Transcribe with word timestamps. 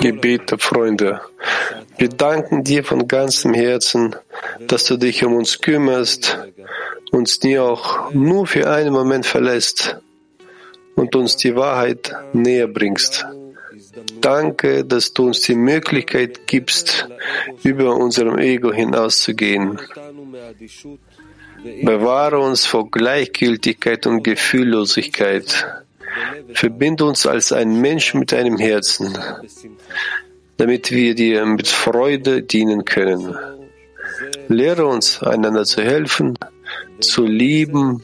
Gebet 0.00 0.50
der 0.50 0.58
Freunde. 0.58 1.20
Wir 1.98 2.08
danken 2.08 2.64
dir 2.64 2.82
von 2.82 3.06
ganzem 3.06 3.54
Herzen, 3.54 4.16
dass 4.66 4.86
du 4.86 4.96
dich 4.96 5.24
um 5.24 5.36
uns 5.36 5.60
kümmerst, 5.60 6.36
uns 7.12 7.40
nie 7.44 7.60
auch 7.60 8.12
nur 8.12 8.48
für 8.48 8.68
einen 8.68 8.92
Moment 8.92 9.24
verlässt 9.24 9.98
und 10.96 11.14
uns 11.14 11.36
die 11.36 11.54
Wahrheit 11.54 12.12
näher 12.32 12.66
bringst. 12.66 13.24
Danke, 14.20 14.84
dass 14.84 15.12
du 15.12 15.28
uns 15.28 15.42
die 15.42 15.54
Möglichkeit 15.54 16.48
gibst, 16.48 17.08
über 17.62 17.94
unserem 17.94 18.36
Ego 18.38 18.72
hinauszugehen. 18.72 19.78
Bewahre 21.84 22.40
uns 22.40 22.66
vor 22.66 22.90
Gleichgültigkeit 22.90 24.08
und 24.08 24.24
Gefühllosigkeit. 24.24 25.84
Verbinde 26.54 27.04
uns 27.04 27.26
als 27.26 27.52
ein 27.52 27.80
Mensch 27.80 28.14
mit 28.14 28.32
deinem 28.32 28.58
Herzen, 28.58 29.16
damit 30.56 30.90
wir 30.90 31.14
dir 31.14 31.44
mit 31.46 31.68
Freude 31.68 32.42
dienen 32.42 32.84
können. 32.84 33.34
Lehre 34.48 34.86
uns, 34.86 35.22
einander 35.22 35.64
zu 35.64 35.82
helfen, 35.82 36.36
zu 37.00 37.24
lieben 37.24 38.02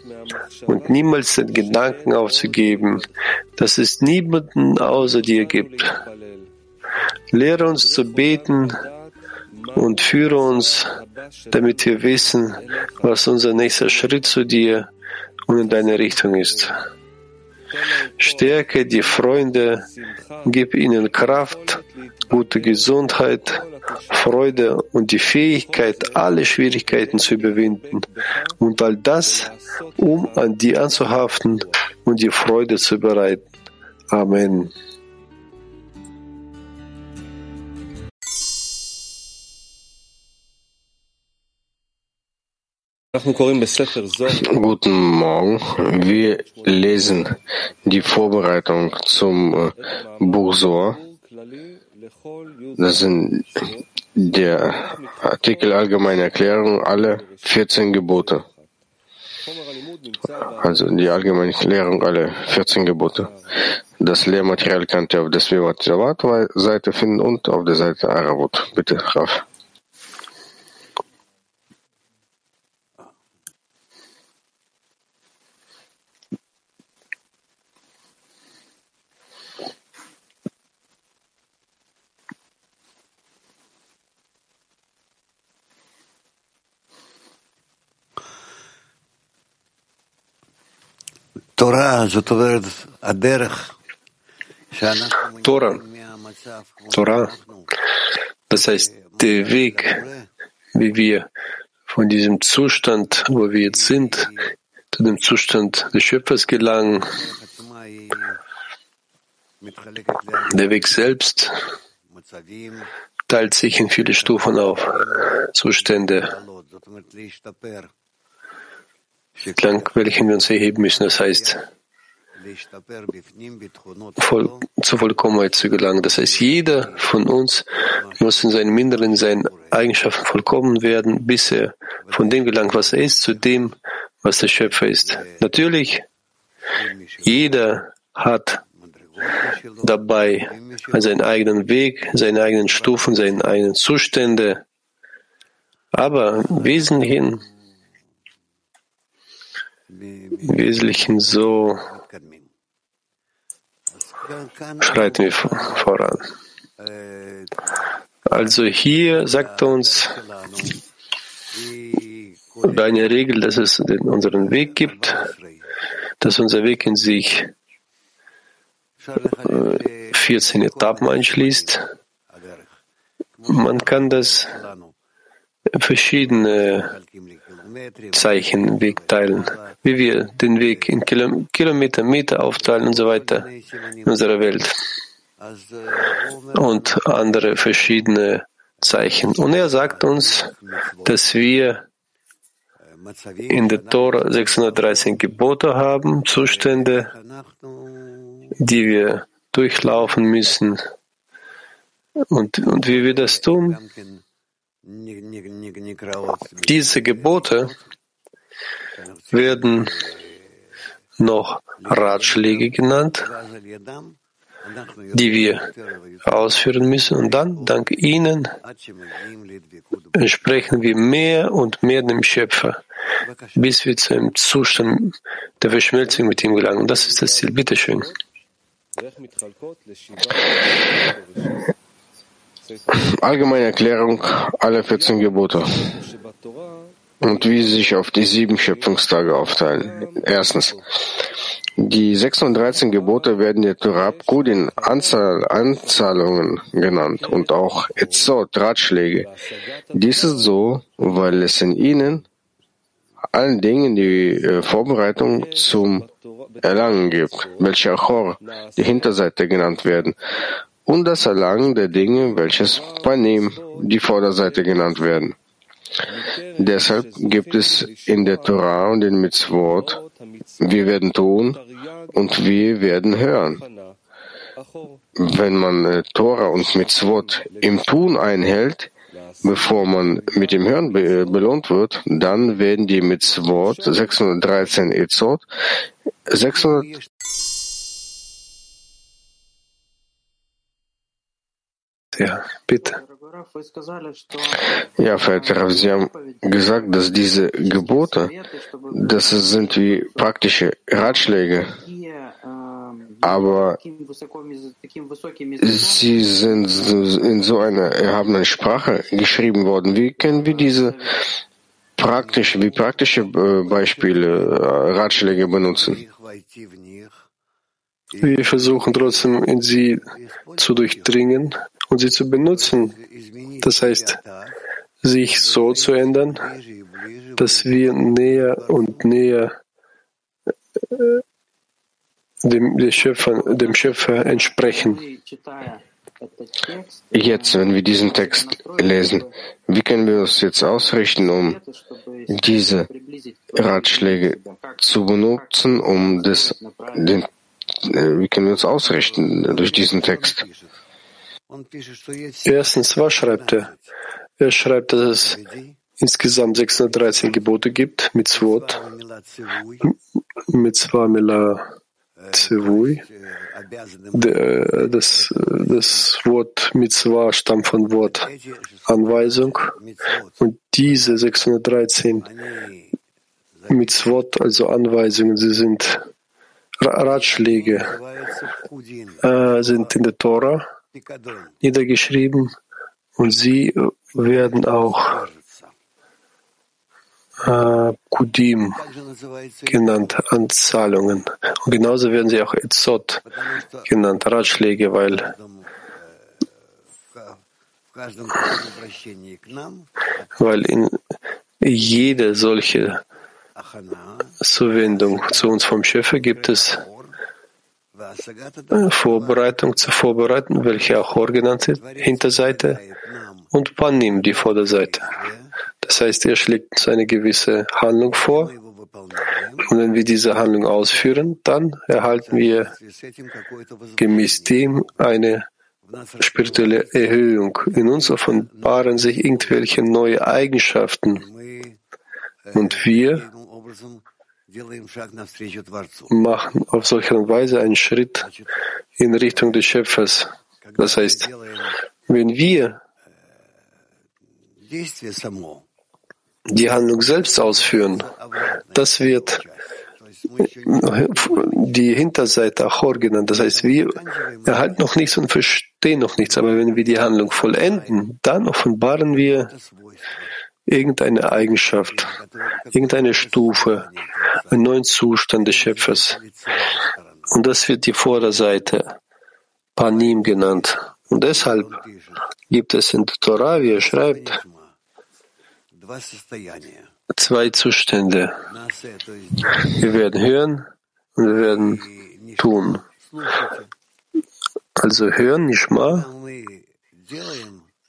und 0.66 0.88
niemals 0.88 1.36
den 1.36 1.52
Gedanken 1.52 2.14
aufzugeben, 2.14 3.02
dass 3.56 3.78
es 3.78 4.00
niemanden 4.00 4.78
außer 4.78 5.22
dir 5.22 5.44
gibt. 5.44 5.84
Lehre 7.30 7.66
uns 7.68 7.92
zu 7.92 8.04
beten 8.04 8.72
und 9.74 10.00
führe 10.00 10.38
uns, 10.38 10.86
damit 11.50 11.84
wir 11.84 12.02
wissen, 12.02 12.54
was 13.00 13.26
unser 13.28 13.52
nächster 13.52 13.90
Schritt 13.90 14.26
zu 14.26 14.44
dir 14.44 14.88
und 15.46 15.58
in 15.58 15.68
deine 15.68 15.98
Richtung 15.98 16.34
ist. 16.34 16.72
Stärke 18.18 18.86
die 18.86 19.02
Freunde, 19.02 19.84
gib 20.46 20.74
ihnen 20.74 21.10
Kraft, 21.12 21.82
gute 22.28 22.60
Gesundheit, 22.60 23.62
Freude 24.10 24.82
und 24.92 25.12
die 25.12 25.18
Fähigkeit, 25.18 26.16
alle 26.16 26.44
Schwierigkeiten 26.44 27.18
zu 27.18 27.34
überwinden 27.34 28.00
und 28.58 28.82
all 28.82 28.96
das, 28.96 29.50
um 29.96 30.28
an 30.36 30.58
die 30.58 30.76
anzuhaften 30.76 31.60
und 32.04 32.20
die 32.20 32.30
Freude 32.30 32.76
zu 32.76 32.98
bereiten. 32.98 33.48
Amen. 34.10 34.72
Guten 44.60 44.92
Morgen. 44.92 45.58
Wir 46.04 46.44
lesen 46.64 47.26
die 47.84 48.02
Vorbereitung 48.02 48.94
zum 49.06 49.54
äh, 49.54 49.70
Buch 50.18 50.52
Sohr. 50.52 50.98
Das 52.76 52.98
sind 52.98 53.46
der 54.14 54.74
Artikel 55.22 55.72
Allgemeine 55.72 56.24
Erklärung, 56.24 56.84
alle 56.84 57.22
14 57.38 57.94
Gebote. 57.94 58.44
Also 60.62 60.90
die 60.90 61.08
allgemeine 61.08 61.52
Erklärung, 61.52 62.02
alle 62.02 62.34
14 62.48 62.84
Gebote. 62.84 63.28
Das 63.98 64.26
Lehrmaterial 64.26 64.84
könnt 64.84 65.14
ihr 65.14 65.22
auf 65.22 65.30
der 65.30 65.40
Svivat 65.40 65.82
Seite 66.54 66.92
finden 66.92 67.20
und 67.20 67.48
auf 67.48 67.64
der 67.64 67.76
Seite 67.76 68.10
Aravut. 68.10 68.72
Bitte, 68.74 68.98
Raf. 69.14 69.46
Torah, 95.42 95.80
Torah, 96.92 97.32
das 98.48 98.68
heißt 98.68 98.94
der 99.22 99.50
Weg, 99.50 100.04
wie 100.74 100.94
wir 100.94 101.30
von 101.86 102.08
diesem 102.10 102.40
Zustand, 102.42 103.24
wo 103.28 103.50
wir 103.50 103.60
jetzt 103.60 103.86
sind, 103.86 104.28
zu 104.92 105.04
dem 105.04 105.18
Zustand 105.18 105.86
des 105.94 106.04
Schöpfers 106.04 106.46
gelangen. 106.46 107.02
Der 110.52 110.70
Weg 110.70 110.86
selbst 110.86 111.50
teilt 113.26 113.54
sich 113.54 113.80
in 113.80 113.88
viele 113.88 114.12
Stufen 114.12 114.58
auf, 114.58 114.86
Zustände, 115.54 116.44
entlang 119.44 119.88
welchen 119.94 120.28
wir 120.28 120.34
uns 120.34 120.50
erheben 120.50 120.82
müssen. 120.82 121.04
Das 121.04 121.20
heißt, 121.20 121.58
voll, 124.18 124.60
zur 124.82 124.98
Vollkommenheit 124.98 125.54
zu 125.54 125.68
gelangen. 125.68 126.02
Das 126.02 126.18
heißt, 126.18 126.40
jeder 126.40 126.92
von 126.96 127.28
uns 127.28 127.64
muss 128.18 128.42
in 128.44 128.50
seinen 128.50 128.70
Minderen, 128.70 129.10
in 129.10 129.16
seinen 129.16 129.44
Eigenschaften 129.70 130.24
vollkommen 130.24 130.82
werden, 130.82 131.26
bis 131.26 131.50
er 131.50 131.74
von 132.08 132.30
dem 132.30 132.44
gelangt, 132.44 132.74
was 132.74 132.92
er 132.92 133.02
ist, 133.02 133.22
zu 133.22 133.34
dem, 133.34 133.74
was 134.22 134.38
der 134.38 134.48
Schöpfer 134.48 134.86
ist. 134.86 135.18
Natürlich, 135.40 136.02
jeder 137.18 137.92
hat 138.14 138.62
dabei 139.82 140.48
seinen 140.98 141.22
eigenen 141.22 141.68
Weg, 141.68 142.08
seine 142.12 142.42
eigenen 142.42 142.68
Stufen, 142.68 143.14
seine 143.14 143.44
eigenen 143.44 143.74
Zustände. 143.74 144.66
Aber 145.92 146.44
im 146.48 146.64
Wesentlichen 146.64 147.40
Wesentlichen 149.88 151.20
so 151.20 151.78
schreiten 154.80 155.24
wir 155.24 155.32
voran. 155.32 156.18
Also 158.24 158.64
hier 158.64 159.28
sagt 159.28 159.62
uns 159.62 160.08
eine 162.76 163.10
Regel, 163.10 163.40
dass 163.40 163.56
es 163.56 163.80
unseren 163.80 164.50
Weg 164.50 164.74
gibt, 164.74 165.14
dass 166.18 166.38
unser 166.38 166.64
Weg 166.64 166.86
in 166.86 166.96
sich 166.96 167.46
14 170.12 170.62
äh, 170.62 170.66
Etappen 170.66 171.08
einschließt. 171.08 171.96
Man 173.38 173.78
kann 173.84 174.10
das 174.10 174.48
verschiedene 175.78 177.02
Zeichen, 178.12 178.80
Weg 178.80 179.08
teilen, 179.08 179.44
wie 179.82 179.98
wir 179.98 180.24
den 180.24 180.60
Weg 180.60 180.88
in 180.88 181.04
Kilometer, 181.04 182.02
Meter 182.02 182.42
aufteilen 182.42 182.88
und 182.88 182.94
so 182.94 183.06
weiter 183.06 183.46
in 183.94 184.04
unserer 184.04 184.40
Welt 184.40 184.74
und 186.54 187.06
andere 187.06 187.56
verschiedene 187.56 188.46
Zeichen. 188.80 189.32
Und 189.36 189.54
er 189.54 189.68
sagt 189.68 190.04
uns, 190.04 190.44
dass 191.04 191.34
wir 191.34 191.86
in 193.36 193.68
der 193.68 193.84
Tora 193.84 194.30
613 194.30 195.18
Gebote 195.18 195.74
haben, 195.74 196.24
Zustände, 196.24 197.10
die 198.58 198.86
wir 198.86 199.26
durchlaufen 199.52 200.24
müssen. 200.24 200.78
Und, 202.28 202.58
und 202.58 202.86
wie 202.88 203.04
wir 203.04 203.14
das 203.14 203.40
tun, 203.40 203.76
diese 206.68 207.02
Gebote 207.02 207.70
werden 209.30 209.90
noch 211.18 211.60
Ratschläge 211.82 212.70
genannt, 212.70 213.24
die 215.14 215.32
wir 215.32 215.72
ausführen 216.24 216.88
müssen. 216.88 217.16
Und 217.16 217.30
dann, 217.34 217.64
dank 217.64 217.90
ihnen, 217.90 218.48
entsprechen 220.12 220.82
wir 220.82 220.96
mehr 220.96 221.52
und 221.52 221.82
mehr 221.82 222.02
dem 222.02 222.22
Schöpfer, 222.22 222.84
bis 223.54 223.84
wir 223.84 223.96
zu 223.96 224.14
einem 224.14 224.34
Zustand 224.36 225.20
der 225.62 225.70
Verschmelzung 225.70 226.28
mit 226.28 226.44
ihm 226.44 226.54
gelangen. 226.54 226.86
Das 226.86 227.08
ist 227.08 227.22
das 227.22 227.34
Ziel. 227.36 227.50
Bitteschön. 227.50 228.04
Allgemeine 233.20 233.64
Erklärung 233.66 234.22
aller 234.58 234.82
14 234.82 235.18
Gebote 235.20 235.62
und 237.20 237.44
wie 237.44 237.62
sie 237.62 237.76
sich 237.76 237.94
auf 237.94 238.10
die 238.10 238.24
sieben 238.24 238.58
Schöpfungstage 238.58 239.34
aufteilen. 239.34 240.08
Erstens. 240.24 240.76
Die 241.78 242.16
6 242.16 242.42
und 242.42 242.54
13 242.54 242.90
Gebote 242.90 243.38
werden 243.38 243.60
der 243.60 243.76
Torah 243.76 244.12
Kudin 244.24 244.70
Anzahl, 244.76 245.46
Anzahlungen 245.46 246.58
genannt 246.72 247.26
und 247.26 247.52
auch 247.52 247.90
Etzot, 247.94 248.56
Ratschläge. 248.56 249.26
Dies 249.92 250.24
ist 250.24 250.38
so, 250.38 250.80
weil 250.96 251.42
es 251.42 251.60
in 251.60 251.76
ihnen 251.76 252.26
allen 253.32 253.60
Dingen 253.60 253.94
die 253.94 254.30
äh, 254.30 254.62
Vorbereitung 254.62 255.52
zum 255.52 256.08
Erlangen 256.62 257.10
gibt, 257.10 257.48
welche 257.58 257.92
Achor, 257.92 258.38
die 258.76 258.82
Hinterseite 258.82 259.46
genannt 259.46 259.84
werden, 259.84 260.14
und 260.86 261.04
das 261.04 261.26
Erlangen 261.26 261.74
der 261.74 261.88
Dinge, 261.88 262.36
welches 262.36 262.80
Panim, 263.02 263.52
die 263.82 263.98
Vorderseite 263.98 264.62
genannt 264.62 265.00
werden. 265.00 265.34
Deshalb 266.58 267.06
gibt 267.16 267.54
es 267.54 267.82
in 268.06 268.24
der 268.24 268.40
Torah 268.40 268.90
und 268.90 269.02
in 269.02 269.20
Mitzvot, 269.20 270.00
wir 270.58 270.86
werden 270.86 271.12
tun 271.12 271.56
und 272.12 272.44
wir 272.44 272.80
werden 272.80 273.18
hören. 273.18 273.62
Wenn 275.14 275.56
man 275.56 275.84
äh, 275.84 276.02
Torah 276.14 276.48
und 276.48 276.74
Mitzvot 276.74 277.44
im 277.60 277.82
Tun 277.82 278.16
einhält, 278.16 278.90
bevor 279.42 279.86
man 279.86 280.22
mit 280.32 280.52
dem 280.52 280.66
Hören 280.66 280.92
be 280.92 281.26
belohnt 281.26 281.70
wird, 281.70 282.02
dann 282.06 282.58
werden 282.58 282.86
die 282.86 283.00
Mitzvot 283.00 283.82
613 283.82 284.92
Ezot 284.92 285.42
600 286.26 286.84
Ja, 292.18 292.42
bitte. 292.66 293.06
Ja, 294.96 295.18
verehrter 295.18 295.70
Sie 295.70 295.90
haben 295.90 296.10
gesagt, 296.40 296.94
dass 296.94 297.12
diese 297.12 297.48
Gebote, 297.50 298.30
das 298.92 299.30
sind 299.30 299.76
wie 299.76 300.04
praktische 300.14 300.72
Ratschläge, 300.88 301.66
aber 303.20 303.78
sie 305.62 306.24
sind 306.24 306.66
in 307.30 307.42
so 307.42 307.58
einer 307.58 307.92
erhabenen 307.92 308.44
Sprache 308.44 309.04
geschrieben 309.10 309.64
worden. 309.64 309.96
Wie 309.96 310.12
können 310.12 310.46
wir 310.46 310.54
diese 310.54 310.94
praktische, 311.96 312.62
wie 312.62 312.70
praktische 312.70 313.24
Beispiele, 313.24 314.60
Ratschläge 314.96 315.48
benutzen? 315.48 316.08
Wir 318.12 318.44
versuchen 318.44 318.92
trotzdem 318.92 319.42
in 319.44 319.60
sie 319.60 320.00
zu 320.56 320.74
durchdringen 320.74 321.54
und 321.88 321.98
sie 321.98 322.10
zu 322.10 322.30
benutzen. 322.30 322.94
Das 323.60 323.82
heißt, 323.82 324.18
sich 325.02 325.40
so 325.40 325.72
zu 325.72 325.92
ändern, 325.92 326.38
dass 327.36 327.64
wir 327.64 327.92
näher 327.92 328.70
und 328.70 329.04
näher 329.04 329.52
äh, 330.90 331.20
dem, 332.42 332.90
Schöpfer, 332.90 333.42
dem 333.54 333.74
Schöpfer 333.74 334.26
entsprechen. 334.26 335.20
Jetzt, 337.10 337.58
wenn 337.58 337.74
wir 337.74 337.82
diesen 337.82 338.12
Text 338.12 338.64
lesen, 338.78 339.24
wie 339.66 339.82
können 339.82 340.06
wir 340.06 340.20
uns 340.20 340.40
jetzt 340.40 340.62
ausrichten, 340.62 341.28
um 341.28 341.56
diese 342.26 342.88
Ratschläge 343.52 344.38
zu 344.78 345.04
benutzen, 345.04 345.80
um 345.80 346.22
das, 346.22 346.64
den, 346.94 347.26
wie 347.82 348.28
können 348.28 348.46
wir 348.46 348.52
uns 348.52 348.64
ausrichten 348.64 349.56
durch 349.56 349.72
diesen 349.72 350.02
Text? 350.02 350.46
Erstens, 352.44 352.96
was 352.96 353.14
schreibt 353.14 353.52
er? 353.52 353.76
Er 354.38 354.50
schreibt, 354.50 354.92
dass 354.92 355.00
es 355.00 355.38
insgesamt 355.98 356.56
613 356.56 357.32
Gebote 357.32 357.70
gibt, 357.70 358.14
mit 358.14 358.26
Mitzvot, 358.26 358.82
Mitzvah, 360.48 361.08
Mila, 361.08 361.78
Zivui. 362.32 363.02
Das, 364.12 365.32
das 365.32 366.18
Wort 366.24 366.74
Mitzvah 366.74 367.32
stammt 367.32 367.66
von 367.66 367.90
Wort 367.92 368.26
Anweisung. 368.84 369.58
Und 370.38 370.58
diese 370.74 371.16
613 371.16 372.24
Mitzvot, 373.68 374.40
also 374.40 374.68
Anweisungen, 374.68 375.36
sie 375.36 375.54
sind 375.54 376.00
Ratschläge, 376.80 377.84
äh, 379.22 379.62
sind 379.62 379.94
in 379.96 380.02
der 380.02 380.18
Tora 380.18 380.66
niedergeschrieben 381.60 382.50
und 383.16 383.30
sie 383.30 383.74
werden 384.14 384.64
auch 384.66 385.26
äh, 387.44 387.92
Kudim 388.08 388.74
genannt, 389.64 390.16
Anzahlungen. 390.32 391.24
Und 391.64 391.72
genauso 391.72 392.10
werden 392.10 392.28
sie 392.28 392.42
auch 392.42 392.54
Etzot 392.54 393.22
genannt, 393.88 394.26
Ratschläge, 394.26 394.92
weil 394.92 395.34
weil 400.38 400.62
in 400.62 400.88
jede 401.60 402.34
solche 402.34 403.00
Zuwendung 404.40 405.22
zu 405.32 405.48
uns 405.48 405.64
vom 405.64 405.84
Schöpfer 405.84 406.20
gibt 406.20 406.48
es 406.48 406.78
Vorbereitung 408.90 409.76
zur 409.76 409.92
Vorbereitung, 409.92 410.64
welche 410.64 411.00
auch 411.00 411.14
Hor 411.14 411.28
genannt 411.28 411.68
wird, 411.68 411.80
Hinterseite 411.94 412.78
und 413.50 413.76
Panim, 413.76 414.22
die 414.22 414.34
Vorderseite. 414.34 415.00
Das 415.80 416.00
heißt, 416.00 416.26
er 416.26 416.36
schlägt 416.36 416.72
uns 416.72 416.88
eine 416.88 417.06
gewisse 417.06 417.66
Handlung 417.74 418.14
vor. 418.14 418.50
Und 419.70 419.78
wenn 419.78 419.94
wir 419.94 420.04
diese 420.04 420.34
Handlung 420.34 420.66
ausführen, 420.66 421.40
dann 421.44 421.72
erhalten 421.86 422.36
wir 422.36 422.72
gemäß 423.96 424.44
dem 424.44 424.84
eine 424.98 425.44
spirituelle 426.20 426.92
Erhöhung. 426.92 427.58
In 427.74 427.88
uns 427.88 428.10
offenbaren 428.10 428.98
sich 428.98 429.24
irgendwelche 429.24 429.82
neue 429.82 430.26
Eigenschaften. 430.26 431.22
Und 432.54 432.84
wir 432.84 433.30
machen 436.10 436.68
auf 436.68 436.86
solche 436.86 437.14
Weise 437.28 437.60
einen 437.60 437.76
Schritt 437.76 438.24
in 438.96 439.14
Richtung 439.14 439.52
des 439.52 439.64
Schöpfers. 439.64 440.28
Das 440.76 440.96
heißt, 440.96 441.28
wenn 442.08 442.28
wir 442.28 442.80
die 446.48 446.70
Handlung 446.70 447.02
selbst 447.02 447.40
ausführen, 447.40 448.02
das 448.72 449.00
wird 449.00 449.42
die 450.28 451.94
Hinterseite 451.94 452.66
Achor 452.66 452.94
genannt. 452.94 453.30
Das 453.30 453.40
heißt, 453.40 453.64
wir 453.64 453.88
erhalten 454.44 454.80
noch 454.80 454.96
nichts 454.96 455.16
und 455.18 455.30
verstehen 455.30 456.00
noch 456.00 456.16
nichts. 456.16 456.38
Aber 456.38 456.56
wenn 456.56 456.76
wir 456.76 456.84
die 456.84 456.98
Handlung 456.98 457.30
vollenden, 457.30 458.18
dann 458.22 458.48
offenbaren 458.48 459.16
wir 459.16 459.48
irgendeine 460.66 461.32
Eigenschaft, 461.32 462.06
irgendeine 462.64 463.14
Stufe, 463.14 463.90
einen 464.50 464.62
neuen 464.62 464.84
Zustand 464.84 465.48
des 465.48 465.54
Schöpfers. 465.56 466.18
Und 467.30 467.46
das 467.46 467.68
wird 467.68 467.86
die 467.86 467.92
Vorderseite 467.92 468.98
Panim 469.74 470.22
genannt. 470.22 470.78
Und 471.08 471.22
deshalb 471.22 471.70
gibt 472.50 472.74
es 472.74 472.92
in 472.92 473.06
der 473.06 473.16
Torah, 473.20 473.62
wie 473.62 473.72
er 473.72 473.80
schreibt, 473.80 474.46
zwei 477.16 477.50
Zustände. 477.50 478.32
Wir 479.80 479.94
werden 479.94 480.20
hören 480.20 480.66
und 481.14 481.26
wir 481.26 481.36
werden 481.36 482.36
tun. 482.36 482.82
Also 484.74 485.10
hören, 485.10 485.46
nicht 485.46 485.70
mal. 485.70 486.04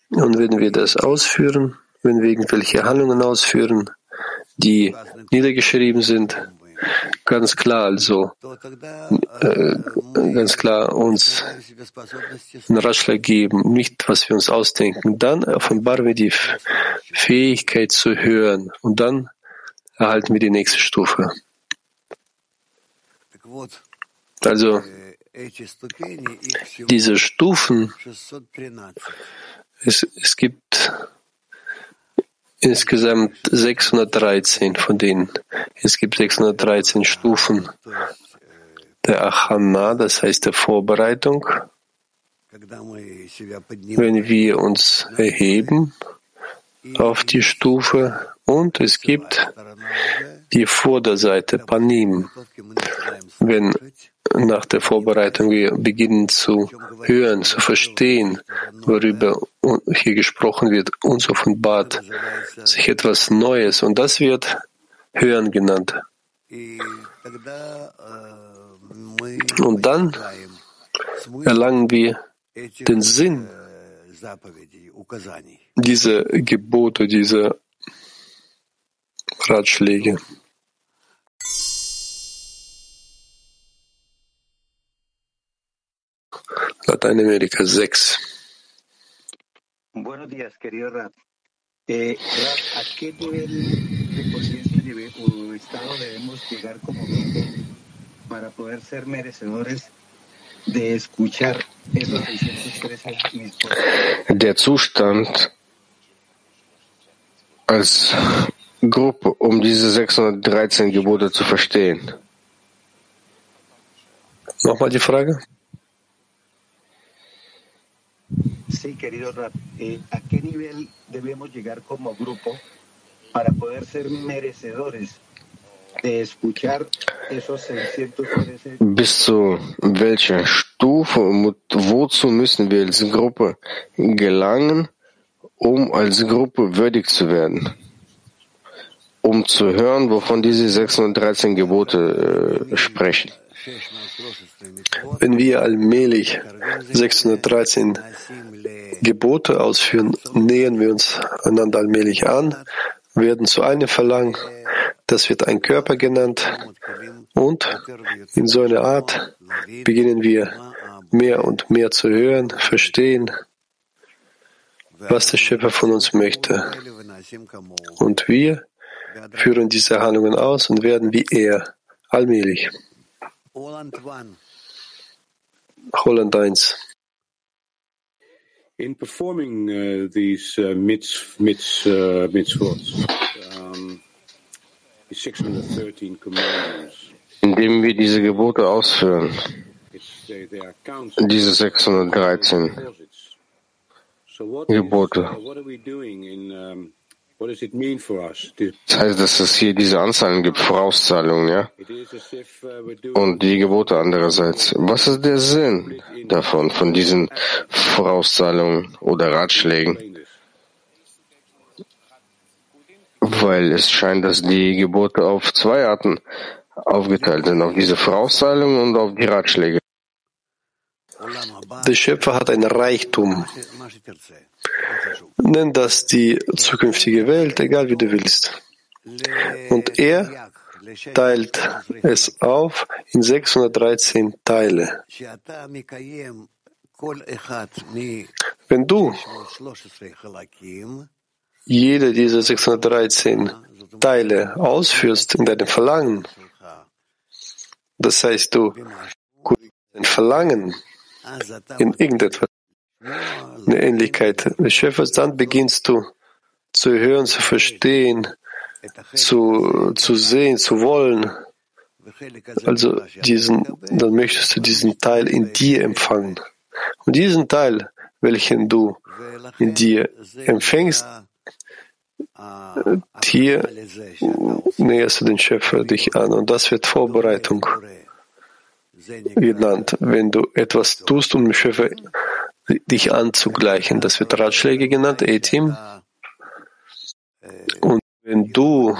Und 0.10 0.38
wenn 0.38 0.60
wir 0.60 0.72
das 0.72 0.96
ausführen, 0.96 1.78
wenn 2.08 2.22
wir 2.22 2.30
irgendwelche 2.30 2.84
Handlungen 2.84 3.22
ausführen, 3.22 3.90
die 4.58 4.96
niedergeschrieben 5.32 6.02
sind, 6.02 6.36
ganz 7.26 7.56
klar 7.56 7.86
also, 7.86 8.32
äh, 9.42 9.76
ganz 10.14 10.58
klar 10.58 10.96
uns 10.96 11.44
einen 12.70 12.78
Ratschlag 12.80 13.22
geben, 13.22 13.74
nicht 13.74 14.08
was 14.08 14.28
wir 14.30 14.36
uns 14.36 14.50
ausdenken. 14.50 15.20
Dann 15.20 15.44
offenbaren 15.44 16.06
wir 16.06 16.16
die 16.16 16.32
Fähigkeit 17.14 17.92
zu 17.92 18.16
hören 18.16 18.72
und 18.82 19.00
dann 19.00 19.30
erhalten 19.98 20.34
wir 20.34 20.40
die 20.40 20.50
nächste 20.50 20.80
Stufe. 20.80 21.30
Also 24.44 24.84
diese 26.90 27.18
Stufen, 27.18 27.94
es, 29.80 30.04
es 30.22 30.36
gibt 30.36 30.92
insgesamt 32.60 33.38
613 33.52 34.76
von 34.76 34.98
denen. 34.98 35.30
Es 35.76 35.98
gibt 35.98 36.16
613 36.16 37.04
Stufen 37.06 37.70
der 39.06 39.26
Achana, 39.26 39.94
das 39.94 40.24
heißt 40.24 40.46
der 40.46 40.54
Vorbereitung. 40.54 41.46
Wenn 42.52 44.28
wir 44.28 44.60
uns 44.60 45.08
erheben 45.18 45.94
auf 46.98 47.24
die 47.24 47.42
Stufe 47.42 48.34
und 48.46 48.80
es 48.80 49.00
gibt 49.00 49.54
die 50.54 50.66
Vorderseite 50.66 51.60
Panim. 51.60 52.30
Wenn 53.40 53.74
nach 54.36 54.66
der 54.66 54.82
Vorbereitung 54.82 55.50
wir 55.50 55.72
beginnen 55.72 56.28
zu 56.30 56.70
hören, 57.04 57.44
zu 57.44 57.60
verstehen, 57.60 58.42
worüber 58.86 59.40
hier 59.94 60.16
gesprochen 60.16 60.72
wird, 60.72 60.92
uns 61.04 61.30
offenbart 61.30 62.02
sich 62.64 62.88
etwas 62.90 63.30
Neues 63.30 63.84
und 63.84 64.00
das 64.00 64.20
wird 64.20 64.58
Hören 65.14 65.52
genannt. 65.52 65.96
Und 69.60 69.86
dann 69.86 70.16
erlangen 71.44 71.90
wir 71.92 72.20
den 72.56 73.02
Sinn 73.02 73.48
dieser 75.76 76.24
Gebote, 76.26 77.08
dieser 77.08 77.56
Ratschläge. 79.48 80.18
Lateinamerika 87.08 87.66
6. 87.66 88.18
Buenos 89.94 90.28
días, 90.28 90.58
querido 90.58 90.90
Rap. 90.90 91.14
Eh, 91.88 92.18
¿a 92.76 92.82
qué 93.00 93.14
nivel 93.14 94.14
de 94.14 94.30
conciencia 94.34 94.84
o 95.22 95.54
estado 95.54 95.98
debemos 96.00 96.52
llegar 96.52 96.78
como 96.82 97.02
grupo 97.06 97.40
para 98.28 98.50
poder 98.50 98.82
ser 98.82 99.06
merecedores 99.06 99.88
de 100.66 100.96
escuchar 100.96 101.64
esos 101.96 102.20
613 102.26 103.18
Der 104.28 104.58
Zustand 104.58 105.30
als 107.68 108.14
Gruppe, 108.82 109.34
um 109.40 109.62
diese 109.62 109.92
613 109.92 110.92
Gebote 110.92 111.32
zu 111.32 111.46
verstehen. 111.46 112.12
Nochmal 114.64 114.90
die 114.90 115.00
Frage. 115.00 115.40
Sí, 118.70 118.96
querido 118.96 119.32
Rap, 119.32 119.54
eh, 119.80 120.00
¿a 120.12 120.20
qué 120.20 120.42
nivel 120.42 120.90
debemos 121.08 121.54
llegar 121.54 121.82
como 121.82 122.14
grupo 122.16 122.52
para 123.32 123.52
poder 123.52 123.86
ser 123.86 124.10
merecedores 124.10 125.16
de 126.04 126.22
escuchar 126.22 126.86
esos 127.30 127.62
613? 127.62 128.78
Bis 128.80 129.20
zu 129.20 129.58
welcher 129.82 130.46
Stufe 130.46 131.20
und 131.20 131.56
wozu 131.72 132.28
müssen 132.28 132.70
wir 132.70 132.82
als 132.86 133.02
Gruppe 133.10 133.58
gelangen, 133.96 134.90
um 135.56 135.94
als 135.94 136.26
Gruppe 136.26 136.76
würdig 136.76 137.08
zu 137.08 137.30
werden? 137.30 137.74
Um 139.22 139.46
zu 139.46 139.74
hören, 139.74 140.10
wovon 140.10 140.42
diese 140.42 140.70
613 140.70 141.56
Gebote 141.56 142.68
äh, 142.72 142.78
sprechen. 142.78 143.32
Wenn 145.20 145.38
wir 145.38 145.62
allmählich 145.62 146.40
613 146.92 147.98
Gebote 149.02 149.60
ausführen, 149.60 150.16
nähern 150.34 150.80
wir 150.80 150.92
uns 150.92 151.20
einander 151.44 151.80
allmählich 151.80 152.28
an, 152.28 152.56
werden 153.16 153.46
zu 153.46 153.62
einem 153.62 153.88
verlangen. 153.88 154.36
Das 155.08 155.30
wird 155.30 155.48
ein 155.48 155.62
Körper 155.62 155.96
genannt. 155.96 156.52
Und 157.34 157.68
in 158.34 158.48
so 158.48 158.62
einer 158.62 158.82
Art 158.82 159.36
beginnen 159.84 160.22
wir 160.22 160.74
mehr 161.12 161.44
und 161.46 161.70
mehr 161.70 161.92
zu 161.92 162.10
hören, 162.10 162.50
verstehen, 162.50 163.32
was 165.00 165.28
der 165.28 165.38
Schöpfer 165.38 165.70
von 165.70 165.92
uns 165.92 166.14
möchte. 166.14 166.72
Und 168.00 168.28
wir 168.28 168.64
führen 169.32 169.70
diese 169.70 170.00
Handlungen 170.00 170.36
aus 170.36 170.70
und 170.70 170.84
werden 170.84 171.14
wie 171.14 171.26
er, 171.32 171.76
allmählich. 172.10 172.70
Holland 175.94 176.36
1. 176.36 176.76
In 178.80 178.94
performing 178.94 179.70
uh, 179.70 180.08
these 180.14 180.60
uh, 180.60 180.76
mitz, 180.76 181.36
mitz, 181.40 181.88
uh, 181.88 182.28
mitzvot, 182.32 182.78
um, 183.60 184.00
613 185.12 186.20
commandments, 186.20 186.96
Indem 187.42 187.82
wir 187.82 187.96
diese 187.96 188.22
Gebote 188.22 188.68
ausführen, 188.68 189.32
diese 191.28 191.56
613 191.56 192.68
deposits. 192.76 193.36
So 194.28 194.46
what, 194.46 194.68
Gebote. 194.68 195.22
uh, 195.22 195.40
what 195.44 195.58
are 195.58 195.66
we 195.66 195.78
doing 195.78 196.26
in, 196.26 196.92
what 197.40 197.48
does 197.48 197.64
it 197.64 197.74
mean 197.74 197.98
for 197.98 198.20
us? 198.30 198.54
This, 198.58 198.76
Das 198.88 199.00
heißt, 199.00 199.20
dass 199.20 199.40
es 199.40 199.56
hier 199.56 199.74
diese 199.74 200.00
Anzahlen 200.00 200.44
gibt, 200.44 200.60
Vorauszahlungen, 200.60 201.48
ja? 201.48 201.72
uh, 201.82 203.20
Und 203.20 203.42
die 203.42 203.58
Gebote 203.58 203.98
andererseits. 203.98 204.76
Was 204.78 205.08
ist 205.08 205.26
der 205.26 205.40
Sinn 205.40 206.00
davon, 206.32 206.70
von 206.70 206.94
diesen 206.94 207.30
Vorauszahlungen 207.70 208.96
oder 209.00 209.32
Ratschlägen? 209.32 210.18
Weil 213.20 213.72
es 213.72 213.90
scheint, 213.90 214.24
dass 214.24 214.42
die 214.42 214.76
Gebote 214.76 215.24
auf 215.24 215.54
zwei 215.54 215.86
Arten 215.86 216.20
aufgeteilt 216.76 217.46
sind, 217.46 217.62
auf 217.62 217.74
diese 217.74 217.96
Vorauszahlungen 217.96 218.82
und 218.82 218.98
auf 218.98 219.16
die 219.16 219.26
Ratschläge. 219.26 219.80
Der 221.88 221.96
Schöpfer 221.96 222.36
hat 222.36 222.50
ein 222.50 222.64
Reichtum. 222.64 223.46
Nenn 225.38 225.74
das 225.74 226.06
die 226.06 226.38
zukünftige 226.56 227.28
Welt, 227.28 227.60
egal 227.60 227.90
wie 227.90 227.98
du 227.98 228.12
willst. 228.12 228.62
Und 229.70 229.98
er 229.98 230.47
teilt 231.14 231.70
es 232.04 232.42
auf 232.42 232.88
in 233.12 233.22
613 233.22 234.36
Teile. 234.44 235.04
Wenn 238.68 238.88
du 238.88 239.16
jede 241.66 242.14
dieser 242.14 242.42
613 242.42 243.52
Teile 244.00 244.56
ausführst 244.58 245.36
in 245.36 245.46
deinem 245.46 245.68
Verlangen, 245.68 246.28
das 247.98 248.24
heißt, 248.24 248.54
du 248.56 248.74
ein 249.94 250.04
Verlangen 250.04 250.76
in 251.80 251.94
irgendetwas, 251.94 252.50
eine 253.02 253.82
Ähnlichkeit 253.82 254.56
des 254.60 254.74
Schöpfers, 254.74 255.12
dann 255.12 255.36
beginnst 255.36 255.88
du 255.88 256.06
zu 256.74 256.92
hören, 256.92 257.26
zu 257.26 257.42
verstehen, 257.42 258.28
zu, 259.14 259.94
zu 259.96 260.16
sehen, 260.16 260.58
zu 260.58 260.82
wollen. 260.82 261.30
Also 262.66 263.02
diesen, 263.24 263.64
dann 263.82 264.14
möchtest 264.14 264.56
du 264.56 264.62
diesen 264.62 264.98
Teil 264.98 265.28
in 265.28 265.54
dir 265.54 265.84
empfangen. 265.84 266.40
Und 267.06 267.16
diesen 267.16 267.48
Teil, 267.48 267.90
welchen 268.22 268.70
du 268.70 268.98
in 269.60 269.74
dir 269.74 270.10
empfängst, 270.46 271.06
hier 273.24 273.70
näherst 274.78 275.22
du 275.22 275.26
den 275.26 275.38
Schöpfer 275.38 275.84
dich 275.84 276.16
an. 276.16 276.34
Und 276.34 276.50
das 276.50 276.72
wird 276.72 276.86
Vorbereitung 276.86 277.66
genannt. 279.36 279.98
Wenn 280.00 280.32
du 280.32 280.48
etwas 280.54 280.98
tust, 280.98 281.36
um 281.36 281.46
dem 281.46 281.54
Schöpfer 281.54 281.90
dich 282.68 283.14
anzugleichen, 283.14 284.02
das 284.02 284.20
wird 284.20 284.40
Ratschläge 284.40 284.88
genannt, 284.88 285.22
Etim. 285.22 285.76
Und 287.82 288.02
wenn 288.28 288.52
du 288.52 288.94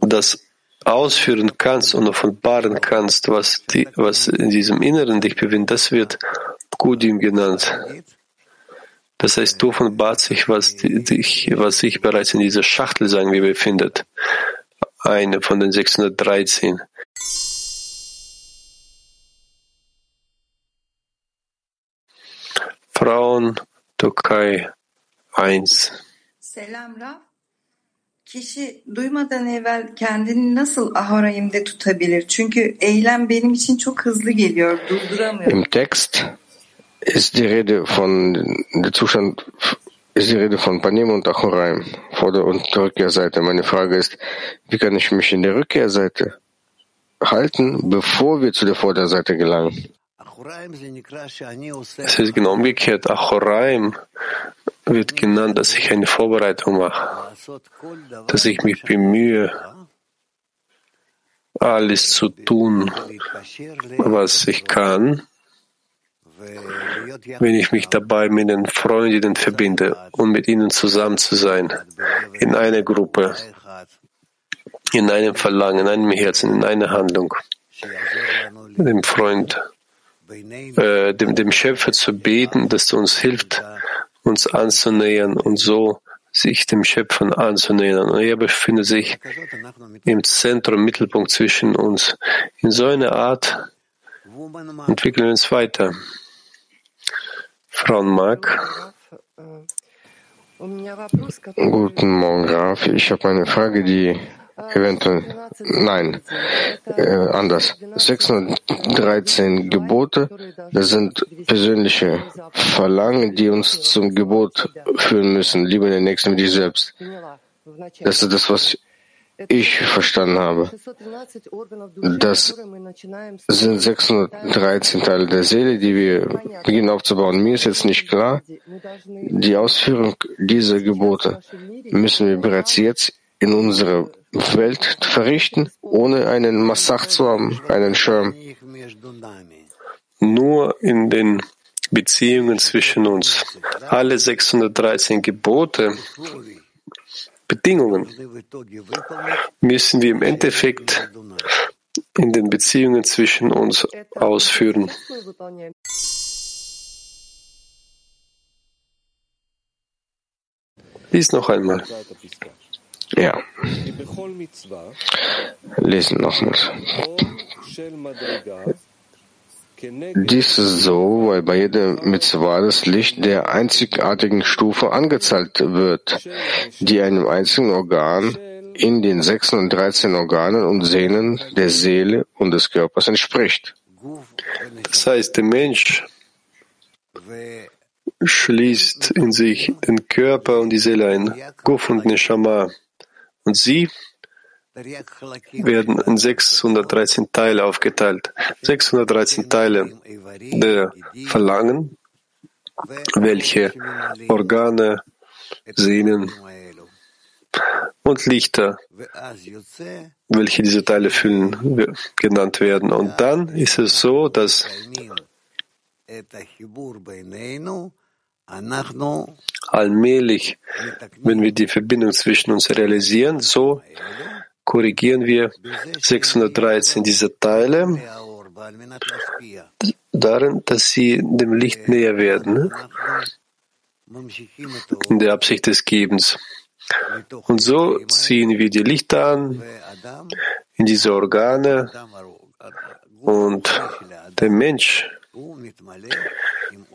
das 0.00 0.42
ausführen 0.84 1.58
kannst 1.58 1.94
und 1.94 2.08
offenbaren 2.08 2.80
kannst, 2.80 3.28
was, 3.28 3.62
die, 3.66 3.86
was 3.94 4.26
in 4.28 4.48
diesem 4.48 4.80
Inneren 4.80 5.20
dich 5.20 5.36
befindet, 5.36 5.70
das 5.70 5.92
wird 5.92 6.18
Kudim 6.78 7.18
genannt. 7.18 7.78
Das 9.18 9.36
heißt, 9.36 9.60
du 9.60 9.68
offenbart 9.68 10.20
sich, 10.20 10.48
was, 10.48 10.76
dich, 10.76 11.50
was 11.54 11.80
sich 11.80 12.00
bereits 12.00 12.32
in 12.32 12.40
dieser 12.40 12.62
Schachtel, 12.62 13.08
sagen 13.08 13.32
wir, 13.32 13.42
befindet. 13.42 14.06
Eine 15.00 15.42
von 15.42 15.60
den 15.60 15.72
613. 15.72 16.80
Frauen, 22.94 23.60
Türkei 23.98 24.66
1. 25.38 25.92
Selam 26.40 27.00
Rab. 27.00 27.20
Kişi 28.24 28.82
duymadan 28.94 29.46
evvel 29.46 29.96
kendini 29.96 30.54
nasıl 30.54 30.94
ahorayimde 30.94 31.64
tutabilir? 31.64 32.28
Çünkü 32.28 32.76
eylem 32.80 33.28
benim 33.28 33.52
için 33.52 33.76
çok 33.76 34.06
hızlı 34.06 34.30
geliyor, 34.30 34.78
durduramıyorum. 34.88 35.58
Im 35.58 35.64
Text 35.64 36.24
ist 37.06 37.36
die 37.36 37.50
Rede 37.50 37.80
von 37.96 38.34
der 38.74 38.92
Zustand 38.94 39.38
ist 40.16 40.30
die 40.30 40.40
Rede 40.40 40.56
von 40.66 40.80
Panim 40.80 41.10
und 41.10 41.28
Achoraim, 41.28 41.84
Vorder- 42.12 42.44
und 42.44 42.76
Rückkehrseite. 42.76 43.40
Meine 43.40 43.62
Frage 43.62 43.96
ist, 43.96 44.18
wie 44.70 44.78
kann 44.78 44.96
ich 44.96 45.12
mich 45.12 45.32
in 45.32 45.42
der 45.42 45.54
Rückkehrseite 45.54 46.38
halten, 47.20 47.90
bevor 47.90 48.42
wir 48.42 48.52
zu 48.52 48.66
der 48.66 48.74
Vorderseite 48.74 49.36
gelangen? 49.36 49.88
Es 51.96 52.18
ist 52.18 52.34
genau 52.34 52.52
umgekehrt. 52.52 53.10
Achoraim 53.10 53.96
wird 54.84 55.16
genannt, 55.16 55.58
dass 55.58 55.76
ich 55.76 55.90
eine 55.90 56.06
Vorbereitung 56.06 56.78
mache, 56.78 57.34
dass 58.28 58.44
ich 58.44 58.62
mich 58.62 58.82
bemühe, 58.82 59.52
alles 61.58 62.10
zu 62.10 62.28
tun, 62.28 62.90
was 63.98 64.46
ich 64.46 64.64
kann, 64.64 65.26
wenn 67.40 67.54
ich 67.54 67.72
mich 67.72 67.88
dabei 67.88 68.28
mit 68.28 68.48
den 68.48 68.66
Freundinnen 68.66 69.34
verbinde 69.34 69.96
und 70.12 70.30
mit 70.30 70.46
ihnen 70.46 70.70
zusammen 70.70 71.18
zu 71.18 71.34
sein, 71.34 71.72
in 72.34 72.54
einer 72.54 72.82
Gruppe, 72.82 73.34
in 74.92 75.10
einem 75.10 75.34
Verlangen, 75.34 75.80
in 75.80 75.88
einem 75.88 76.10
Herzen, 76.12 76.54
in 76.54 76.64
einer 76.64 76.90
Handlung, 76.90 77.34
dem 78.76 79.02
Freund, 79.02 79.60
äh, 80.28 81.14
dem, 81.14 81.34
dem 81.34 81.52
Schöpfer 81.52 81.92
zu 81.92 82.12
beten, 82.12 82.68
dass 82.68 82.92
er 82.92 82.98
uns 82.98 83.18
hilft, 83.18 83.62
uns 84.22 84.46
anzunähern 84.46 85.36
und 85.36 85.58
so 85.58 86.00
sich 86.30 86.66
dem 86.66 86.84
Schöpfer 86.84 87.38
anzunähern. 87.38 88.10
Und 88.10 88.20
er 88.20 88.36
befindet 88.36 88.86
sich 88.86 89.18
im 90.04 90.22
Zentrum, 90.24 90.84
Mittelpunkt 90.84 91.30
zwischen 91.30 91.74
uns. 91.74 92.16
In 92.58 92.70
so 92.70 92.86
einer 92.86 93.12
Art 93.12 93.72
entwickeln 94.86 95.24
wir 95.24 95.30
uns 95.30 95.50
weiter. 95.50 95.94
Frau 97.68 98.02
Mark. 98.02 98.60
Guten 100.58 102.10
Morgen, 102.10 102.46
Graf. 102.46 102.86
Ich 102.86 103.10
habe 103.10 103.28
eine 103.28 103.46
Frage, 103.46 103.84
die 103.84 104.18
eventuell, 104.74 105.24
nein, 105.60 106.20
äh, 106.84 107.06
anders. 107.06 107.76
613 107.96 109.70
Gebote, 109.70 110.28
das 110.72 110.90
sind 110.90 111.24
persönliche 111.46 112.22
Verlangen, 112.52 113.34
die 113.34 113.48
uns 113.48 113.82
zum 113.82 114.14
Gebot 114.14 114.68
führen 114.96 115.32
müssen. 115.32 115.64
Liebe 115.64 115.88
den 115.90 116.04
Nächsten 116.04 116.32
wie 116.32 116.42
dich 116.42 116.52
selbst. 116.52 116.94
Das 118.00 118.22
ist 118.22 118.32
das, 118.32 118.50
was 118.50 118.78
ich 119.46 119.78
verstanden 119.78 120.38
habe. 120.38 120.70
Das 122.18 122.56
sind 123.48 123.80
613 123.80 125.02
Teile 125.02 125.26
der 125.26 125.44
Seele, 125.44 125.78
die 125.78 125.94
wir 125.94 126.26
beginnen 126.64 126.90
aufzubauen. 126.90 127.40
Mir 127.42 127.54
ist 127.54 127.64
jetzt 127.64 127.84
nicht 127.84 128.08
klar, 128.08 128.42
die 129.06 129.56
Ausführung 129.56 130.16
dieser 130.38 130.80
Gebote 130.80 131.40
müssen 131.84 132.26
wir 132.26 132.36
bereits 132.38 132.76
jetzt 132.76 133.12
in 133.38 133.52
unserer 133.52 134.10
Welt 134.32 134.98
verrichten, 135.00 135.70
ohne 135.80 136.28
einen 136.28 136.62
Massach 136.62 137.06
zu 137.06 137.26
haben, 137.26 137.60
einen 137.68 137.94
Schirm. 137.94 138.34
Nur 140.20 140.82
in 140.82 141.10
den 141.10 141.42
Beziehungen 141.90 142.58
zwischen 142.58 143.06
uns. 143.06 143.44
Alle 143.88 144.18
613 144.18 145.22
Gebote, 145.22 145.96
Bedingungen 147.46 148.06
müssen 149.62 150.02
wir 150.02 150.10
im 150.10 150.22
Endeffekt 150.22 151.10
in 152.16 152.32
den 152.32 152.50
Beziehungen 152.50 153.04
zwischen 153.04 153.50
uns 153.50 153.86
ausführen. 154.14 154.90
Lies 161.10 161.32
noch 161.32 161.48
einmal. 161.48 161.82
Ja. 163.16 163.42
Lesen 165.76 166.18
nochmals. 166.18 166.70
Dies 169.80 170.58
ist 170.58 170.82
so, 170.82 171.28
weil 171.28 171.42
bei 171.42 171.56
jeder 171.56 172.02
Mitzvah 172.02 172.60
das 172.60 172.86
Licht 172.86 173.24
der 173.24 173.48
einzigartigen 173.48 174.42
Stufe 174.42 174.90
angezeigt 174.90 175.60
wird, 175.60 176.28
die 176.80 177.00
einem 177.00 177.28
einzigen 177.28 177.70
Organ 177.70 178.36
in 178.74 179.02
den 179.02 179.22
36 179.22 180.12
Organen 180.12 180.64
und 180.64 180.82
Sehnen 180.82 181.40
der 181.56 181.70
Seele 181.70 182.26
und 182.34 182.50
des 182.50 182.70
Körpers 182.70 183.08
entspricht. 183.08 183.74
Das 184.90 185.06
heißt, 185.06 185.36
der 185.36 185.44
Mensch 185.44 186.04
schließt 188.22 189.12
in 189.12 189.32
sich 189.32 189.72
den 189.86 190.08
Körper 190.08 190.60
und 190.60 190.70
die 190.70 190.78
Seele 190.78 191.08
ein, 191.08 191.34
Guf 191.62 191.90
und 191.90 192.04
Neshama. 192.04 192.68
Und 193.48 193.56
sie 193.56 193.88
werden 194.74 195.98
in 196.02 196.18
613 196.18 197.32
Teile 197.32 197.64
aufgeteilt. 197.64 198.34
613 198.60 199.48
Teile 199.48 199.98
der 200.36 200.92
Verlangen, 201.26 201.96
welche 203.14 203.72
Organe, 204.28 205.02
Sehnen 205.74 206.30
und 208.02 208.26
Lichter, 208.26 208.76
welche 210.28 210.62
diese 210.62 210.84
Teile 210.84 211.08
füllen, 211.08 211.96
genannt 212.16 212.60
werden. 212.60 212.92
Und 212.92 213.18
dann 213.18 213.48
ist 213.48 213.78
es 213.78 213.98
so, 213.98 214.28
dass 214.28 214.66
allmählich, 219.68 220.58
wenn 221.18 221.42
wir 221.42 221.52
die 221.52 221.68
Verbindung 221.68 222.12
zwischen 222.12 222.50
uns 222.52 222.70
realisieren, 222.70 223.40
so 223.40 223.82
korrigieren 224.64 225.24
wir 225.24 225.50
613 226.00 227.02
dieser 227.02 227.38
Teile 227.38 228.00
darin, 230.12 230.62
dass 230.64 230.90
sie 230.90 231.20
dem 231.22 231.52
Licht 231.54 231.88
näher 231.88 232.16
werden, 232.16 232.72
in 235.08 235.18
der 235.18 235.32
Absicht 235.34 235.66
des 235.66 235.84
Gebens. 235.84 236.38
Und 237.46 237.60
so 237.60 237.98
ziehen 238.06 238.58
wir 238.58 238.70
die 238.70 238.82
Lichter 238.82 239.26
an 239.26 239.62
in 240.74 240.86
diese 240.86 241.12
Organe 241.12 241.90
und 243.20 243.82
der 244.40 244.50
Mensch, 244.50 245.10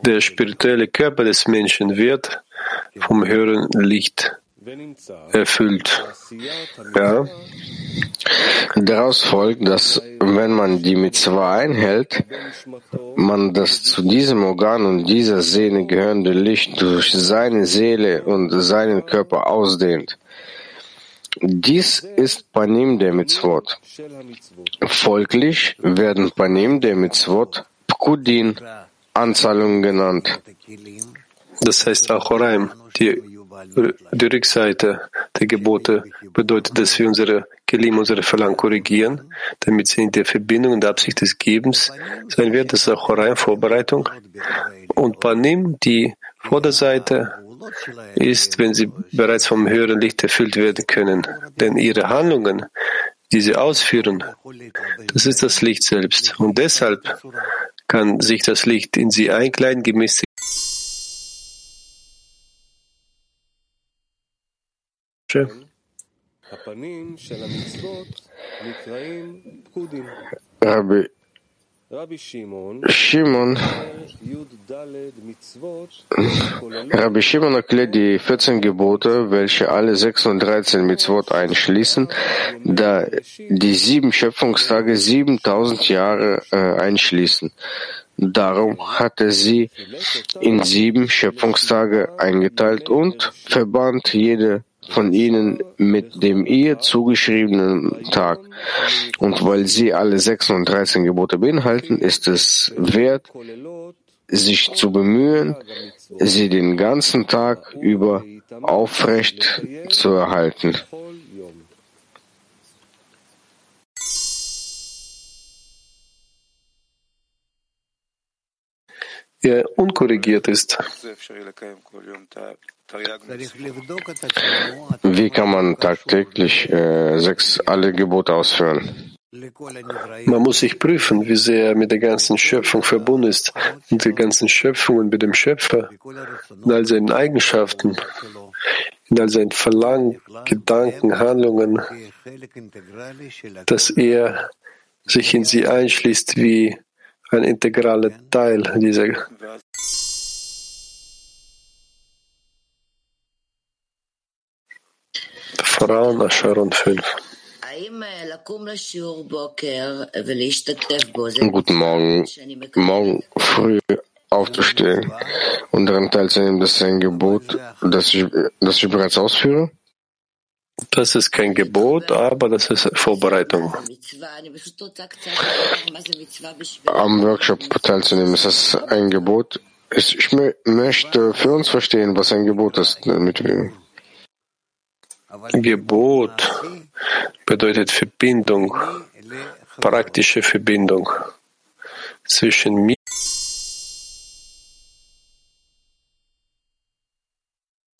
der 0.04 0.20
spirituelle 0.20 0.88
Körper 0.88 1.24
des 1.24 1.46
Menschen 1.46 1.96
wird 1.96 2.42
vom 2.98 3.26
höheren 3.26 3.68
Licht 3.72 4.36
erfüllt. 5.32 6.04
Ja. 6.94 7.26
Daraus 8.76 9.22
folgt, 9.22 9.68
dass 9.68 10.02
wenn 10.20 10.52
man 10.52 10.82
die 10.82 10.96
Mitzvah 10.96 11.58
einhält, 11.58 12.24
man 13.14 13.52
das 13.52 13.82
zu 13.82 14.02
diesem 14.02 14.42
Organ 14.42 14.86
und 14.86 15.04
dieser 15.04 15.42
Sehne 15.42 15.86
gehörende 15.86 16.32
Licht 16.32 16.80
durch 16.80 17.12
seine 17.12 17.66
Seele 17.66 18.24
und 18.24 18.50
seinen 18.50 19.04
Körper 19.06 19.46
ausdehnt. 19.46 20.18
Dies 21.40 22.00
ist 22.00 22.52
Panim 22.52 22.98
der 22.98 23.12
Mitzvot. 23.12 23.78
Folglich 24.86 25.76
werden 25.78 26.30
Panim 26.30 26.80
der 26.80 26.96
Mitzvot 26.96 27.64
Pkudin, 27.98 28.56
Anzahlungen 29.14 29.82
genannt. 29.82 30.40
Das 31.60 31.86
heißt 31.86 32.10
auch 32.10 32.30
Horaim, 32.30 32.70
die 32.96 33.22
die 34.12 34.26
Rückseite 34.26 35.08
der 35.38 35.46
Gebote 35.46 36.04
bedeutet, 36.32 36.76
dass 36.78 36.98
wir 36.98 37.06
unsere 37.06 37.46
Kelim, 37.66 37.98
unsere 37.98 38.22
Verlangen 38.22 38.56
korrigieren, 38.56 39.32
damit 39.60 39.86
sie 39.86 40.02
in 40.02 40.10
der 40.10 40.24
Verbindung 40.24 40.72
und 40.72 40.80
der 40.82 40.90
Absicht 40.90 41.20
des 41.20 41.38
Gebens 41.38 41.92
sein 42.28 42.52
wird. 42.52 42.72
Das 42.72 42.82
ist 42.82 42.88
auch 42.88 43.08
rein 43.10 43.36
Vorbereitung. 43.36 44.08
Und 44.94 45.20
Panim, 45.20 45.78
die 45.82 46.14
Vorderseite, 46.38 47.32
ist, 48.16 48.58
wenn 48.58 48.74
sie 48.74 48.90
bereits 49.12 49.46
vom 49.46 49.68
höheren 49.68 50.00
Licht 50.00 50.22
erfüllt 50.22 50.56
werden 50.56 50.86
können. 50.86 51.26
Denn 51.60 51.76
ihre 51.76 52.08
Handlungen, 52.08 52.66
die 53.32 53.40
sie 53.40 53.56
ausführen, 53.56 54.22
das 55.12 55.26
ist 55.26 55.42
das 55.42 55.62
Licht 55.62 55.82
selbst. 55.82 56.38
Und 56.38 56.58
deshalb 56.58 57.00
kann 57.88 58.20
sich 58.20 58.42
das 58.42 58.66
Licht 58.66 58.96
in 58.96 59.10
sie 59.10 59.30
einkleiden, 59.30 59.82
gemäß 59.82 60.22
Rabbi 71.90 72.16
Shimon, 72.16 72.82
Rabbi 76.90 77.22
Shimon 77.22 77.54
erklärt 77.54 77.94
die 77.94 78.18
14 78.18 78.62
Gebote, 78.62 79.30
welche 79.30 79.70
alle 79.70 79.94
36 79.94 80.80
Mitzvot 80.80 81.30
einschließen, 81.30 82.08
da 82.64 83.06
die 83.50 83.74
sieben 83.74 84.12
Schöpfungstage 84.12 84.96
7000 84.96 85.88
Jahre 85.90 86.42
äh, 86.50 86.56
einschließen. 86.56 87.52
Darum 88.16 88.78
hat 88.98 89.20
er 89.20 89.32
sie 89.32 89.70
in 90.40 90.62
sieben 90.62 91.10
Schöpfungstage 91.10 92.18
eingeteilt 92.18 92.88
und 92.88 93.30
verband 93.46 94.14
jede 94.14 94.64
von 94.88 95.12
ihnen 95.12 95.62
mit 95.76 96.22
dem 96.22 96.46
ihr 96.46 96.78
zugeschriebenen 96.78 98.04
Tag. 98.10 98.40
Und 99.18 99.44
weil 99.44 99.66
sie 99.66 99.92
alle 99.92 100.18
36 100.18 101.04
Gebote 101.04 101.38
beinhalten, 101.38 101.98
ist 101.98 102.28
es 102.28 102.72
wert, 102.76 103.30
sich 104.28 104.72
zu 104.72 104.90
bemühen, 104.90 105.56
sie 106.18 106.48
den 106.48 106.76
ganzen 106.76 107.26
Tag 107.26 107.74
über 107.80 108.24
aufrecht 108.62 109.62
zu 109.90 110.10
erhalten. 110.10 110.74
er 119.44 119.78
unkorrigiert 119.78 120.48
ist. 120.48 120.78
Wie 125.02 125.30
kann 125.30 125.50
man 125.50 125.76
tagtäglich 125.76 126.70
äh, 126.70 127.18
sechs 127.18 127.58
alle 127.60 127.92
Gebote 127.92 128.34
ausführen? 128.34 129.14
Man 130.26 130.42
muss 130.42 130.60
sich 130.60 130.78
prüfen, 130.78 131.26
wie 131.26 131.34
sehr 131.34 131.70
er 131.70 131.74
mit 131.74 131.90
der 131.90 131.98
ganzen 131.98 132.38
Schöpfung 132.38 132.84
verbunden 132.84 133.26
ist, 133.26 133.52
mit 133.90 134.04
der 134.04 134.12
ganzen 134.12 134.48
Schöpfung 134.48 134.98
und 134.98 135.10
mit 135.10 135.22
dem 135.22 135.34
Schöpfer, 135.34 135.90
in 136.64 136.70
all 136.70 136.86
seinen 136.86 137.10
Eigenschaften, 137.10 137.96
in 139.06 139.20
all 139.20 139.28
seinen 139.28 139.50
Verlangen, 139.50 140.20
Gedanken, 140.44 141.18
Handlungen, 141.18 141.80
dass 143.66 143.90
er 143.90 144.50
sich 145.04 145.34
in 145.34 145.44
sie 145.44 145.66
einschließt 145.66 146.36
wie 146.36 146.78
ein 147.30 147.42
integraler 147.42 148.12
Teil 148.30 148.62
dieser 148.76 149.08
Frauen 155.84 156.22
Ascharon 156.22 156.72
5. 156.72 157.02
Guten 161.52 161.74
Morgen. 161.74 162.26
Morgen 162.74 163.24
früh 163.36 163.78
aufzustehen 164.30 165.12
und 165.72 165.84
daran 165.84 166.10
teilzunehmen, 166.10 166.58
das 166.60 166.76
ist 166.76 166.82
ein 166.82 167.00
Gebot, 167.00 167.58
das 167.82 168.14
ich, 168.14 168.24
das 168.60 168.82
ich 168.82 168.88
bereits 168.88 169.18
ausführe? 169.18 169.70
Das 170.90 171.14
ist 171.14 171.30
kein 171.30 171.54
Gebot, 171.54 172.10
aber 172.10 172.48
das 172.48 172.70
ist 172.70 172.90
Vorbereitung. 172.94 173.74
Am 176.86 177.22
Workshop 177.22 177.82
teilzunehmen, 177.82 178.32
ist 178.32 178.46
das 178.46 178.74
ein 178.88 179.10
Gebot? 179.10 179.60
Ich 179.94 180.32
möchte 180.64 181.34
für 181.34 181.52
uns 181.52 181.68
verstehen, 181.68 182.16
was 182.16 182.32
ein 182.32 182.46
Gebot 182.46 182.78
ist, 182.78 183.00
damit 183.04 183.44
wir 183.44 183.70
Gebot 185.52 186.62
bedeutet 187.46 187.90
Verbindung, 187.90 188.74
praktische 189.80 190.42
Verbindung 190.42 191.08
zwischen 192.24 192.74
mir 192.86 192.96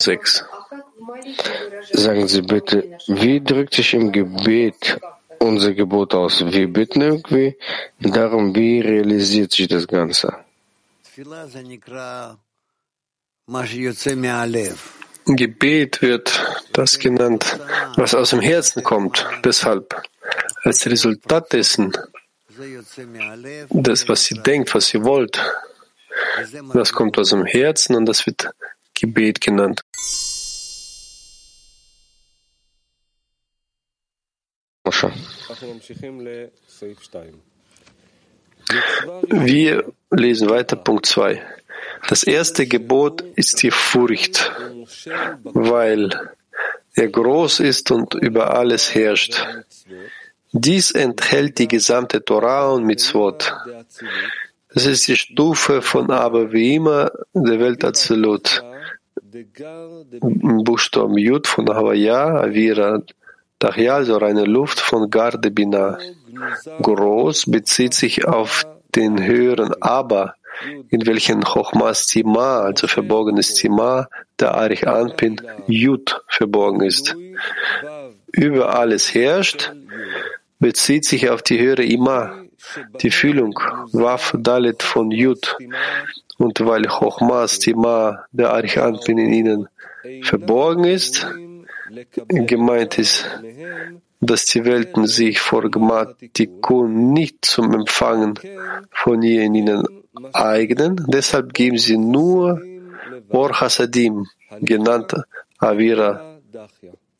sechs. 0.01 0.43
Sagen 1.91 2.27
Sie 2.27 2.41
bitte, 2.41 2.97
wie 3.07 3.41
drückt 3.41 3.73
sich 3.75 3.93
im 3.93 4.11
Gebet 4.11 4.99
unser 5.39 5.73
Gebot 5.73 6.13
aus? 6.13 6.45
Wir 6.45 6.67
bitten 6.67 7.01
irgendwie 7.01 7.57
darum, 7.99 8.55
wie 8.55 8.81
realisiert 8.81 9.51
sich 9.51 9.67
das 9.67 9.87
Ganze? 9.87 10.27
Gebet 15.25 16.01
wird 16.01 16.39
das 16.73 16.99
genannt, 16.99 17.59
was 17.95 18.13
aus 18.13 18.29
dem 18.29 18.41
Herzen 18.41 18.83
kommt. 18.83 19.25
Deshalb, 19.43 20.03
als 20.63 20.85
Resultat 20.85 21.51
dessen, 21.51 21.93
das, 23.69 24.07
was 24.07 24.25
sie 24.25 24.35
denkt, 24.35 24.73
was 24.75 24.87
sie 24.87 25.03
wollt, 25.03 25.41
das 26.73 26.93
kommt 26.93 27.17
aus 27.17 27.29
dem 27.29 27.45
Herzen 27.45 27.95
und 27.95 28.05
das 28.05 28.25
wird 28.25 28.49
Gebet 28.93 29.41
genannt. 29.41 29.81
Wir 39.27 39.91
lesen 40.11 40.49
weiter 40.49 40.75
Punkt 40.75 41.05
2. 41.07 41.41
Das 42.07 42.23
erste 42.23 42.67
Gebot 42.67 43.21
ist 43.35 43.63
die 43.63 43.71
Furcht, 43.71 44.51
weil 45.43 46.11
er 46.93 47.07
groß 47.07 47.59
ist 47.59 47.91
und 47.91 48.13
über 48.13 48.53
alles 48.55 48.93
herrscht. 48.93 49.45
Dies 50.51 50.91
enthält 50.91 51.59
die 51.59 51.67
gesamte 51.67 52.23
Torah 52.23 52.71
und 52.71 52.85
Mitzvot. 52.85 53.53
Das 54.73 54.85
ist 54.85 55.07
die 55.07 55.17
Stufe 55.17 55.81
von 55.81 56.11
aber 56.11 56.53
wie 56.53 56.75
immer 56.75 57.11
der 57.33 57.59
Welt 57.59 57.83
Azelut. 57.83 58.63
Buchstaben 60.21 61.17
Jud 61.17 61.47
von 61.47 61.67
Havaya, 61.67 62.39
Avira, 62.41 63.01
Dachya, 63.59 63.95
also 63.95 64.17
reine 64.17 64.45
Luft 64.45 64.79
von 64.79 65.09
Garde 65.09 65.51
Bina. 65.51 65.97
Groß 66.81 67.45
bezieht 67.47 67.93
sich 67.93 68.25
auf 68.25 68.65
den 68.95 69.23
höheren 69.23 69.73
Aber, 69.81 70.35
in 70.89 71.05
welchen 71.05 71.43
Chochmas 71.43 72.07
Tima, 72.07 72.59
also 72.59 72.87
verborgenes 72.87 73.53
Tima, 73.55 74.07
der 74.39 74.55
Arich 74.55 74.87
Anpin, 74.87 75.41
Jud 75.67 76.21
verborgen 76.27 76.81
ist. 76.81 77.15
Über 78.31 78.77
alles 78.77 79.13
herrscht, 79.13 79.73
bezieht 80.59 81.05
sich 81.05 81.29
auf 81.29 81.41
die 81.41 81.59
höhere 81.59 81.83
Ima, 81.83 82.45
die 83.01 83.11
Fühlung, 83.11 83.59
Waf 83.91 84.33
Dalet 84.37 84.81
von 84.83 85.11
Jud. 85.11 85.57
Und 86.37 86.65
weil 86.65 86.83
Chochmas 86.83 87.59
Tima, 87.59 88.25
der 88.31 88.53
Arich 88.53 88.79
Anpin 88.79 89.17
in 89.17 89.33
ihnen 89.33 89.67
verborgen 90.21 90.83
ist, 90.83 91.27
gemeint 92.27 92.97
ist, 92.97 93.27
dass 94.25 94.45
die 94.45 94.65
Welten 94.65 95.07
sich 95.07 95.39
vor 95.39 95.69
Gmatikun 95.69 97.13
nicht 97.13 97.45
zum 97.45 97.73
Empfangen 97.73 98.39
von 98.91 99.21
ihr 99.21 99.43
in 99.43 99.55
ihnen 99.55 99.83
eignen. 100.33 101.05
Deshalb 101.07 101.53
geben 101.53 101.77
sie 101.77 101.97
nur 101.97 102.61
Or 103.29 103.59
Hasadim, 103.59 104.27
genannt 104.61 105.13
Avira 105.59 106.39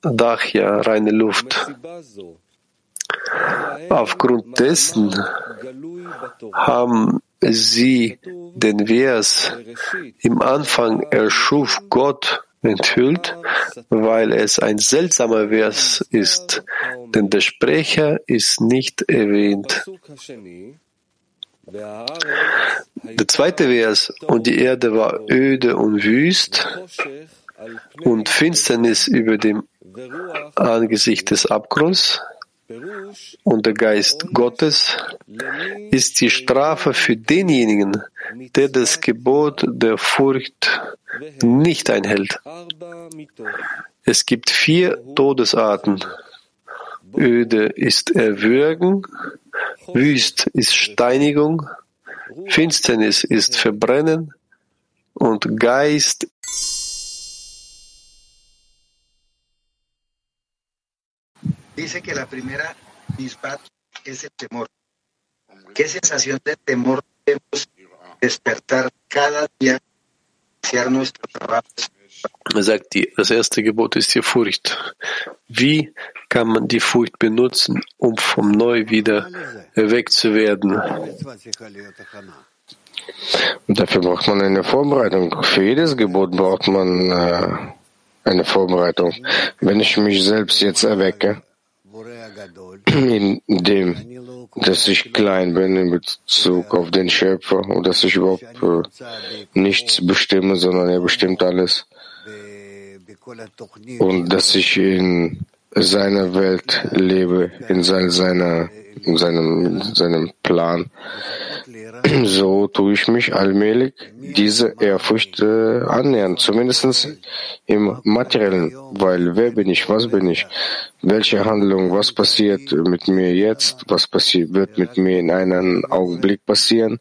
Dachya, 0.01 0.81
reine 0.81 1.11
Luft. 1.11 1.73
Aufgrund 3.89 4.59
dessen 4.59 5.13
haben 6.53 7.21
sie 7.41 8.19
den 8.23 8.87
Vers 8.87 9.53
im 10.21 10.41
Anfang 10.41 11.01
erschuf 11.11 11.81
Gott 11.89 12.44
enthüllt, 12.65 13.35
weil 13.89 14.31
es 14.33 14.59
ein 14.59 14.77
seltsamer 14.77 15.49
Vers 15.49 16.05
ist, 16.11 16.63
denn 17.13 17.29
der 17.29 17.41
Sprecher 17.41 18.19
ist 18.27 18.61
nicht 18.61 19.03
erwähnt. 19.09 19.85
Der 21.67 22.05
zweite 23.27 23.65
Vers, 23.65 24.13
und 24.27 24.45
die 24.45 24.59
Erde 24.59 24.95
war 24.95 25.19
öde 25.29 25.77
und 25.77 26.03
wüst 26.03 26.67
und 28.03 28.29
Finsternis 28.29 29.07
über 29.07 29.37
dem 29.37 29.63
Angesicht 30.55 31.31
des 31.31 31.45
Abgrunds, 31.45 32.21
und 33.43 33.65
der 33.65 33.73
Geist 33.73 34.25
Gottes 34.33 34.97
ist 35.91 36.19
die 36.21 36.29
Strafe 36.29 36.93
für 36.93 37.15
denjenigen, 37.15 38.01
der 38.55 38.69
das 38.69 39.01
Gebot 39.01 39.63
der 39.67 39.97
Furcht 39.97 40.81
nicht 41.43 41.89
einhält. 41.89 42.39
Es 44.03 44.25
gibt 44.25 44.49
vier 44.49 44.99
Todesarten. 45.15 46.03
Öde 47.17 47.67
ist 47.67 48.11
Erwürgen, 48.15 49.03
Wüst 49.93 50.47
ist 50.47 50.75
Steinigung, 50.75 51.69
Finsternis 52.47 53.23
ist 53.23 53.55
Verbrennen 53.57 54.33
und 55.13 55.59
Geist 55.59 56.27
dice 61.75 62.01
que 62.01 62.15
la 62.15 62.25
primera 62.25 62.75
disbat 63.17 63.59
es 64.03 64.23
el 64.23 64.31
temor. 64.31 64.67
¿Qué 65.73 65.87
sensación 65.87 66.39
de 66.43 66.55
temor 66.55 67.03
debemos 67.25 67.69
despertar 68.21 68.91
cada 69.07 69.47
día, 69.59 69.79
iniciar 70.61 70.91
nuestro 70.91 71.23
trabajo? 71.27 71.67
Er 72.55 72.63
sagt, 72.63 72.93
die, 72.93 73.11
das 73.17 73.29
erste 73.29 73.61
Gebot 73.61 73.95
ist 73.95 74.15
die 74.15 74.21
Furcht. 74.21 74.93
Wie 75.47 75.93
kann 76.29 76.47
man 76.47 76.67
die 76.67 76.79
Furcht 76.79 77.19
benutzen, 77.19 77.83
um 77.97 78.17
vom 78.17 78.51
Neu 78.51 78.89
wieder 78.89 79.29
erweckt 79.73 80.13
zu 80.13 80.33
werden? 80.33 80.79
Und 83.67 83.79
dafür 83.79 84.01
braucht 84.01 84.27
man 84.27 84.41
eine 84.41 84.63
Vorbereitung. 84.63 85.43
Für 85.43 85.63
jedes 85.63 85.95
Gebot 85.97 86.31
braucht 86.31 86.67
man 86.67 87.11
äh, 87.11 87.73
eine 88.23 88.45
Vorbereitung. 88.45 89.13
Wenn 89.59 89.79
ich 89.79 89.97
mich 89.97 90.23
selbst 90.23 90.61
jetzt 90.61 90.83
erwecke, 90.83 91.41
indem 93.47 93.95
dass 94.55 94.87
ich 94.87 95.13
klein 95.13 95.53
bin 95.53 95.75
in 95.75 95.91
Bezug 95.91 96.73
auf 96.73 96.91
den 96.91 97.09
Schöpfer 97.09 97.59
und 97.59 97.85
dass 97.85 98.03
ich 98.03 98.15
überhaupt 98.15 98.43
äh, 98.43 99.45
nichts 99.53 100.05
bestimme, 100.05 100.55
sondern 100.55 100.89
er 100.89 101.01
bestimmt 101.01 101.43
alles. 101.43 101.85
Und 103.99 104.29
dass 104.29 104.55
ich 104.55 104.77
in 104.77 105.45
seiner 105.73 106.33
Welt 106.33 106.87
lebe, 106.91 107.51
in 107.67 107.83
seiner 107.83 108.69
seinem, 109.15 109.81
seinem 109.81 110.31
Plan. 110.43 110.89
So 112.23 112.67
tue 112.67 112.93
ich 112.93 113.07
mich 113.07 113.33
allmählich 113.33 113.93
diese 114.15 114.75
Ehrfurcht 114.79 115.39
äh, 115.39 115.81
annähern, 115.81 116.37
zumindest 116.37 117.07
im 117.65 117.99
Materiellen, 118.03 118.75
weil 118.91 119.35
wer 119.35 119.51
bin 119.51 119.69
ich, 119.69 119.89
was 119.89 120.07
bin 120.07 120.27
ich, 120.27 120.45
welche 121.01 121.45
Handlung, 121.45 121.91
was 121.91 122.11
passiert 122.11 122.71
mit 122.71 123.07
mir 123.07 123.33
jetzt, 123.33 123.83
was 123.87 124.07
passiert, 124.07 124.53
wird 124.53 124.77
mit 124.77 124.97
mir 124.97 125.19
in 125.19 125.31
einem 125.31 125.85
Augenblick 125.89 126.45
passieren, 126.45 126.99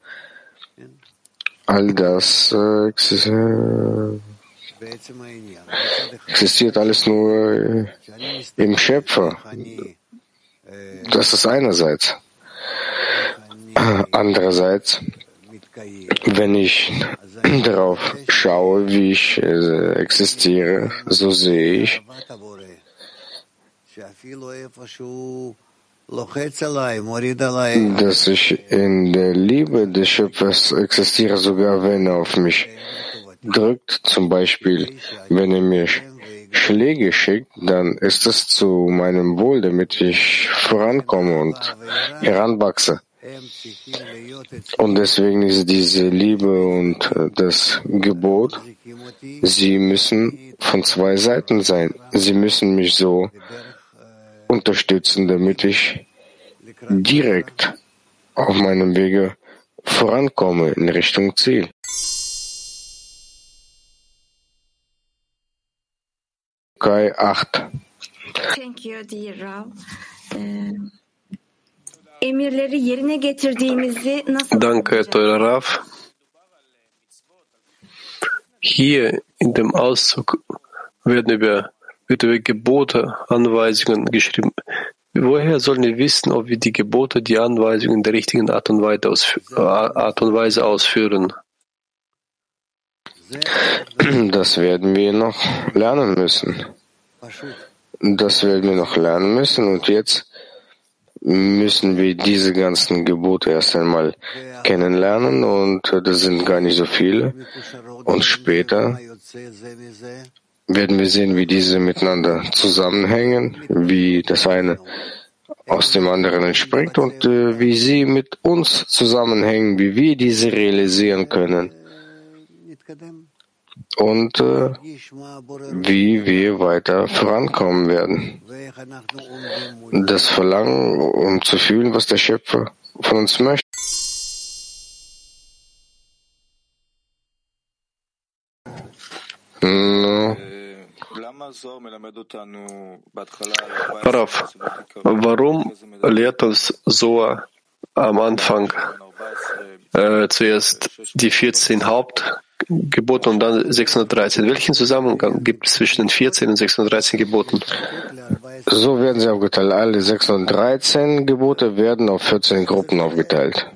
all 1.67 1.93
das 1.95 2.53
äh, 2.53 2.93
existiert 6.29 6.77
alles 6.77 7.07
nur 7.07 7.53
äh, 7.53 7.87
im 8.57 8.77
Schöpfer. 8.77 9.39
Das 11.11 11.33
ist 11.33 11.47
einerseits. 11.47 12.15
Andererseits, 14.13 15.01
wenn 16.27 16.55
ich 16.55 16.93
darauf 17.65 18.17
schaue, 18.29 18.89
wie 18.89 19.13
ich 19.13 19.43
äh, 19.43 19.93
existiere, 19.95 20.91
so 21.07 21.31
sehe 21.31 21.83
ich, 21.83 22.03
dass 27.99 28.27
ich 28.27 28.73
in 28.73 29.13
der 29.13 29.33
Liebe 29.35 29.89
des 29.89 30.09
Schöpfers 30.09 30.73
existiere, 30.73 31.37
sogar 31.37 31.83
wenn 31.83 32.07
er 32.07 32.17
auf 32.17 32.37
mich 32.37 32.69
drückt, 33.43 34.01
zum 34.05 34.29
Beispiel, 34.29 34.99
wenn 35.29 35.53
er 35.53 35.61
mir 35.61 35.87
Schläge 36.55 37.13
schickt, 37.13 37.53
dann 37.57 37.99
ist 37.99 38.27
es 38.27 38.49
zu 38.49 38.89
meinem 38.91 39.39
Wohl, 39.39 39.61
damit 39.61 40.01
ich 40.01 40.49
vorankomme 40.49 41.41
und 41.41 41.77
heranwachse. 42.21 43.01
Und 44.79 44.95
deswegen 44.97 45.43
ist 45.43 45.67
diese 45.69 46.09
Liebe 46.09 46.67
und 46.67 47.11
äh, 47.13 47.31
das 47.35 47.81
Gebot, 47.85 48.61
sie 49.43 49.79
müssen 49.79 50.55
von 50.59 50.85
zwei 50.85 51.17
Seiten 51.17 51.63
sein. 51.63 51.95
Sie 52.13 52.35
müssen 52.35 52.75
mich 52.75 52.95
so 52.95 53.31
unterstützen, 54.47 55.27
damit 55.27 55.65
ich 55.65 56.07
direkt 56.89 57.73
auf 58.35 58.55
meinem 58.55 58.95
Wege 58.95 59.37
vorankomme 59.83 60.73
in 60.73 60.89
Richtung 60.91 61.35
Ziel. 61.37 61.69
Kai 66.85 67.13
8. 67.17 67.71
Thank 68.57 68.85
you, 68.85 69.03
dear 69.11 69.35
Rav. 69.41 69.67
Emirleri 72.23 72.81
yerine 72.81 73.17
getirdiğimizi 73.17 74.25
nasıl 74.29 74.61
Danke, 74.61 75.03
teurer 75.03 75.41
Rav. 75.41 75.63
Hier 78.61 79.21
in 79.41 79.55
dem 79.55 79.75
Auszug 79.75 80.35
werden 81.07 81.35
über, 81.35 81.71
wird 82.11 82.25
über 82.25 82.37
Gebote, 82.37 83.07
Anweisungen 83.29 84.05
geschrieben. 84.05 84.53
Woher 85.15 85.61
sollen 85.61 85.83
wir 85.83 85.97
wissen, 85.97 86.33
ob 86.33 86.49
wir 86.49 86.59
die 86.59 86.73
Gebote, 86.73 87.23
die 87.23 87.39
Anweisungen 87.39 87.97
in 87.97 88.03
der 88.03 88.13
richtigen 88.13 88.51
Art 88.51 88.69
und 88.71 88.83
Weise, 88.83 89.09
ausfü 89.09 89.41
Art 89.57 90.21
und 90.23 90.35
Weise 90.35 90.65
ausführen? 90.65 91.33
Das 94.31 94.59
werden 94.59 94.95
wir 94.95 95.13
noch 95.13 95.39
lernen 95.75 96.15
müssen. 96.15 96.65
Das 98.01 98.45
werden 98.45 98.69
wir 98.71 98.77
noch 98.77 98.97
lernen 98.97 99.35
müssen. 99.35 99.67
Und 99.67 99.89
jetzt 99.89 100.27
müssen 101.21 101.97
wir 101.97 102.15
diese 102.15 102.53
ganzen 102.53 103.05
Gebote 103.05 103.51
erst 103.51 103.77
einmal 103.77 104.15
kennenlernen. 104.63 105.43
Und 105.45 105.81
das 106.05 106.21
sind 106.21 106.45
gar 106.45 106.61
nicht 106.61 106.77
so 106.77 106.85
viele. 106.85 107.35
Und 108.05 108.25
später 108.25 108.99
werden 110.67 110.99
wir 110.99 111.07
sehen, 111.07 111.37
wie 111.37 111.47
diese 111.47 111.79
miteinander 111.79 112.43
zusammenhängen, 112.53 113.57
wie 113.69 114.23
das 114.23 114.47
eine 114.47 114.79
aus 115.67 115.93
dem 115.93 116.09
anderen 116.09 116.45
entspringt 116.45 116.99
und 116.99 117.25
äh, 117.25 117.59
wie 117.59 117.75
sie 117.75 118.05
mit 118.05 118.39
uns 118.43 118.87
zusammenhängen, 118.87 119.79
wie 119.79 119.95
wir 119.95 120.17
diese 120.17 120.53
realisieren 120.53 121.29
können 121.29 121.73
und 123.97 124.41
äh, 124.41 124.71
wie 125.73 126.25
wir 126.25 126.59
weiter 126.59 127.09
vorankommen 127.09 127.89
werden. 127.89 128.43
Das 130.07 130.29
Verlangen, 130.29 131.01
um 131.01 131.43
zu 131.43 131.59
fühlen, 131.59 131.95
was 131.95 132.07
der 132.07 132.17
Schöpfer 132.17 132.73
von 133.01 133.19
uns 133.19 133.39
möchte. 133.41 133.65
No. 139.61 140.37
Rav, 144.03 144.55
warum 145.03 145.73
lehrt 146.03 146.43
uns 146.43 146.81
Soa 146.85 147.45
am 147.95 148.19
Anfang 148.19 148.73
äh, 149.95 150.29
zuerst 150.29 150.91
die 151.15 151.31
14 151.31 151.87
Hauptgebote 152.71 153.31
und 153.31 153.41
dann 153.41 153.73
613? 153.73 154.47
Welchen 154.47 154.75
Zusammenhang 154.75 155.43
gibt 155.43 155.67
es 155.67 155.75
zwischen 155.75 156.03
den 156.03 156.09
14 156.09 156.49
und 156.49 156.57
613 156.57 157.19
Geboten? 157.19 157.61
So 158.67 159.01
werden 159.01 159.21
sie 159.21 159.29
aufgeteilt. 159.29 159.73
Alle 159.73 160.01
613 160.01 161.27
Gebote 161.27 161.77
werden 161.77 162.09
auf 162.09 162.23
14 162.23 162.65
Gruppen 162.65 163.01
aufgeteilt. 163.01 163.67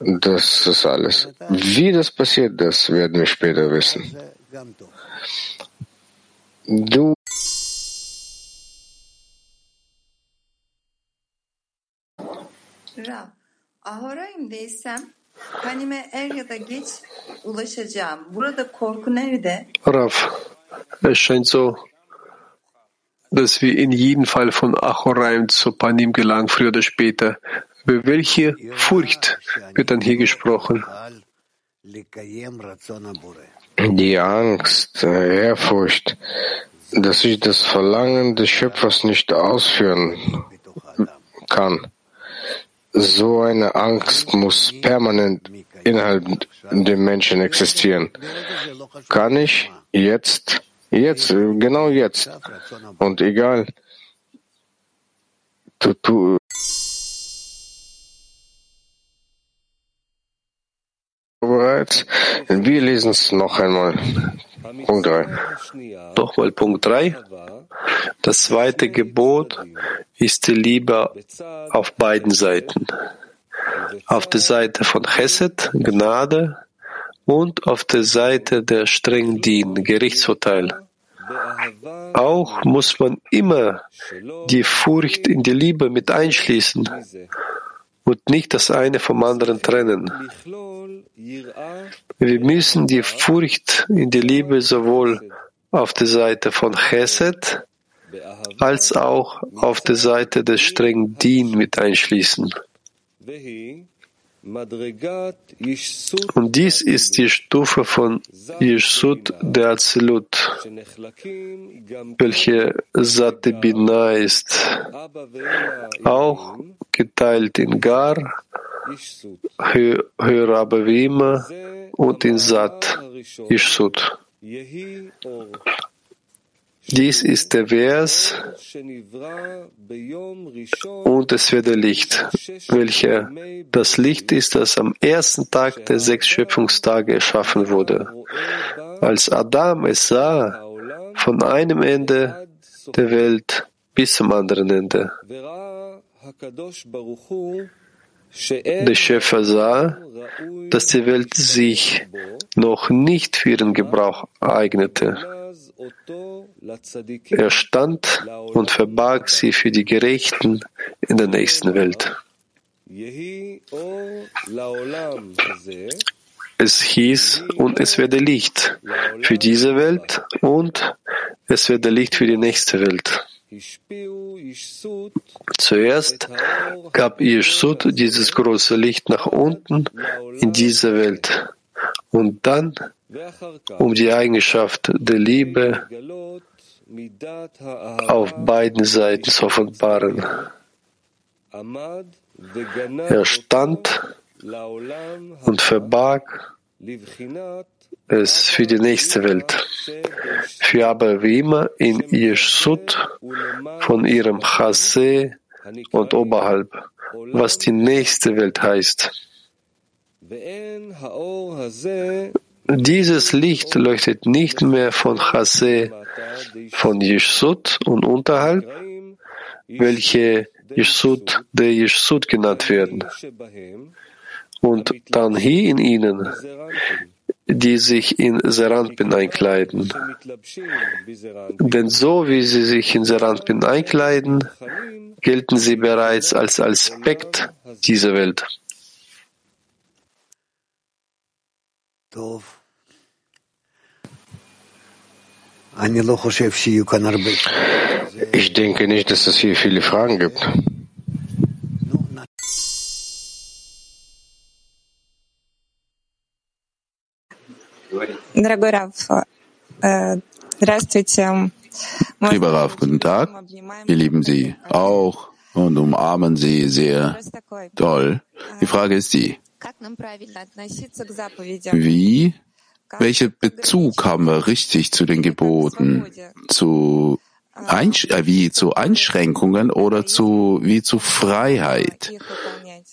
Das 0.00 0.66
ist 0.66 0.84
alles. 0.84 1.28
Wie 1.48 1.92
das 1.92 2.10
passiert, 2.10 2.60
das 2.60 2.90
werden 2.90 3.18
wir 3.18 3.26
später 3.26 3.70
wissen. 3.70 4.16
Du 6.66 7.14
Rav, 12.96 13.28
Rav, 19.84 20.30
es 21.02 21.18
scheint 21.18 21.46
so, 21.46 21.76
dass 23.30 23.60
wir 23.62 23.76
in 23.76 23.92
jedem 23.92 24.26
Fall 24.26 24.52
von 24.52 24.76
Achoraim 24.76 25.48
zu 25.48 25.72
Panim 25.72 26.12
gelangen, 26.12 26.48
früher 26.48 26.68
oder 26.68 26.82
später. 26.82 27.38
Über 27.86 28.06
welche 28.06 28.54
Furcht 28.74 29.38
wird 29.74 29.90
dann 29.90 30.00
hier 30.00 30.16
gesprochen? 30.16 30.84
die 33.78 34.18
Angst, 34.18 35.02
äh, 35.02 35.46
Ehrfurcht, 35.48 36.16
dass 36.92 37.24
ich 37.24 37.40
das 37.40 37.60
Verlangen 37.60 38.36
des 38.36 38.48
Schöpfers 38.48 39.04
nicht 39.04 39.32
ausführen 39.32 40.44
kann. 41.50 41.90
So 42.96 43.40
eine 43.42 43.74
Angst 43.74 44.32
muss 44.34 44.72
permanent 44.80 45.50
innerhalb 45.82 46.46
der 46.70 46.96
Menschen 46.96 47.40
existieren. 47.40 48.10
Kann 49.08 49.36
ich 49.36 49.70
jetzt, 49.92 50.62
jetzt, 50.90 51.30
äh, 51.30 51.54
genau 51.58 51.88
jetzt, 51.88 52.30
und 52.98 53.20
egal, 53.20 53.66
du, 55.80 55.94
du, 56.02 56.38
bereits. 61.84 62.06
Wir 62.48 62.80
lesen 62.80 63.10
es 63.10 63.32
noch 63.32 63.58
einmal. 63.58 63.94
Punkt 64.86 65.06
3. 65.06 65.26
Nochmal 66.16 66.52
Punkt 66.52 66.86
3. 66.86 67.16
Das 68.22 68.38
zweite 68.38 68.90
Gebot 68.90 69.58
ist 70.16 70.46
die 70.46 70.54
Liebe 70.54 71.12
auf 71.70 71.92
beiden 71.94 72.32
Seiten. 72.32 72.86
Auf 74.06 74.26
der 74.26 74.40
Seite 74.40 74.84
von 74.84 75.02
Chesed, 75.02 75.70
Gnade, 75.72 76.58
und 77.26 77.66
auf 77.66 77.84
der 77.84 78.04
Seite 78.04 78.62
der 78.62 78.86
streng 78.86 79.40
Dien, 79.40 79.82
Gerichtsurteil. 79.82 80.68
Auch 82.12 82.64
muss 82.64 82.98
man 83.00 83.16
immer 83.30 83.80
die 84.50 84.62
Furcht 84.62 85.26
in 85.26 85.42
die 85.42 85.54
Liebe 85.54 85.88
mit 85.88 86.10
einschließen 86.10 86.86
und 88.04 88.28
nicht 88.28 88.54
das 88.54 88.70
eine 88.70 88.98
vom 89.00 89.24
anderen 89.24 89.60
trennen. 89.62 90.10
Wir 92.18 92.40
müssen 92.40 92.86
die 92.86 93.02
Furcht 93.02 93.86
in 93.88 94.10
die 94.10 94.20
Liebe 94.20 94.60
sowohl 94.60 95.30
auf 95.70 95.92
der 95.92 96.06
Seite 96.06 96.52
von 96.52 96.74
Chesed 96.74 97.64
als 98.60 98.92
auch 98.92 99.42
auf 99.56 99.80
der 99.80 99.96
Seite 99.96 100.44
des 100.44 100.60
strengen 100.60 101.18
Dien 101.18 101.50
mit 101.52 101.78
einschließen. 101.78 102.50
Und 106.34 106.56
dies 106.56 106.82
ist 106.82 107.16
die 107.16 107.30
Stufe 107.30 107.84
von 107.84 108.20
Yeshut 108.60 109.32
der 109.40 109.70
Azilut, 109.70 110.60
welche 112.18 112.74
Sate 112.92 113.52
Bina 113.54 114.12
ist, 114.12 114.60
auch 116.04 116.58
geteilt 116.92 117.58
in 117.58 117.80
Gar, 117.80 118.34
Hörabavima 120.18 121.46
und 121.92 122.24
in 122.24 122.38
Sat, 122.38 122.98
Yeshut. 123.48 124.18
Dies 126.86 127.22
ist 127.22 127.54
der 127.54 127.66
Vers 127.66 128.34
und 131.04 131.32
es 131.32 131.52
wird 131.52 131.66
der 131.66 131.76
Licht, 131.76 132.26
welcher 132.68 133.30
das 133.72 133.96
Licht 133.96 134.32
ist, 134.32 134.54
das 134.54 134.76
am 134.78 134.94
ersten 135.00 135.50
Tag 135.50 135.86
der 135.86 135.98
sechs 135.98 136.26
Schöpfungstage 136.26 137.14
erschaffen 137.14 137.68
wurde. 137.70 138.08
Als 139.00 139.30
Adam 139.30 139.86
es 139.86 140.08
sah, 140.08 140.62
von 141.16 141.42
einem 141.42 141.82
Ende 141.82 142.48
der 142.94 143.10
Welt 143.10 143.66
bis 143.94 144.14
zum 144.14 144.32
anderen 144.32 144.68
Ende. 144.70 145.10
Der 148.56 148.94
Schöpfer 148.94 149.44
sah, 149.44 149.98
dass 150.70 150.86
die 150.86 151.06
Welt 151.06 151.34
sich 151.34 152.06
noch 152.56 152.90
nicht 152.90 153.36
für 153.36 153.50
ihren 153.50 153.74
Gebrauch 153.74 154.28
eignete. 154.40 155.33
Er 157.30 157.50
stand 157.50 158.26
und 158.54 158.70
verbarg 158.70 159.28
sie 159.28 159.52
für 159.52 159.70
die 159.70 159.84
Gerechten 159.84 160.60
in 161.00 161.16
der 161.16 161.28
nächsten 161.28 161.74
Welt. 161.74 162.16
Es 166.56 166.80
hieß, 166.82 167.44
und 167.56 167.80
es 167.80 167.98
werde 167.98 168.18
Licht 168.18 168.78
für 169.22 169.38
diese 169.38 169.74
Welt 169.74 170.22
und 170.40 170.94
es 171.48 171.68
werde 171.68 171.90
Licht 171.90 172.14
für 172.14 172.26
die 172.26 172.36
nächste 172.36 172.80
Welt. 172.80 173.26
Zuerst 175.58 176.28
gab 176.92 177.20
Yeshut 177.20 177.86
dieses 177.98 178.32
große 178.32 178.76
Licht 178.76 179.08
nach 179.08 179.26
unten 179.26 179.84
in 180.40 180.52
diese 180.52 180.94
Welt 180.94 181.48
und 182.10 182.46
dann 182.46 182.74
um 183.78 183.94
die 183.94 184.12
Eigenschaft 184.12 184.90
der 184.94 185.18
Liebe 185.18 185.88
auf 188.08 188.34
beiden 188.44 188.84
Seiten 188.84 189.30
zu 189.30 189.46
offenbaren. 189.46 190.24
Er 193.08 193.24
stand 193.24 194.16
und 195.44 195.60
verbarg 195.60 196.56
es 198.08 198.50
für 198.50 198.66
die 198.66 198.78
nächste 198.78 199.22
Welt, 199.22 199.66
für 200.60 200.86
aber 200.86 201.22
wie 201.22 201.38
immer 201.38 201.70
in 201.78 202.02
Yeshut 202.10 203.08
von 203.80 204.04
ihrem 204.04 204.40
Chase 204.40 205.36
und 205.92 206.12
oberhalb, 206.12 206.70
was 207.32 207.56
die 207.58 207.72
nächste 207.72 208.36
Welt 208.36 208.60
heißt. 208.60 209.10
Dieses 212.66 213.32
Licht 213.32 213.74
leuchtet 213.74 214.26
nicht 214.26 214.62
mehr 214.62 214.90
von 214.90 215.18
Chase, 215.18 215.90
von 216.72 217.00
Yeshut 217.00 217.78
und 217.84 218.04
unterhalb, 218.06 218.66
welche 219.68 220.48
Yeshut 220.74 221.44
der 221.52 221.72
Yeshut 221.72 222.26
genannt 222.28 222.70
werden, 222.70 223.04
und 224.60 224.92
dann 225.10 225.36
hier 225.36 225.68
in 225.70 225.78
ihnen, 225.78 226.26
die 227.46 227.76
sich 227.76 228.18
in 228.18 228.40
Seranpin 228.42 229.12
einkleiden. 229.12 229.92
Denn 231.58 231.90
so 231.90 232.26
wie 232.28 232.42
sie 232.42 232.64
sich 232.64 232.94
in 232.94 233.04
Seranpin 233.04 233.62
einkleiden, 233.62 234.48
gelten 235.20 235.58
sie 235.58 235.76
bereits 235.76 236.32
als 236.32 236.60
Aspekt 236.60 237.50
dieser 237.84 238.14
Welt. 238.14 238.46
Ich 248.32 248.52
denke 248.52 248.86
nicht, 248.86 249.10
dass 249.10 249.26
es 249.26 249.36
hier 249.36 249.56
viele 249.56 249.80
Fragen 249.82 250.18
gibt. 250.18 250.38
Lieber 262.20 262.52
Rav, 262.52 262.76
guten 262.76 263.00
Tag. 263.00 263.30
Wir 263.86 263.96
lieben 263.96 264.22
Sie 264.22 264.54
auch 264.68 265.30
und 265.54 265.76
umarmen 265.76 266.36
Sie 266.36 266.68
sehr 266.68 267.18
toll. 267.74 268.20
Die 268.60 268.66
Frage 268.66 268.94
ist 268.96 269.12
die, 269.12 269.38
wie, 271.72 272.34
welchen 272.98 273.34
Bezug 273.38 274.04
haben 274.04 274.26
wir 274.26 274.46
richtig 274.46 274.92
zu 274.92 275.04
den 275.04 275.22
Geboten? 275.22 276.06
Zu 276.48 277.18
Einsch 277.54 278.06
äh, 278.06 278.26
wie 278.26 278.50
zu 278.50 278.74
Einschränkungen 278.74 279.70
oder 279.70 280.06
zu, 280.06 280.60
wie 280.62 280.82
zu 280.82 280.98
Freiheit? 280.98 282.12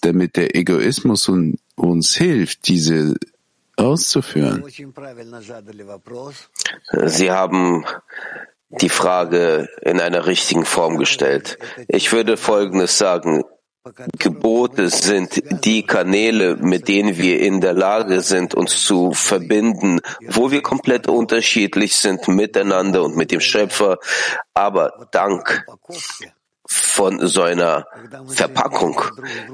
Damit 0.01 0.35
der 0.35 0.55
Egoismus 0.55 1.27
un 1.29 1.57
uns 1.75 2.15
hilft, 2.15 2.67
diese 2.67 3.15
auszuführen. 3.75 4.63
Sie 7.05 7.31
haben 7.31 7.85
die 8.69 8.89
Frage 8.89 9.67
in 9.81 9.99
einer 9.99 10.25
richtigen 10.27 10.65
Form 10.65 10.97
gestellt. 10.97 11.57
Ich 11.87 12.11
würde 12.11 12.37
Folgendes 12.37 12.97
sagen. 12.97 13.43
Gebote 14.19 14.89
sind 14.89 15.41
die 15.65 15.83
Kanäle, 15.83 16.55
mit 16.55 16.87
denen 16.87 17.17
wir 17.17 17.39
in 17.39 17.61
der 17.61 17.73
Lage 17.73 18.21
sind, 18.21 18.53
uns 18.53 18.83
zu 18.83 19.11
verbinden, 19.13 20.01
wo 20.27 20.51
wir 20.51 20.61
komplett 20.61 21.07
unterschiedlich 21.07 21.95
sind 21.95 22.27
miteinander 22.27 23.03
und 23.03 23.17
mit 23.17 23.31
dem 23.31 23.39
Schöpfer, 23.39 23.97
aber 24.53 25.07
dank 25.11 25.65
von 26.67 27.27
so 27.27 27.41
einer 27.41 27.87
Verpackung, 28.27 29.01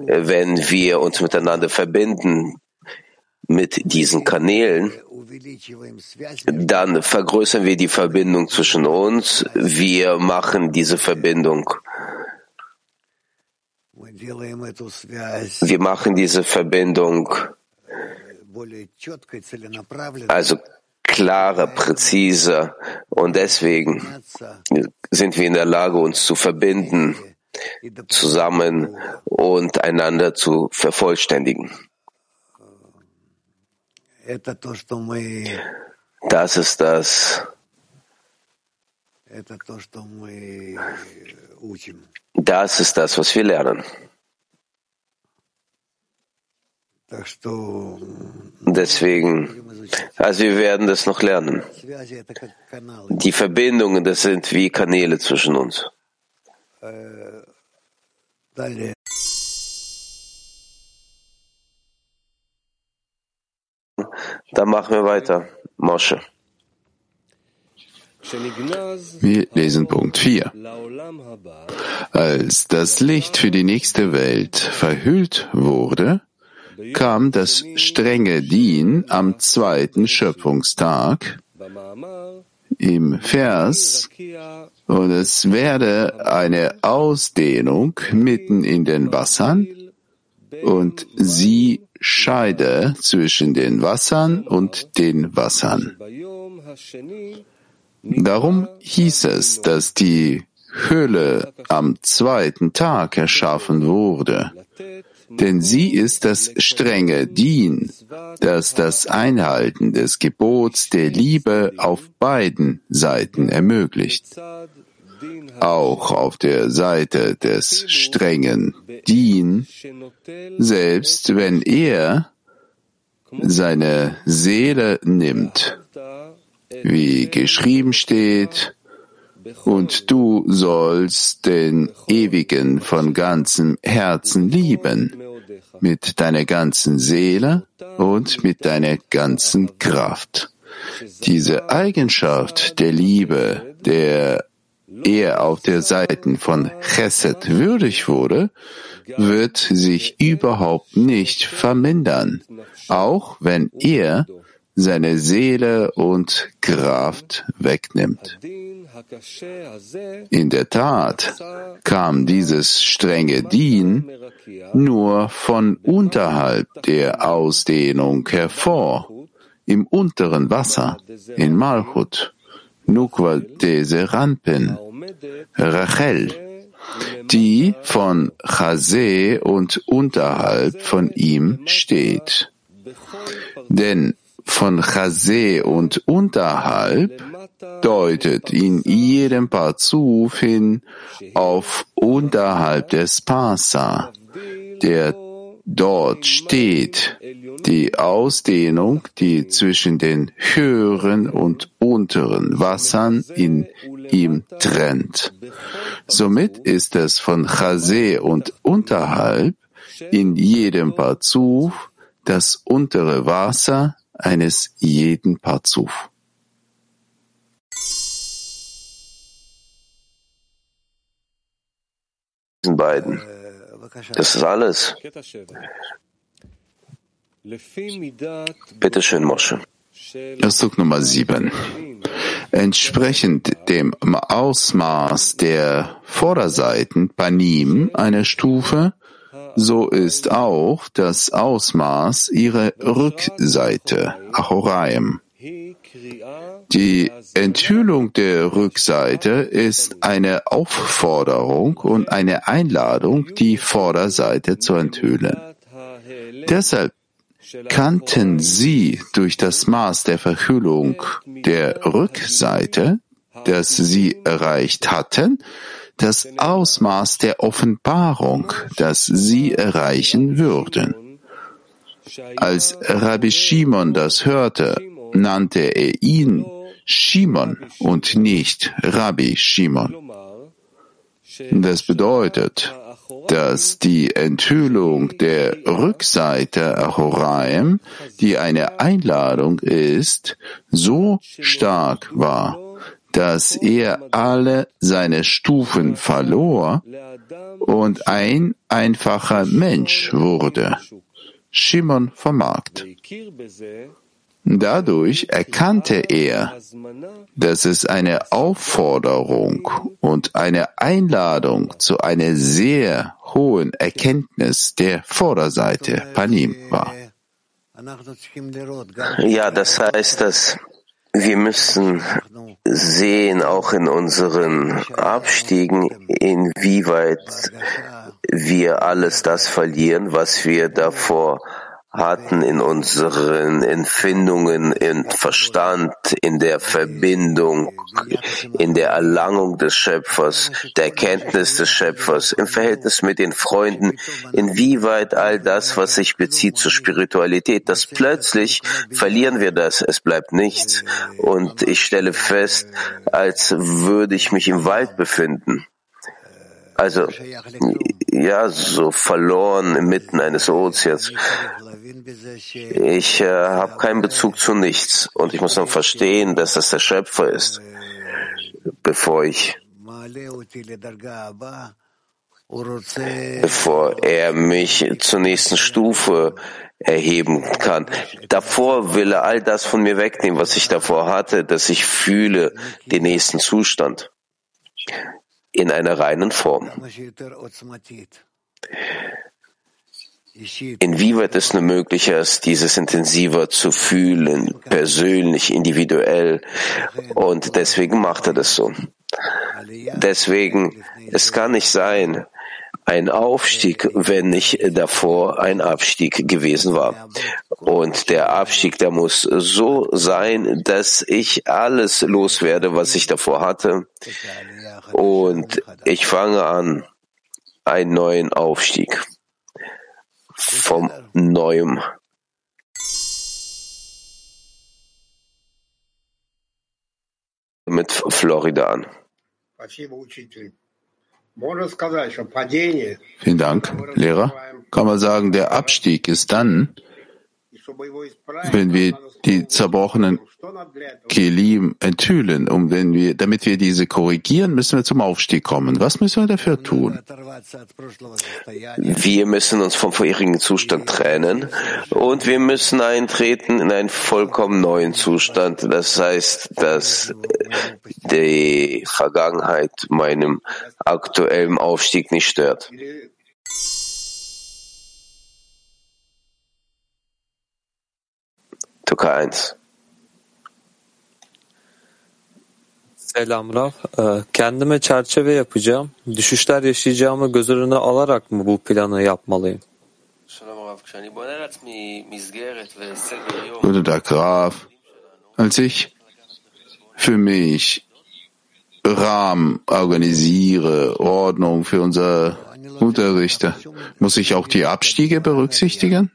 wenn 0.05 0.57
wir 0.69 0.99
uns 0.99 1.21
miteinander 1.21 1.69
verbinden 1.69 2.57
mit 3.47 3.81
diesen 3.85 4.25
Kanälen, 4.25 4.91
dann 6.45 7.01
vergrößern 7.01 7.63
wir 7.63 7.77
die 7.77 7.87
Verbindung 7.87 8.49
zwischen 8.49 8.85
uns, 8.85 9.45
wir 9.53 10.17
machen 10.17 10.73
diese 10.73 10.97
Verbindung 10.97 11.73
wir 14.19 15.79
machen 15.79 16.15
diese 16.15 16.43
Verbindung 16.43 17.29
also 20.27 20.57
klarer, 21.03 21.67
präziser 21.67 22.75
und 23.09 23.35
deswegen 23.35 24.23
sind 25.11 25.37
wir 25.37 25.45
in 25.45 25.53
der 25.53 25.65
Lage, 25.65 25.97
uns 25.97 26.25
zu 26.25 26.35
verbinden, 26.35 27.15
zusammen 28.09 28.97
und 29.23 29.83
einander 29.83 30.33
zu 30.33 30.69
vervollständigen. 30.71 31.71
Das 36.29 36.57
ist 36.57 36.81
das, 36.81 37.47
das 42.33 42.79
ist 42.79 42.97
das, 42.97 43.17
was 43.17 43.35
wir 43.35 43.43
lernen. 43.43 43.83
Deswegen, 48.59 49.63
also 50.17 50.43
wir 50.43 50.57
werden 50.57 50.87
das 50.87 51.05
noch 51.05 51.21
lernen. 51.21 51.63
Die 53.09 53.31
Verbindungen, 53.31 54.03
das 54.03 54.23
sind 54.23 54.51
wie 54.51 54.69
Kanäle 54.69 55.17
zwischen 55.17 55.55
uns. 55.55 55.85
Dann 64.51 64.69
machen 64.69 64.95
wir 64.95 65.05
weiter. 65.05 65.47
Mosche. 65.77 66.21
Wir 69.21 69.47
lesen 69.53 69.87
Punkt 69.87 70.17
4. 70.17 70.51
Als 72.11 72.67
das 72.67 72.99
Licht 72.99 73.37
für 73.37 73.51
die 73.51 73.63
nächste 73.63 74.11
Welt 74.11 74.57
verhüllt 74.57 75.47
wurde, 75.53 76.26
kam 76.93 77.31
das 77.31 77.63
strenge 77.75 78.41
Dien 78.41 79.05
am 79.09 79.39
zweiten 79.39 80.07
Schöpfungstag 80.07 81.39
im 82.77 83.19
Vers 83.19 84.09
und 84.85 85.11
es 85.11 85.51
werde 85.51 86.25
eine 86.25 86.75
Ausdehnung 86.81 87.99
mitten 88.11 88.63
in 88.63 88.85
den 88.85 89.11
Wassern 89.11 89.67
und 90.63 91.07
sie 91.15 91.81
scheide 91.99 92.95
zwischen 92.99 93.53
den 93.53 93.81
Wassern 93.81 94.47
und 94.47 94.97
den 94.97 95.35
Wassern. 95.35 95.97
Darum 98.03 98.67
hieß 98.79 99.25
es, 99.25 99.61
dass 99.61 99.93
die 99.93 100.43
Höhle 100.71 101.53
am 101.69 101.95
zweiten 102.01 102.73
Tag 102.73 103.17
erschaffen 103.17 103.85
wurde, 103.85 104.51
denn 105.29 105.61
sie 105.61 105.93
ist 105.93 106.25
das 106.25 106.51
strenge 106.57 107.27
Dien, 107.27 107.91
das 108.39 108.73
das 108.73 109.07
Einhalten 109.07 109.93
des 109.93 110.19
Gebots 110.19 110.89
der 110.89 111.09
Liebe 111.09 111.73
auf 111.77 112.09
beiden 112.19 112.81
Seiten 112.89 113.49
ermöglicht. 113.49 114.39
Auch 115.59 116.11
auf 116.11 116.37
der 116.37 116.69
Seite 116.69 117.35
des 117.35 117.85
strengen 117.91 118.75
Dien, 119.07 119.67
selbst 120.57 121.35
wenn 121.35 121.61
er 121.61 122.31
seine 123.41 124.17
Seele 124.25 124.99
nimmt, 125.03 125.79
wie 126.83 127.29
geschrieben 127.29 127.93
steht, 127.93 128.75
und 129.65 130.09
du 130.11 130.43
sollst 130.47 131.45
den 131.45 131.89
Ewigen 132.07 132.81
von 132.81 133.13
ganzem 133.13 133.77
Herzen 133.83 134.49
lieben, 134.49 135.21
mit 135.79 136.19
deiner 136.19 136.45
ganzen 136.45 136.99
Seele 136.99 137.67
und 137.97 138.43
mit 138.43 138.65
deiner 138.65 138.97
ganzen 139.09 139.79
Kraft. 139.79 140.51
Diese 141.23 141.69
Eigenschaft 141.69 142.79
der 142.79 142.91
Liebe, 142.91 143.75
der 143.85 144.45
er 145.03 145.43
auf 145.43 145.61
der 145.61 145.81
Seite 145.81 146.37
von 146.37 146.71
Chesed 146.81 147.49
würdig 147.49 148.07
wurde, 148.07 148.49
wird 149.17 149.57
sich 149.57 150.19
überhaupt 150.19 150.97
nicht 150.97 151.45
vermindern, 151.45 152.43
auch 152.87 153.37
wenn 153.39 153.69
er 153.79 154.25
seine 154.77 155.17
Seele 155.17 155.91
und 155.93 156.49
Kraft 156.61 157.43
wegnimmt. 157.57 158.37
In 160.29 160.49
der 160.51 160.69
Tat 160.69 161.33
kam 161.83 162.27
dieses 162.27 162.83
strenge 162.83 163.41
Dien 163.41 164.07
nur 164.73 165.29
von 165.29 165.77
unterhalb 165.81 166.67
der 166.83 167.27
Ausdehnung 167.27 168.29
hervor, 168.29 169.09
im 169.65 169.87
unteren 169.87 170.51
Wasser, 170.51 170.97
in 171.35 171.55
Malchut, 171.55 172.33
Nukwa 172.85 173.37
de 173.37 173.83
Rachel, 175.55 176.31
die 177.31 177.73
von 177.81 178.31
Chase 178.47 179.41
und 179.41 179.81
unterhalb 179.87 180.79
von 180.81 181.09
ihm 181.09 181.61
steht. 181.65 182.51
Denn 183.69 184.15
von 184.47 184.81
Chase 184.81 185.63
und 185.63 186.01
unterhalb 186.05 187.21
deutet 187.81 188.49
in 188.51 188.81
jedem 188.83 189.49
Parzuf 189.49 190.39
hin 190.39 190.81
auf 191.33 191.85
unterhalb 191.95 192.89
des 192.89 193.21
Pasa, 193.21 194.11
der 194.81 195.13
dort 195.65 196.25
steht, 196.25 197.19
die 197.65 197.99
Ausdehnung, 197.99 199.01
die 199.17 199.47
zwischen 199.47 199.97
den 199.97 200.31
höheren 200.37 201.29
und 201.29 201.69
unteren 201.77 202.59
Wassern 202.59 203.23
in 203.35 203.67
ihm 204.09 204.43
trennt. 204.59 205.33
Somit 206.07 206.57
ist 206.57 206.95
es 206.95 207.19
von 207.19 207.45
Chase 207.45 208.21
und 208.21 208.53
unterhalb 208.61 209.55
in 210.11 210.35
jedem 210.35 210.95
Parzuf 210.95 211.91
das 212.23 212.61
untere 212.65 213.25
Wasser 213.25 213.95
eines 214.17 214.73
jeden 214.77 215.39
Parzuf. 215.39 216.09
Diesen 222.63 222.75
beiden. 222.75 223.21
Das 224.13 224.35
ist 224.35 224.43
alles. 224.43 224.95
Bitte 228.79 229.01
schön, 229.01 229.23
Mosche. 229.23 229.61
Ausdruck 230.43 230.77
Nummer 230.77 231.01
sieben. 231.01 231.51
Entsprechend 232.51 233.69
dem 233.69 233.93
Ausmaß 234.01 235.37
der 235.37 236.01
Vorderseiten 236.03 237.09
Panim 237.09 237.91
einer 237.93 238.23
Stufe 238.23 238.93
so 239.57 239.89
ist 239.89 240.29
auch 240.29 240.87
das 240.93 241.31
Ausmaß 241.31 242.29
ihrer 242.29 242.73
Rückseite, 242.79 244.13
Achoraim. 244.31 245.19
Die 246.71 247.11
Enthüllung 247.33 248.13
der 248.13 248.53
Rückseite 248.53 249.29
ist 249.29 250.03
eine 250.03 250.45
Aufforderung 250.45 251.77
und 251.77 252.09
eine 252.09 252.47
Einladung, 252.47 253.33
die 253.33 253.57
Vorderseite 253.57 254.59
zu 254.59 254.75
enthüllen. 254.75 255.37
Deshalb 256.47 256.93
kannten 257.67 258.39
sie 258.39 259.01
durch 259.13 259.37
das 259.37 259.65
Maß 259.65 260.03
der 260.03 260.19
Verhüllung 260.19 261.01
der 261.25 261.83
Rückseite, 261.83 262.99
das 263.45 263.75
sie 263.75 264.17
erreicht 264.23 264.91
hatten, 264.91 265.39
das 265.97 266.27
Ausmaß 266.37 267.17
der 267.17 267.39
Offenbarung, 267.39 268.53
das 268.75 269.05
sie 269.05 269.53
erreichen 269.53 270.37
würden. 270.37 271.19
Als 272.37 272.77
Rabbi 272.81 273.31
Shimon 273.31 273.93
das 273.93 274.25
hörte, 274.25 274.75
nannte 275.13 275.59
er 275.59 276.01
ihn 276.01 276.45
Shimon 276.85 277.57
und 277.79 278.15
nicht 278.15 278.73
Rabbi 278.81 279.35
Shimon. 279.35 280.11
Das 281.51 281.83
bedeutet, 281.83 282.73
dass 283.27 283.77
die 283.77 284.15
Enthüllung 284.15 285.17
der 285.17 285.57
Rückseite 285.65 286.77
Ahoraim, 286.77 287.79
die 288.19 288.37
eine 288.37 288.79
Einladung 288.79 289.59
ist, 289.59 290.37
so 290.69 291.19
stark 291.21 292.09
war, 292.13 292.57
dass 293.11 293.55
er 293.55 294.09
alle 294.11 294.67
seine 294.79 295.23
Stufen 295.23 295.95
verlor 295.95 296.83
und 297.59 298.07
ein 298.07 298.55
einfacher 298.67 299.45
Mensch 299.45 300.13
wurde. 300.13 300.77
Shimon 301.49 302.11
vom 302.13 302.37
Markt. 302.37 302.85
Dadurch 304.49 305.27
erkannte 305.29 305.95
er, 306.07 306.53
dass 307.35 307.65
es 307.65 307.85
eine 307.85 308.31
Aufforderung 308.31 309.69
und 309.99 310.35
eine 310.35 310.77
Einladung 310.77 311.73
zu 311.79 311.97
einer 311.97 312.33
sehr 312.35 313.15
hohen 313.33 313.73
Erkenntnis 313.73 314.73
der 314.75 315.03
Vorderseite 315.03 316.01
Panim 316.13 316.55
war. 316.69 316.93
Ja, 319.19 319.51
das 319.51 319.79
heißt, 319.79 320.21
dass 320.21 320.57
wir 321.13 321.37
müssen 321.37 322.01
sehen, 322.65 323.41
auch 323.41 323.73
in 323.73 323.87
unseren 323.87 324.83
Abstiegen, 324.93 325.89
inwieweit 326.07 327.51
wir 328.29 328.81
alles 328.83 329.23
das 329.23 329.47
verlieren, 329.47 330.11
was 330.11 330.45
wir 330.45 330.69
davor 330.69 331.39
hatten 331.97 332.43
in 332.43 332.61
unseren 332.61 333.63
Empfindungen, 333.63 334.71
im 334.71 335.09
Verstand, 335.09 335.93
in 336.21 336.37
der 336.37 336.59
Verbindung, 336.59 337.73
in 338.59 338.75
der 338.75 338.89
Erlangung 338.89 339.57
des 339.57 339.75
Schöpfers, 339.75 340.51
der 340.77 340.85
Erkenntnis 340.85 341.57
des 341.57 341.69
Schöpfers, 341.69 342.33
im 342.33 342.45
Verhältnis 342.45 343.01
mit 343.01 343.17
den 343.17 343.33
Freunden, 343.33 343.97
inwieweit 344.31 345.15
all 345.15 345.39
das, 345.39 345.75
was 345.75 345.95
sich 345.95 346.17
bezieht 346.17 346.57
zur 346.57 346.71
Spiritualität, 346.71 347.67
dass 347.67 347.87
plötzlich 347.87 348.61
verlieren 348.91 349.39
wir 349.39 349.51
das, 349.51 349.81
es 349.81 349.99
bleibt 349.99 350.33
nichts. 350.33 350.83
Und 351.17 351.63
ich 351.63 351.83
stelle 351.83 352.13
fest, 352.13 352.67
als 353.11 353.55
würde 353.57 354.15
ich 354.15 354.31
mich 354.31 354.47
im 354.47 354.65
Wald 354.65 354.97
befinden. 354.97 355.65
Also, 356.77 357.07
ja, 358.11 358.49
so 358.49 358.91
verloren 358.91 359.75
inmitten 359.75 360.19
eines 360.21 360.47
Ozeans. 360.47 361.11
Ich 362.53 363.21
äh, 363.21 363.27
habe 363.27 363.77
keinen 363.77 364.01
Bezug 364.01 364.37
zu 364.37 364.53
nichts 364.53 365.09
und 365.13 365.33
ich 365.33 365.41
muss 365.41 365.55
dann 365.55 365.67
verstehen, 365.67 366.35
dass 366.35 366.53
das 366.53 366.69
der 366.69 366.79
Schöpfer 366.79 367.31
ist, 367.31 367.61
bevor 368.83 369.25
ich 369.25 369.57
bevor 373.41 374.03
er 374.03 374.33
mich 374.33 374.89
zur 374.99 375.19
nächsten 375.19 375.57
Stufe 375.57 376.35
erheben 376.79 377.43
kann. 377.59 377.87
Davor 378.29 378.95
will 378.95 379.11
er 379.11 379.23
all 379.23 379.41
das 379.41 379.65
von 379.65 379.81
mir 379.81 379.97
wegnehmen, 379.97 380.39
was 380.39 380.55
ich 380.55 380.67
davor 380.67 381.07
hatte, 381.07 381.43
dass 381.43 381.69
ich 381.69 381.85
fühle 381.85 382.53
den 382.85 383.03
nächsten 383.03 383.39
Zustand 383.39 384.11
in 385.57 385.71
einer 385.71 385.99
reinen 385.99 386.31
Form. 386.31 386.71
inwieweit 390.79 391.35
es 391.35 391.53
nur 391.53 391.63
möglich 391.63 392.09
ist, 392.09 392.45
dieses 392.45 392.77
intensiver 392.77 393.49
zu 393.49 393.71
fühlen, 393.71 394.53
persönlich, 394.65 395.53
individuell. 395.53 396.41
Und 397.15 397.55
deswegen 397.55 397.99
macht 397.99 398.27
er 398.27 398.33
das 398.33 398.55
so. 398.55 398.71
Deswegen, 399.95 400.83
es 401.11 401.31
kann 401.31 401.51
nicht 401.51 401.69
sein, 401.69 402.25
ein 402.85 403.09
Aufstieg, 403.09 403.89
wenn 403.93 404.29
nicht 404.29 404.59
davor 404.71 405.41
ein 405.41 405.59
Abstieg 405.59 406.27
gewesen 406.27 406.73
war. 406.73 407.09
Und 407.49 408.09
der 408.09 408.29
Abstieg, 408.29 408.77
der 408.77 408.91
muss 408.91 409.23
so 409.23 409.89
sein, 409.91 410.61
dass 410.63 411.03
ich 411.05 411.47
alles 411.47 412.01
loswerde, 412.01 412.75
was 412.75 412.95
ich 412.95 413.07
davor 413.07 413.41
hatte. 413.41 413.87
Und 414.93 415.61
ich 415.85 416.05
fange 416.05 416.43
an, 416.43 416.85
einen 417.65 417.93
neuen 417.93 418.33
Aufstieg 418.33 419.03
vom 420.35 420.91
Neuem. 421.13 421.79
Mit 427.65 427.91
Florida 427.91 428.67
an. 428.67 428.85
Vielen 433.19 433.37
Dank, 433.37 433.73
Lehrer. 433.95 434.33
Kann 434.71 434.85
man 434.85 434.99
sagen, 434.99 435.31
der 435.31 435.51
Abstieg 435.51 436.07
ist 436.07 436.31
dann, 436.31 436.75
wenn 438.51 438.73
wir 438.73 438.97
die 439.25 439.47
zerbrochenen 439.47 440.19
Kelim 441.09 441.75
enthüllen. 441.79 442.47
Und 442.47 442.71
wenn 442.71 442.93
wir, 442.93 443.15
damit 443.15 443.45
wir 443.45 443.57
diese 443.57 443.87
korrigieren, 443.87 444.53
müssen 444.53 444.77
wir 444.77 444.83
zum 444.83 445.01
Aufstieg 445.01 445.43
kommen. 445.43 445.79
Was 445.79 445.99
müssen 445.99 446.23
wir 446.23 446.27
dafür 446.27 446.61
tun? 446.61 446.99
Wir 448.77 449.25
müssen 449.25 449.61
uns 449.61 449.75
vom 449.75 449.91
vorherigen 449.91 450.39
Zustand 450.39 450.87
trennen 450.87 451.49
und 451.89 452.25
wir 452.25 452.39
müssen 452.39 452.81
eintreten 452.81 453.59
in 453.59 453.71
einen 453.71 453.89
vollkommen 453.89 454.61
neuen 454.61 454.93
Zustand. 454.93 455.63
Das 455.63 455.99
heißt, 455.99 456.51
dass 456.55 457.13
die 458.11 458.83
Vergangenheit 458.87 459.71
meinem 459.89 460.41
aktuellen 460.85 461.57
Aufstieg 461.57 462.11
nicht 462.11 462.27
stört. 462.27 462.69
Türkei 468.87 469.27
1. 469.27 469.55
Selam 472.95 473.53
Rav. 473.53 473.71
Kendime 474.33 474.79
çerçeve 474.79 475.33
yapacağım. 475.33 475.91
Düşüşler 476.15 476.63
yaşayacağımı 476.63 477.31
göz 477.31 477.49
önüne 477.49 477.75
alarak 477.75 478.31
mı 478.31 478.45
bu 478.45 478.57
planı 478.57 479.01
yapmalıyım? 479.01 479.59
Guten 483.61 483.83
Tag, 483.83 484.03
Graf. 484.03 484.55
Als 485.37 485.59
ich 485.59 485.87
für 486.97 487.17
mich 487.17 487.81
Rahmen 488.85 489.59
organisiere, 489.67 490.95
Ordnung 490.95 491.65
für 491.65 491.81
unser 491.81 492.37
Unterrichter, 492.79 493.55
muss 493.99 494.17
ich 494.17 494.35
auch 494.35 494.47
die 494.47 494.67
Abstiege 494.67 495.25
berücksichtigen? 495.25 496.09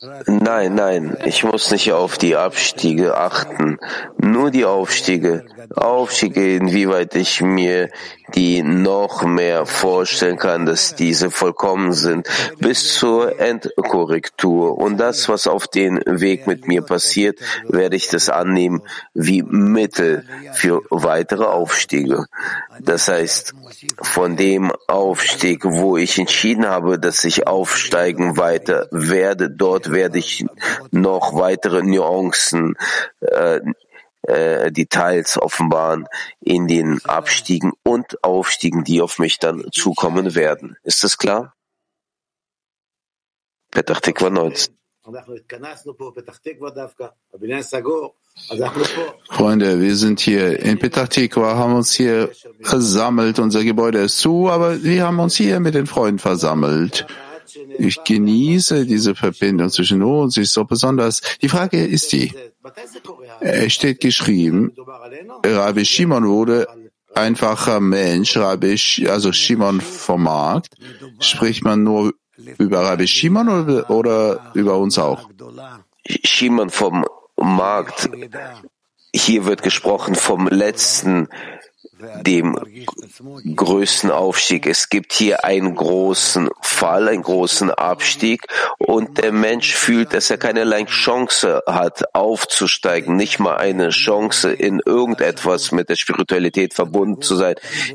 Nein, 0.00 0.76
nein, 0.76 1.16
ich 1.24 1.42
muss 1.42 1.72
nicht 1.72 1.92
auf 1.92 2.18
die 2.18 2.36
Abstiege 2.36 3.16
achten, 3.16 3.80
nur 4.16 4.52
die 4.52 4.64
Aufstiege. 4.64 5.44
Aufstiege, 5.74 6.54
inwieweit 6.54 7.16
ich 7.16 7.40
mir 7.40 7.90
die 8.34 8.62
noch 8.62 9.24
mehr 9.24 9.66
vorstellen 9.66 10.36
kann, 10.36 10.66
dass 10.66 10.94
diese 10.94 11.30
vollkommen 11.30 11.92
sind, 11.92 12.28
bis 12.58 12.94
zur 12.94 13.40
Endkorrektur. 13.40 14.78
Und 14.78 14.98
das, 14.98 15.28
was 15.28 15.48
auf 15.48 15.66
den 15.66 16.00
Weg 16.06 16.46
mit 16.46 16.68
mir 16.68 16.82
passiert, 16.82 17.40
werde 17.68 17.96
ich 17.96 18.06
das 18.08 18.28
annehmen 18.28 18.82
wie 19.14 19.42
Mittel 19.42 20.24
für 20.52 20.82
weitere 20.90 21.44
Aufstiege. 21.44 22.26
Das 22.80 23.08
heißt, 23.08 23.54
von 24.02 24.36
dem 24.36 24.72
Aufstieg, 24.86 25.64
wo 25.64 25.96
ich 25.96 26.18
entschieden 26.18 26.68
habe, 26.68 26.98
dass 26.98 27.24
ich 27.24 27.46
aufsteigen 27.46 28.36
weiter 28.36 28.86
werde, 28.90 29.50
dort 29.50 29.87
werde 29.90 30.18
ich 30.18 30.44
noch 30.90 31.34
weitere 31.34 31.82
Nuancen, 31.82 32.76
äh, 33.20 33.60
äh, 34.22 34.70
Details 34.72 35.38
offenbaren 35.40 36.06
in 36.40 36.66
den 36.66 37.04
Abstiegen 37.04 37.72
und 37.82 38.22
Aufstiegen, 38.22 38.84
die 38.84 39.00
auf 39.00 39.18
mich 39.18 39.38
dann 39.38 39.64
zukommen 39.72 40.34
werden. 40.34 40.76
Ist 40.82 41.04
das 41.04 41.18
klar? 41.18 41.54
Petach 43.70 44.00
Tikva 44.00 44.30
19. 44.30 44.74
Freunde, 49.30 49.80
wir 49.80 49.96
sind 49.96 50.20
hier 50.20 50.60
in 50.60 50.78
Petah 50.78 51.06
Tikva, 51.06 51.56
haben 51.56 51.74
uns 51.74 51.92
hier 51.92 52.30
versammelt. 52.60 53.38
Unser 53.38 53.64
Gebäude 53.64 54.00
ist 54.00 54.18
zu, 54.18 54.50
aber 54.50 54.82
wir 54.82 55.06
haben 55.06 55.18
uns 55.18 55.36
hier 55.36 55.60
mit 55.60 55.74
den 55.74 55.86
Freunden 55.86 56.18
versammelt. 56.18 57.06
Ich 57.78 58.02
genieße 58.04 58.86
diese 58.86 59.14
Verbindung 59.14 59.70
zwischen 59.70 60.02
uns, 60.02 60.34
sie 60.34 60.42
ist 60.42 60.52
so 60.52 60.64
besonders. 60.64 61.20
Die 61.42 61.48
Frage 61.48 61.84
ist 61.84 62.12
die, 62.12 62.32
es 63.40 63.72
steht 63.72 64.00
geschrieben, 64.00 64.72
Rabbi 65.44 65.84
Shimon 65.84 66.26
wurde 66.26 66.66
einfacher 67.14 67.80
Mensch, 67.80 68.36
Rabbi, 68.36 68.76
also 69.08 69.32
Shimon 69.32 69.80
vom 69.80 70.24
Markt. 70.24 70.74
Spricht 71.20 71.64
man 71.64 71.82
nur 71.82 72.14
über 72.58 72.80
Rabbi 72.80 73.06
Shimon 73.06 73.48
oder, 73.48 73.90
oder 73.90 74.50
über 74.54 74.78
uns 74.78 74.98
auch? 74.98 75.28
Shimon 76.06 76.70
vom 76.70 77.04
Markt. 77.36 78.10
Hier 79.14 79.46
wird 79.46 79.62
gesprochen 79.62 80.14
vom 80.14 80.48
letzten 80.48 81.28
dem 82.22 82.58
größten 83.56 84.10
Aufstieg. 84.10 84.66
Es 84.66 84.88
gibt 84.88 85.12
hier 85.12 85.44
einen 85.44 85.74
großen 85.74 86.48
Fall, 86.60 87.08
einen 87.08 87.22
großen 87.22 87.70
Abstieg 87.70 88.46
und 88.78 89.18
der 89.18 89.32
Mensch 89.32 89.74
fühlt, 89.74 90.14
dass 90.14 90.30
er 90.30 90.38
keinerlei 90.38 90.84
Chance 90.84 91.62
hat, 91.66 92.14
aufzusteigen, 92.14 93.16
nicht 93.16 93.38
mal 93.40 93.56
eine 93.56 93.90
Chance, 93.90 94.52
in 94.52 94.80
irgendetwas 94.84 95.72
mit 95.72 95.88
der 95.88 95.96
Spiritualität 95.96 96.74
verbunden 96.74 97.22
zu 97.22 97.36
sein. 97.36 97.54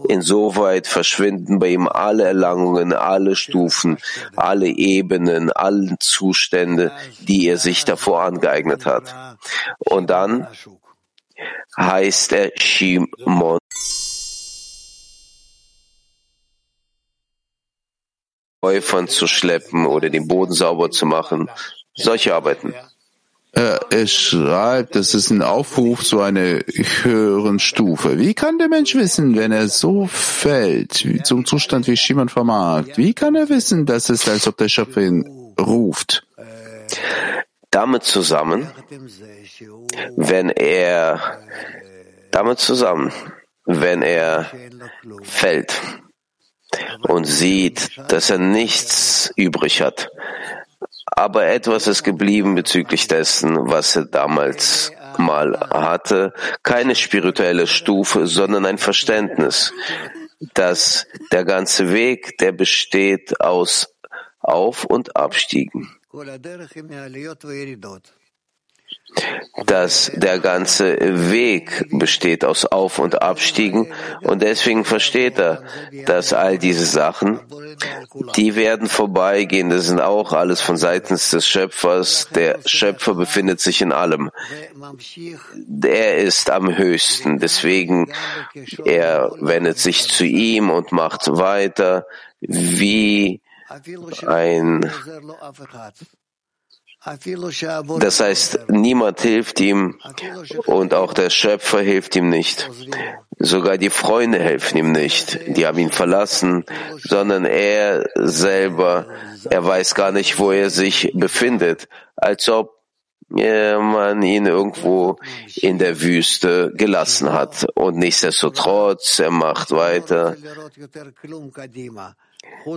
Insoweit 0.10 0.88
verschwinden 0.88 1.60
bei 1.60 1.70
ihm 1.70 1.88
alle 1.88 2.24
Erlangungen, 2.24 2.94
alle 2.94 3.36
Stufen, 3.36 3.98
alle 4.36 4.68
Ebenen, 4.68 5.52
alle 5.52 5.96
Zustände, 6.00 6.92
die 7.20 7.48
er 7.48 7.58
sich 7.58 7.86
davor 7.86 8.24
angeeignet 8.24 8.86
hat. 8.86 9.38
Und 9.80 10.10
dann 10.10 10.48
heißt 11.78 12.34
er 12.34 12.52
Shimon. 12.58 13.60
Häufern 18.64 19.08
zu 19.08 19.28
schleppen 19.28 19.86
oder 19.86 20.10
den 20.10 20.28
Boden 20.28 20.54
sauber 20.54 20.90
zu 20.90 21.06
machen. 21.06 21.50
Solche 21.96 22.34
Arbeiten. 22.34 22.74
Er 23.56 24.08
schreibt, 24.08 24.96
das 24.96 25.14
ist 25.14 25.30
ein 25.30 25.44
Aufruf 25.44 26.04
zu 26.04 26.22
einer 26.22 26.62
höheren 27.04 27.60
Stufe. 27.60 28.18
Wie 28.18 28.34
kann 28.34 28.58
der 28.58 28.68
Mensch 28.68 28.96
wissen, 28.96 29.36
wenn 29.36 29.52
er 29.52 29.68
so 29.68 30.08
fällt, 30.08 31.06
zum 31.24 31.46
Zustand 31.46 31.86
wie 31.88 31.96
Shimon 31.96 32.30
vermarkt? 32.30 32.98
Wie 32.98 33.14
kann 33.14 33.36
er 33.36 33.50
wissen, 33.50 33.86
dass 33.86 34.10
es, 34.10 34.28
als 34.28 34.48
ob 34.48 34.58
der 34.58 34.70
Schöpfer 34.70 35.02
ihn 35.02 35.54
ruft? 35.60 36.26
Damit 37.70 38.04
zusammen, 38.06 38.72
wenn 40.16 40.50
er, 40.50 41.40
damit 42.32 42.58
zusammen, 42.58 43.12
wenn 43.66 44.02
er 44.02 44.50
fällt 45.22 45.80
und 47.02 47.26
sieht, 47.26 48.00
dass 48.10 48.30
er 48.30 48.38
nichts 48.38 49.32
übrig 49.36 49.82
hat. 49.82 50.10
Aber 51.06 51.46
etwas 51.46 51.88
ist 51.88 52.04
geblieben 52.04 52.56
bezüglich 52.56 53.08
dessen, 53.08 53.56
was 53.70 53.96
er 53.96 54.06
damals 54.06 54.92
mal 55.18 55.58
hatte. 55.70 56.34
Keine 56.64 56.96
spirituelle 56.96 57.68
Stufe, 57.68 58.26
sondern 58.26 58.66
ein 58.66 58.80
Verständnis, 58.80 59.74
dass 60.56 61.06
der 61.32 61.46
ganze 61.46 61.94
Weg, 61.94 62.38
der 62.40 62.52
besteht 62.52 63.40
aus 63.40 63.94
Auf- 64.42 64.86
und 64.86 65.16
Abstiegen 65.16 65.90
dass 69.66 70.12
der 70.16 70.40
ganze 70.40 71.32
Weg 71.32 71.86
besteht 71.92 72.44
aus 72.44 72.66
Auf- 72.66 73.00
und 73.00 73.22
Abstiegen 73.22 73.94
und 74.22 74.42
deswegen 74.42 74.86
versteht 74.86 75.40
er, 75.40 75.64
dass 76.06 76.34
all 76.34 76.58
diese 76.58 76.86
Sachen, 76.86 77.40
die 78.36 78.56
werden 78.56 78.88
vorbeigehen, 78.88 79.70
das 79.70 79.88
sind 79.88 80.02
auch 80.02 80.34
alles 80.34 80.62
von 80.62 80.78
seitens 80.78 81.30
des 81.30 81.48
Schöpfers. 81.48 82.30
Der 82.36 82.60
Schöpfer 82.66 83.14
befindet 83.16 83.60
sich 83.60 83.82
in 83.82 83.92
allem. 83.92 84.32
Er 85.84 86.18
ist 86.18 86.50
am 86.50 86.76
höchsten, 86.78 87.40
deswegen 87.40 88.12
er 88.86 89.32
wendet 89.40 89.78
sich 89.80 90.08
zu 90.08 90.26
ihm 90.26 90.70
und 90.70 90.92
macht 90.92 91.28
weiter, 91.28 92.06
wie 92.42 93.42
ein 94.26 94.92
das 98.00 98.20
heißt, 98.22 98.60
niemand 98.70 99.22
hilft 99.22 99.60
ihm 99.60 100.00
und 100.66 100.94
auch 100.94 101.14
der 101.14 101.30
Schöpfer 101.30 101.82
hilft 101.82 102.16
ihm 102.16 102.30
nicht. 102.30 102.70
Sogar 103.40 103.78
die 103.78 103.90
Freunde 103.90 104.40
helfen 104.40 104.78
ihm 104.78 104.92
nicht. 104.94 105.40
Die 105.48 105.66
haben 105.66 105.80
ihn 105.80 105.92
verlassen, 105.92 106.64
sondern 106.98 107.44
er 107.44 108.10
selber, 108.16 109.08
er 109.50 109.66
weiß 109.66 109.96
gar 109.96 110.14
nicht, 110.14 110.40
wo 110.40 110.52
er 110.52 110.70
sich 110.70 111.12
befindet, 111.14 111.90
als 112.16 112.48
ob 112.48 112.72
man 113.30 114.22
ihn 114.22 114.46
irgendwo 114.46 115.18
in 115.56 115.80
der 115.80 116.00
Wüste 116.02 116.72
gelassen 116.76 117.34
hat. 117.34 117.66
Und 117.76 117.98
nichtsdestotrotz, 117.98 119.20
er 119.20 119.32
macht 119.32 119.72
weiter 119.72 120.38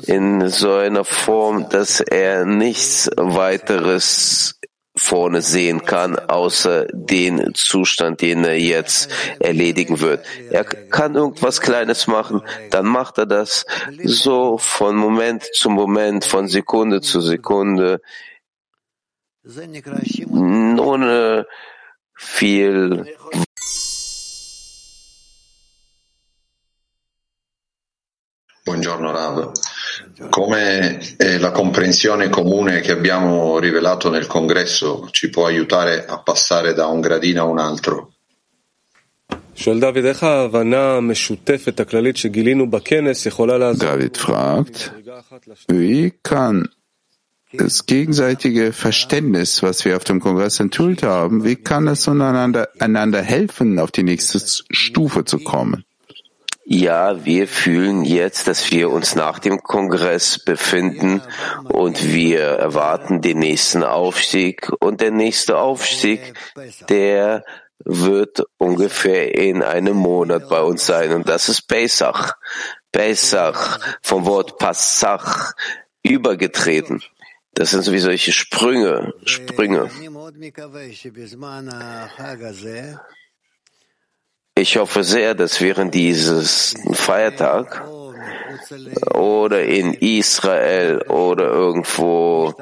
in 0.07 0.49
so 0.49 0.74
einer 0.74 1.05
Form, 1.05 1.68
dass 1.68 2.01
er 2.01 2.45
nichts 2.45 3.11
weiteres 3.16 4.57
vorne 4.97 5.43
sehen 5.43 5.85
kann, 5.85 6.18
außer 6.18 6.87
den 6.91 7.55
Zustand, 7.55 8.22
den 8.22 8.45
er 8.45 8.59
jetzt 8.59 9.11
erledigen 9.39 10.01
wird. 10.01 10.24
Er 10.51 10.64
kann 10.64 11.14
irgendwas 11.14 11.61
Kleines 11.61 12.07
machen, 12.07 12.43
dann 12.70 12.87
macht 12.87 13.18
er 13.18 13.27
das 13.27 13.66
so 14.05 14.57
von 14.59 14.97
Moment 14.97 15.45
zu 15.55 15.68
Moment, 15.68 16.24
von 16.24 16.49
Sekunde 16.49 17.03
zu 17.03 17.20
Sekunde, 17.20 18.01
ohne 20.79 21.47
viel 22.14 23.07
Buongiorno 28.67 29.12
Rav. 29.12 29.53
Come 30.29 30.99
eh, 31.19 31.39
la 31.39 31.53
comprensione 31.53 32.29
comune 32.29 32.81
che 32.81 32.91
abbiamo 32.91 33.61
rivelato 33.61 34.11
nel 34.11 34.27
congresso 34.27 35.07
ci 35.12 35.31
può 35.31 35.47
aiutare 35.47 36.05
a 36.05 36.19
passare 36.19 36.75
da 36.75 36.87
un 36.87 37.01
gradino 37.01 37.43
a 37.43 37.45
un 37.45 37.59
altro? 37.61 38.14
David 43.79 44.17
fragt, 44.17 44.93
wie 45.69 46.19
kann 46.21 46.69
das 47.53 47.87
gegenseitige 47.87 48.73
Verständnis, 48.73 49.62
was 49.62 49.85
wir 49.85 49.95
auf 49.95 50.03
dem 50.03 50.19
Kongress 50.19 50.59
enthüllt 50.59 51.05
haben, 51.05 51.45
wie 51.45 51.55
kann 51.55 51.87
es 51.87 52.09
einander, 52.09 52.69
einander 52.81 53.23
helfen, 53.23 53.79
auf 53.79 53.93
die 53.93 54.03
nächste 54.03 54.41
Stufe 54.71 55.25
zu 55.25 55.39
kommen? 55.39 55.86
Ja, 56.69 57.25
wir 57.25 57.47
fühlen 57.47 58.05
jetzt, 58.05 58.49
dass 58.49 58.73
wir 58.73 58.91
uns 58.91 59.14
nach 59.14 59.39
dem 59.39 59.62
Kongress 59.62 60.41
befinden 60.41 61.23
und 61.62 62.12
wir 62.12 62.41
erwarten 62.41 63.21
den 63.21 63.39
nächsten 63.39 63.85
Aufstieg. 63.85 64.73
Und 64.81 65.01
der 65.01 65.12
nächste 65.12 65.59
Aufstieg, 65.59 66.35
der 66.89 67.45
wird 67.85 68.43
ungefähr 68.59 69.33
in 69.37 69.62
einem 69.62 69.97
Monat 69.97 70.49
bei 70.49 70.61
uns 70.61 70.85
sein. 70.85 71.12
Und 71.12 71.29
das 71.29 71.49
ist 71.49 71.69
Pesach. 71.69 72.33
Pesach, 72.91 73.79
vom 74.03 74.27
Wort 74.27 74.59
Passach, 74.59 75.53
übergetreten. 76.03 77.01
Das 77.55 77.71
sind 77.71 77.83
so 77.83 77.93
wie 77.93 78.01
solche 78.01 78.33
Sprünge, 78.33 79.14
Sprünge. 79.25 79.89
Ich 84.59 84.79
hoffe 84.79 85.05
sehr, 85.05 85.35
dass 85.35 85.61
während 85.61 85.95
dieses 85.95 86.75
Feiertag 86.93 87.87
oder 89.15 89.63
in 89.65 89.93
Israel 89.93 91.03
oder 91.09 91.45
irgendwo 91.45 92.55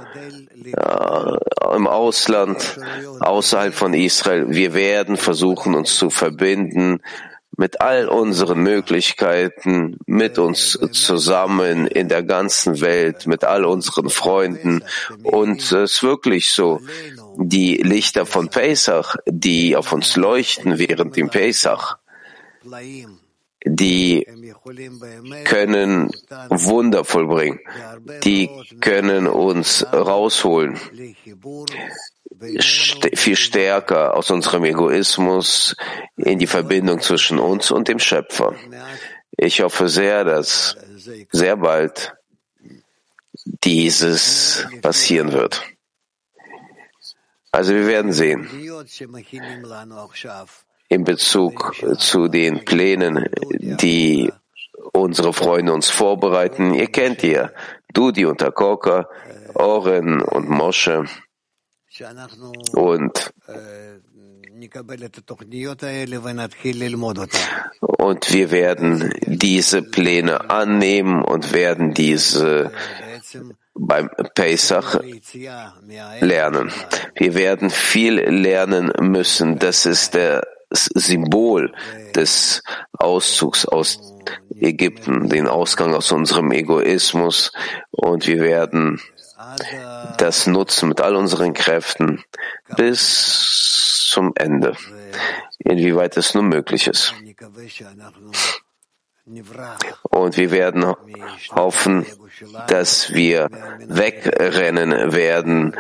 ja, 0.65 1.39
im 1.73 1.87
Ausland, 1.87 2.81
außerhalb 3.21 3.73
von 3.73 3.95
Israel, 3.95 4.47
wir 4.49 4.75
werden 4.75 5.17
versuchen, 5.17 5.77
uns 5.77 5.95
zu 5.95 6.11
verbinden 6.11 7.01
mit 7.57 7.81
all 7.81 8.09
unseren 8.09 8.61
Möglichkeiten, 8.63 9.99
mit 10.07 10.39
uns 10.39 10.79
zusammen 10.93 11.87
in 11.87 12.09
der 12.09 12.23
ganzen 12.23 12.81
Welt, 12.81 13.27
mit 13.27 13.45
all 13.45 13.65
unseren 13.65 14.11
Freunden. 14.11 14.85
Und 15.23 15.63
es 15.63 15.73
ist 15.73 16.03
wirklich 16.03 16.53
so, 16.53 16.81
die 17.37 17.77
Lichter 17.77 18.27
von 18.27 18.49
Pesach, 18.49 19.17
die 19.27 19.77
auf 19.77 19.93
uns 19.93 20.17
leuchten 20.17 20.79
während 20.79 21.17
dem 21.17 21.31
Pesach, 21.31 21.99
die 23.67 24.27
können 25.45 26.11
Wunder 26.51 27.05
vollbringen, 27.05 27.61
die 28.25 28.51
können 28.81 29.27
uns 29.27 29.87
rausholen, 29.93 30.79
viel 33.14 33.37
stärker 33.37 34.14
aus 34.16 34.30
unserem 34.30 34.64
Egoismus 34.64 35.76
in 36.16 36.39
die 36.39 36.47
Verbindung 36.47 37.01
zwischen 37.01 37.39
uns 37.39 37.70
und 37.70 37.89
dem 37.89 37.99
Schöpfer. 37.99 38.55
Ich 39.37 39.62
hoffe 39.62 39.89
sehr, 39.89 40.24
dass 40.24 40.76
sehr 41.30 41.57
bald 41.57 42.14
dieses 43.64 44.66
passieren 44.80 45.32
wird. 45.32 45.62
Also 47.51 47.74
wir 47.74 47.87
werden 47.87 48.12
sehen. 48.12 48.49
In 50.89 51.05
Bezug 51.05 51.74
zu 51.99 52.28
den 52.28 52.64
Plänen, 52.64 53.26
die 53.51 54.32
unsere 54.93 55.32
Freunde 55.32 55.72
uns 55.72 55.89
vorbereiten, 55.89 56.74
ihr 56.74 56.89
kennt 56.89 57.22
ihr, 57.22 57.53
Dudi 57.93 58.26
und 58.26 58.39
Takoka, 58.39 59.09
Oren 59.55 60.20
und 60.20 60.49
Mosche 60.49 61.05
und 62.73 63.33
und 67.81 68.33
wir 68.33 68.51
werden 68.51 69.15
diese 69.27 69.83
Pläne 69.83 70.51
annehmen 70.51 71.23
und 71.23 71.53
werden 71.53 71.95
diese 71.95 72.73
beim 73.75 74.11
Pesach 74.35 75.01
lernen. 76.21 76.73
Wir 77.15 77.35
werden 77.35 77.71
viel 77.71 78.15
lernen 78.21 78.93
müssen. 79.01 79.59
Das 79.59 79.87
ist 79.87 80.15
das 80.15 80.87
Symbol 80.95 81.73
des 82.15 82.63
Auszugs 82.93 83.67
aus 83.67 84.15
Ägypten, 84.59 85.29
den 85.29 85.47
Ausgang 85.47 85.95
aus 85.95 86.13
unserem 86.13 86.51
Egoismus. 86.53 87.53
Und 87.91 88.27
wir 88.27 88.41
werden 88.41 89.01
das 90.19 90.47
nutzen 90.47 90.89
mit 90.89 91.01
all 91.01 91.17
unseren 91.17 91.53
Kräften 91.53 92.25
bis 92.77 94.09
zum 94.11 94.33
Ende, 94.37 94.77
inwieweit 95.59 96.17
es 96.17 96.35
nur 96.35 96.45
möglich 96.45 96.87
ist. 96.87 97.15
Und 100.11 100.37
wir 100.37 100.51
werden 100.51 100.85
hoffen, 101.51 102.05
dass 102.68 103.14
wir 103.14 103.49
wegrennen 103.79 105.14
werden 105.14 105.75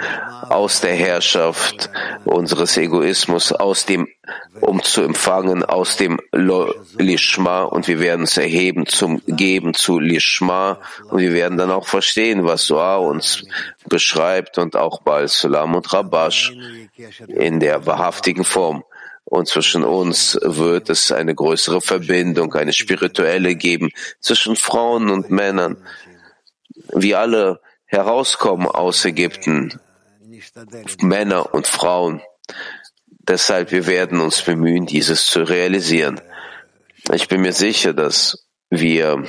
aus 0.48 0.80
der 0.80 0.94
Herrschaft 0.94 1.90
unseres 2.24 2.78
Egoismus, 2.78 3.52
aus 3.52 3.84
dem, 3.84 4.08
um 4.62 4.82
zu 4.82 5.02
empfangen, 5.02 5.62
aus 5.62 5.98
dem 5.98 6.20
Lishma 6.32 7.64
und 7.64 7.86
wir 7.86 8.00
werden 8.00 8.22
uns 8.22 8.38
erheben 8.38 8.86
zum 8.86 9.20
Geben 9.26 9.74
zu 9.74 9.98
Lishma 9.98 10.78
und 11.10 11.20
wir 11.20 11.34
werden 11.34 11.58
dann 11.58 11.70
auch 11.70 11.86
verstehen, 11.86 12.44
was 12.44 12.64
Soa 12.64 12.96
uns 12.96 13.44
beschreibt 13.86 14.56
und 14.56 14.74
auch 14.74 15.02
Baal 15.02 15.28
Salam 15.28 15.74
und 15.74 15.92
Rabash 15.92 16.56
in 17.28 17.60
der 17.60 17.84
wahrhaftigen 17.84 18.44
Form. 18.44 18.84
Und 19.24 19.48
zwischen 19.48 19.84
uns 19.84 20.38
wird 20.42 20.90
es 20.90 21.10
eine 21.10 21.34
größere 21.34 21.80
Verbindung, 21.80 22.52
eine 22.54 22.72
spirituelle 22.72 23.54
geben 23.54 23.90
zwischen 24.20 24.54
Frauen 24.54 25.10
und 25.10 25.30
Männern. 25.30 25.76
Wir 26.92 27.20
alle 27.20 27.60
herauskommen 27.86 28.66
aus 28.66 29.04
Ägypten, 29.04 29.80
Männer 31.00 31.54
und 31.54 31.66
Frauen. 31.66 32.20
Deshalb, 33.08 33.72
wir 33.72 33.86
werden 33.86 34.20
uns 34.20 34.42
bemühen, 34.42 34.84
dieses 34.84 35.26
zu 35.26 35.42
realisieren. 35.42 36.20
Ich 37.12 37.28
bin 37.28 37.40
mir 37.40 37.52
sicher, 37.52 37.94
dass 37.94 38.46
wir, 38.68 39.26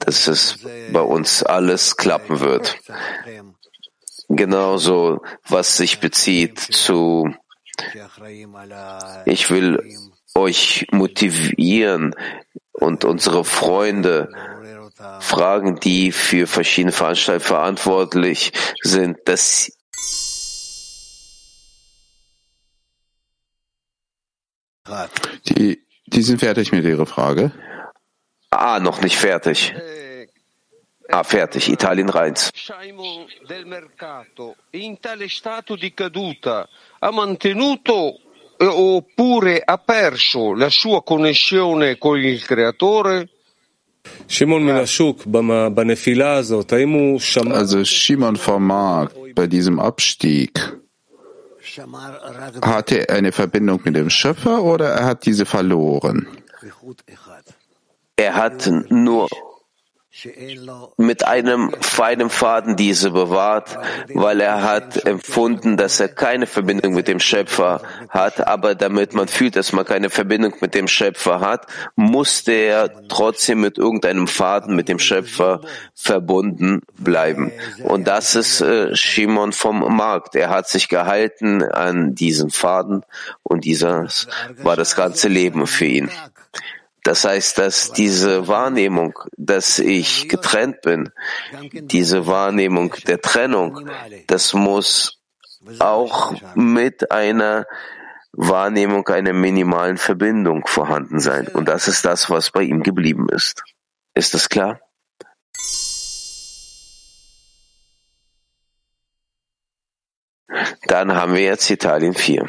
dass 0.00 0.28
es 0.28 0.58
bei 0.92 1.00
uns 1.00 1.42
alles 1.42 1.96
klappen 1.96 2.40
wird. 2.40 2.78
Genauso, 4.28 5.22
was 5.48 5.76
sich 5.76 6.00
bezieht 6.00 6.58
zu 6.58 7.34
ich 9.24 9.50
will 9.50 9.98
euch 10.34 10.86
motivieren 10.90 12.14
und 12.72 13.04
unsere 13.04 13.44
Freunde 13.44 14.30
fragen, 15.20 15.78
die 15.80 16.12
für 16.12 16.46
verschiedene 16.46 16.92
Veranstaltungen 16.92 17.46
verantwortlich 17.46 18.52
sind, 18.82 19.18
dass 19.26 19.72
die, 25.48 25.86
die 26.06 26.22
sind 26.22 26.40
fertig 26.40 26.72
mit 26.72 26.84
ihrer 26.84 27.06
Frage. 27.06 27.52
Ah, 28.50 28.80
noch 28.80 29.00
nicht 29.00 29.16
fertig. 29.16 29.74
Ah, 31.14 31.22
fertig. 31.24 31.68
Italien 31.68 32.08
mercato 33.66 34.56
in 34.70 34.98
tale 34.98 35.28
stato 35.28 35.76
di 35.76 35.92
caduta 35.92 36.66
ha 37.00 37.10
mantenuto 37.10 38.18
eh, 38.56 38.64
oppure 38.64 39.60
ha 39.62 39.76
perso 39.76 40.54
la 40.54 40.70
sua 40.70 41.02
connessione 41.02 41.98
con 41.98 42.18
il 42.18 42.42
creatore? 42.42 43.28
Also 47.52 47.84
Shimon 47.84 48.36
vom 48.36 48.64
Markt 48.64 49.34
bei 49.34 49.46
diesem 49.46 49.80
Abstieg, 49.80 50.80
hatte 52.62 53.08
er 53.08 53.16
eine 53.16 53.32
Verbindung 53.32 53.80
mit 53.84 53.96
dem 53.96 54.08
Schöpfer 54.08 54.62
oder 54.62 54.94
er 54.94 55.04
hat 55.04 55.26
diese 55.26 55.44
verloren? 55.44 56.26
Er 58.16 58.34
hat 58.34 58.70
nur 58.88 59.28
mit 60.98 61.26
einem 61.26 61.72
feinen 61.80 62.28
Faden 62.28 62.76
diese 62.76 63.12
bewahrt, 63.12 63.78
weil 64.12 64.40
er 64.42 64.62
hat 64.62 65.06
empfunden, 65.06 65.78
dass 65.78 66.00
er 66.00 66.08
keine 66.08 66.46
Verbindung 66.46 66.92
mit 66.92 67.08
dem 67.08 67.18
Schöpfer 67.18 67.80
hat, 68.10 68.46
aber 68.46 68.74
damit 68.74 69.14
man 69.14 69.26
fühlt, 69.26 69.56
dass 69.56 69.72
man 69.72 69.86
keine 69.86 70.10
Verbindung 70.10 70.54
mit 70.60 70.74
dem 70.74 70.86
Schöpfer 70.86 71.40
hat, 71.40 71.66
musste 71.96 72.52
er 72.52 73.08
trotzdem 73.08 73.62
mit 73.62 73.78
irgendeinem 73.78 74.28
Faden 74.28 74.76
mit 74.76 74.88
dem 74.88 74.98
Schöpfer 74.98 75.62
verbunden 75.94 76.82
bleiben. 76.98 77.50
Und 77.82 78.06
das 78.06 78.34
ist 78.34 78.60
äh, 78.60 78.94
Shimon 78.94 79.52
vom 79.52 79.96
Markt. 79.96 80.34
Er 80.34 80.50
hat 80.50 80.68
sich 80.68 80.88
gehalten 80.90 81.62
an 81.62 82.14
diesen 82.14 82.50
Faden 82.50 83.02
und 83.42 83.64
dieses 83.64 84.28
war 84.58 84.76
das 84.76 84.94
ganze 84.94 85.28
Leben 85.28 85.66
für 85.66 85.86
ihn. 85.86 86.10
Das 87.04 87.24
heißt, 87.24 87.58
dass 87.58 87.92
diese 87.92 88.46
Wahrnehmung, 88.46 89.18
dass 89.36 89.80
ich 89.80 90.28
getrennt 90.28 90.82
bin, 90.82 91.10
diese 91.72 92.26
Wahrnehmung 92.26 92.94
der 93.06 93.20
Trennung, 93.20 93.90
das 94.28 94.54
muss 94.54 95.18
auch 95.80 96.34
mit 96.54 97.10
einer 97.10 97.66
Wahrnehmung 98.32 99.06
einer 99.08 99.32
minimalen 99.32 99.98
Verbindung 99.98 100.66
vorhanden 100.66 101.18
sein. 101.20 101.48
Und 101.48 101.66
das 101.68 101.88
ist 101.88 102.04
das, 102.04 102.30
was 102.30 102.50
bei 102.50 102.62
ihm 102.62 102.82
geblieben 102.82 103.28
ist. 103.28 103.62
Ist 104.14 104.34
das 104.34 104.48
klar? 104.48 104.80
Dann 110.86 111.14
haben 111.14 111.34
wir 111.34 111.42
jetzt 111.42 111.70
Italien 111.70 112.14
4. 112.14 112.46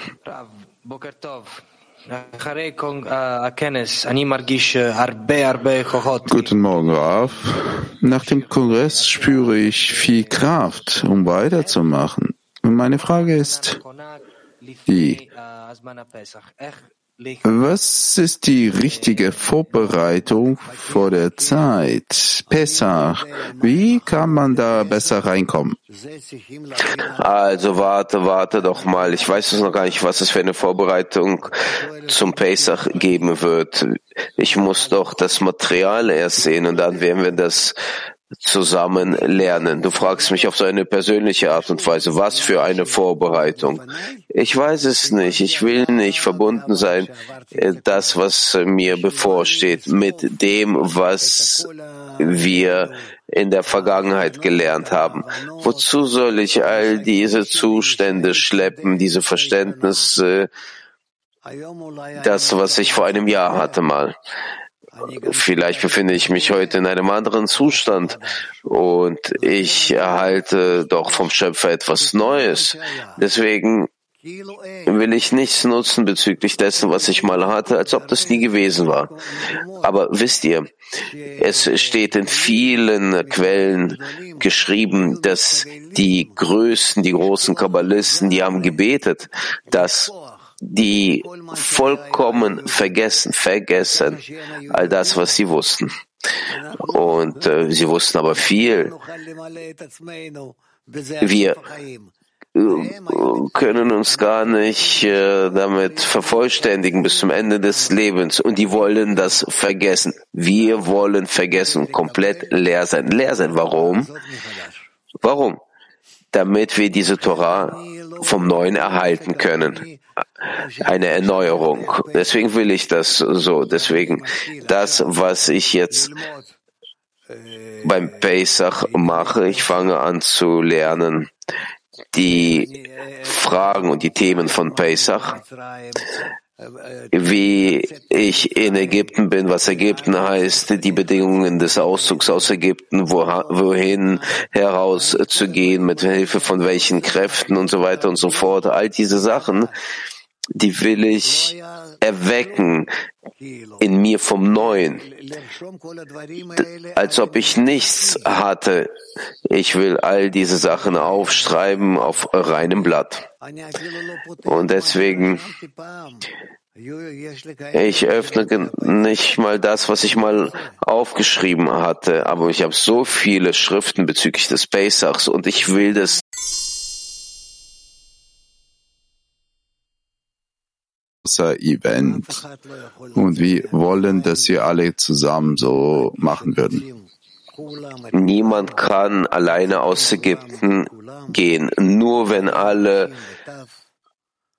Guten 6.30 6.60
Morgen, 6.60 6.90
Raf. 6.90 7.32
Nach 8.02 8.26
dem 8.26 8.50
Kongress 8.50 9.08
spüre 9.08 9.58
ich 9.58 9.94
viel 9.94 10.26
Kraft, 10.26 11.06
um 11.08 11.26
weiterzumachen. 11.26 12.36
Und 12.62 12.76
meine 12.76 13.00
Frage 13.00 13.36
ist 13.38 13.80
die, 14.88 15.30
was 17.44 18.18
ist 18.18 18.48
die 18.48 18.70
richtige 18.70 19.32
Vorbereitung 19.32 20.58
vor 20.58 21.12
der 21.12 21.36
Zeit? 21.38 22.44
Pessach. 22.50 23.26
Wie 23.62 24.00
kann 24.00 24.32
man 24.32 24.56
da 24.56 24.84
besser 24.84 25.20
reinkommen? 25.20 25.76
Also 27.18 27.78
warte, 27.78 28.26
warte 28.26 28.62
doch 28.62 28.86
mal. 28.86 29.14
Ich 29.14 29.28
weiß 29.28 29.52
es 29.54 29.60
noch 29.62 29.72
gar 29.72 29.86
nicht, 29.86 30.04
was 30.04 30.22
es 30.22 30.30
für 30.30 30.40
eine 30.40 30.54
Vorbereitung 30.54 31.46
zum 32.08 32.34
Pesach 32.34 32.88
geben 32.94 33.42
wird. 33.42 33.86
Ich 34.38 34.56
muss 34.56 34.90
doch 34.90 35.14
das 35.14 35.42
Material 35.42 36.10
erst 36.10 36.44
sehen 36.44 36.66
und 36.66 36.78
dann 36.78 37.02
werden 37.02 37.24
wir 37.24 37.32
das 37.32 37.74
zusammen 38.40 39.14
lernen. 39.14 39.82
Du 39.82 39.92
fragst 39.92 40.32
mich 40.32 40.48
auf 40.48 40.56
so 40.56 40.66
eine 40.66 40.86
persönliche 40.86 41.52
Art 41.52 41.70
und 41.70 41.86
Weise, 41.86 42.16
was 42.16 42.40
für 42.40 42.62
eine 42.62 42.86
Vorbereitung. 42.86 43.82
Ich 44.28 44.56
weiß 44.56 44.86
es 44.86 45.12
nicht. 45.12 45.42
Ich 45.42 45.62
will 45.62 45.86
nicht 45.90 46.22
verbunden 46.22 46.76
sein, 46.76 47.08
äh, 47.52 47.74
das, 47.84 48.18
was 48.18 48.58
mir 48.66 49.02
bevorsteht, 49.02 49.88
mit 49.88 50.42
dem, 50.42 50.78
was 50.80 51.68
wir 52.18 52.92
in 53.28 53.52
der 53.52 53.64
Vergangenheit 53.64 54.42
gelernt 54.42 54.92
haben. 54.92 55.24
Wozu 55.64 56.06
soll 56.06 56.40
ich 56.40 56.64
all 56.64 57.00
diese 57.00 57.46
Zustände 57.46 58.34
schleppen, 58.34 58.98
diese 58.98 59.22
Verständnisse, 59.22 60.50
das, 62.24 62.56
was 62.56 62.78
ich 62.78 62.94
vor 62.94 63.06
einem 63.06 63.28
Jahr 63.28 63.58
hatte 63.58 63.82
mal? 63.82 64.16
Vielleicht 65.32 65.82
befinde 65.82 66.14
ich 66.14 66.30
mich 66.30 66.52
heute 66.52 66.78
in 66.78 66.86
einem 66.86 67.10
anderen 67.10 67.48
Zustand 67.48 68.20
und 68.64 69.20
ich 69.42 69.92
erhalte 69.92 70.86
doch 70.86 71.12
vom 71.12 71.30
Schöpfer 71.30 71.72
etwas 71.72 72.14
Neues. 72.14 72.78
Deswegen 73.18 73.88
will 74.24 75.12
ich 75.12 75.34
nichts 75.34 75.66
nutzen 75.66 76.06
bezüglich 76.06 76.56
dessen, 76.56 76.90
was 76.90 77.10
ich 77.10 77.24
mal 77.24 77.46
hatte, 77.46 77.78
als 77.78 77.94
ob 77.94 78.08
das 78.08 78.30
nie 78.30 78.40
gewesen 78.40 78.88
war. 78.88 79.10
Aber 79.82 80.08
wisst 80.12 80.46
ihr, 80.46 80.66
es 81.42 81.70
steht 81.82 82.16
in 82.16 82.28
vielen 82.28 83.28
Quellen 83.28 84.02
geschrieben, 84.40 85.22
dass 85.22 85.66
die 85.98 86.32
Größten, 86.34 87.04
die 87.04 87.12
großen 87.12 87.56
Kabbalisten, 87.56 88.30
die 88.30 88.44
haben 88.44 88.62
gebetet, 88.62 89.30
dass 89.70 90.10
die 90.66 91.24
vollkommen 91.56 92.68
vergessen, 92.68 93.34
vergessen 93.34 94.20
all 94.70 94.88
das, 94.88 95.18
was 95.18 95.36
sie 95.36 95.48
wussten. 95.48 95.92
Und 96.78 97.46
äh, 97.46 97.70
sie 97.72 97.88
wussten 97.88 98.18
aber 98.18 98.36
viel. 98.36 98.94
Wir 101.22 101.56
können 103.54 103.92
uns 103.92 104.18
gar 104.18 104.46
nicht 104.46 105.04
äh, 105.04 105.50
damit 105.50 106.00
vervollständigen 106.00 107.02
bis 107.04 107.18
zum 107.18 107.32
Ende 107.32 107.60
des 107.60 107.90
Lebens. 107.90 108.40
Und 108.40 108.58
die 108.58 108.72
wollen 108.72 109.16
das 109.16 109.46
vergessen. 109.50 110.14
Wir 110.32 110.86
wollen 110.86 111.26
vergessen, 111.26 111.92
komplett 111.92 112.52
leer 112.52 112.86
sein. 112.86 113.08
Leer 113.08 113.36
sein. 113.36 113.56
Warum? 113.56 114.08
Warum? 115.22 115.60
Damit 116.32 116.78
wir 116.78 116.90
diese 116.90 117.18
Torah 117.18 117.84
vom 118.22 118.48
Neuen 118.48 118.76
erhalten 118.76 119.38
können. 119.38 120.00
Eine 120.84 121.08
Erneuerung. 121.08 121.90
Deswegen 122.14 122.54
will 122.54 122.72
ich 122.72 122.88
das 122.88 123.18
so. 123.18 123.66
Deswegen 123.66 124.26
das, 124.68 125.04
was 125.06 125.50
ich 125.50 125.74
jetzt 125.74 126.12
beim 127.86 128.20
Pesach 128.20 128.86
mache, 128.92 129.48
ich 129.48 129.64
fange 129.64 130.00
an 130.00 130.22
zu 130.22 130.62
lernen 130.62 131.30
die 132.16 132.90
Fragen 133.24 133.90
und 133.90 134.04
die 134.04 134.12
Themen 134.12 134.48
von 134.48 134.76
Pesach, 134.76 135.36
wie 136.58 137.82
ich 138.10 138.56
in 138.56 138.76
Ägypten 138.76 139.30
bin, 139.30 139.50
was 139.50 139.68
Ägypten 139.68 140.18
heißt, 140.18 140.84
die 140.84 140.92
Bedingungen 140.92 141.58
des 141.58 141.78
Auszugs 141.78 142.30
aus 142.30 142.50
Ägypten, 142.52 143.10
wohin 143.10 144.20
herauszugehen, 144.52 145.84
mit 145.84 146.02
Hilfe 146.02 146.40
von 146.40 146.64
welchen 146.64 147.02
Kräften 147.02 147.58
und 147.58 147.70
so 147.70 147.82
weiter 147.82 148.08
und 148.08 148.18
so 148.18 148.30
fort. 148.30 148.68
All 148.68 148.90
diese 148.90 149.18
Sachen, 149.20 149.68
die 150.50 150.80
will 150.82 151.04
ich 151.04 151.62
erwecken 152.00 152.88
in 153.80 154.02
mir 154.02 154.20
vom 154.20 154.52
Neuen, 154.52 155.02
als 156.96 157.20
ob 157.20 157.36
ich 157.36 157.58
nichts 157.58 158.20
hatte. 158.26 158.90
Ich 159.44 159.76
will 159.76 159.98
all 159.98 160.30
diese 160.30 160.58
Sachen 160.58 160.98
aufschreiben 160.98 161.98
auf 161.98 162.30
reinem 162.34 162.84
Blatt. 162.84 163.30
Und 164.44 164.72
deswegen, 164.72 165.40
ich 167.74 168.08
öffne 168.08 168.72
nicht 168.80 169.38
mal 169.38 169.60
das, 169.60 169.90
was 169.90 170.04
ich 170.04 170.16
mal 170.16 170.52
aufgeschrieben 170.80 171.72
hatte, 171.72 172.26
aber 172.26 172.50
ich 172.50 172.64
habe 172.64 172.74
so 172.74 173.06
viele 173.06 173.54
Schriften 173.54 174.06
bezüglich 174.06 174.48
des 174.48 174.68
Pesachs 174.68 175.28
und 175.28 175.46
ich 175.46 175.70
will 175.70 175.94
das 175.94 176.23
Event 181.40 182.26
und 183.16 183.40
wir 183.40 183.72
wollen, 183.72 184.24
dass 184.24 184.48
wir 184.48 184.66
alle 184.66 184.96
zusammen 184.96 185.58
so 185.58 186.14
machen 186.16 186.58
würden. 186.58 187.10
Niemand 188.12 188.78
kann 188.78 189.28
alleine 189.28 189.82
aus 189.82 190.12
Ägypten 190.12 190.88
gehen, 191.30 191.70
nur 191.78 192.30
wenn 192.30 192.50
alle, 192.50 193.12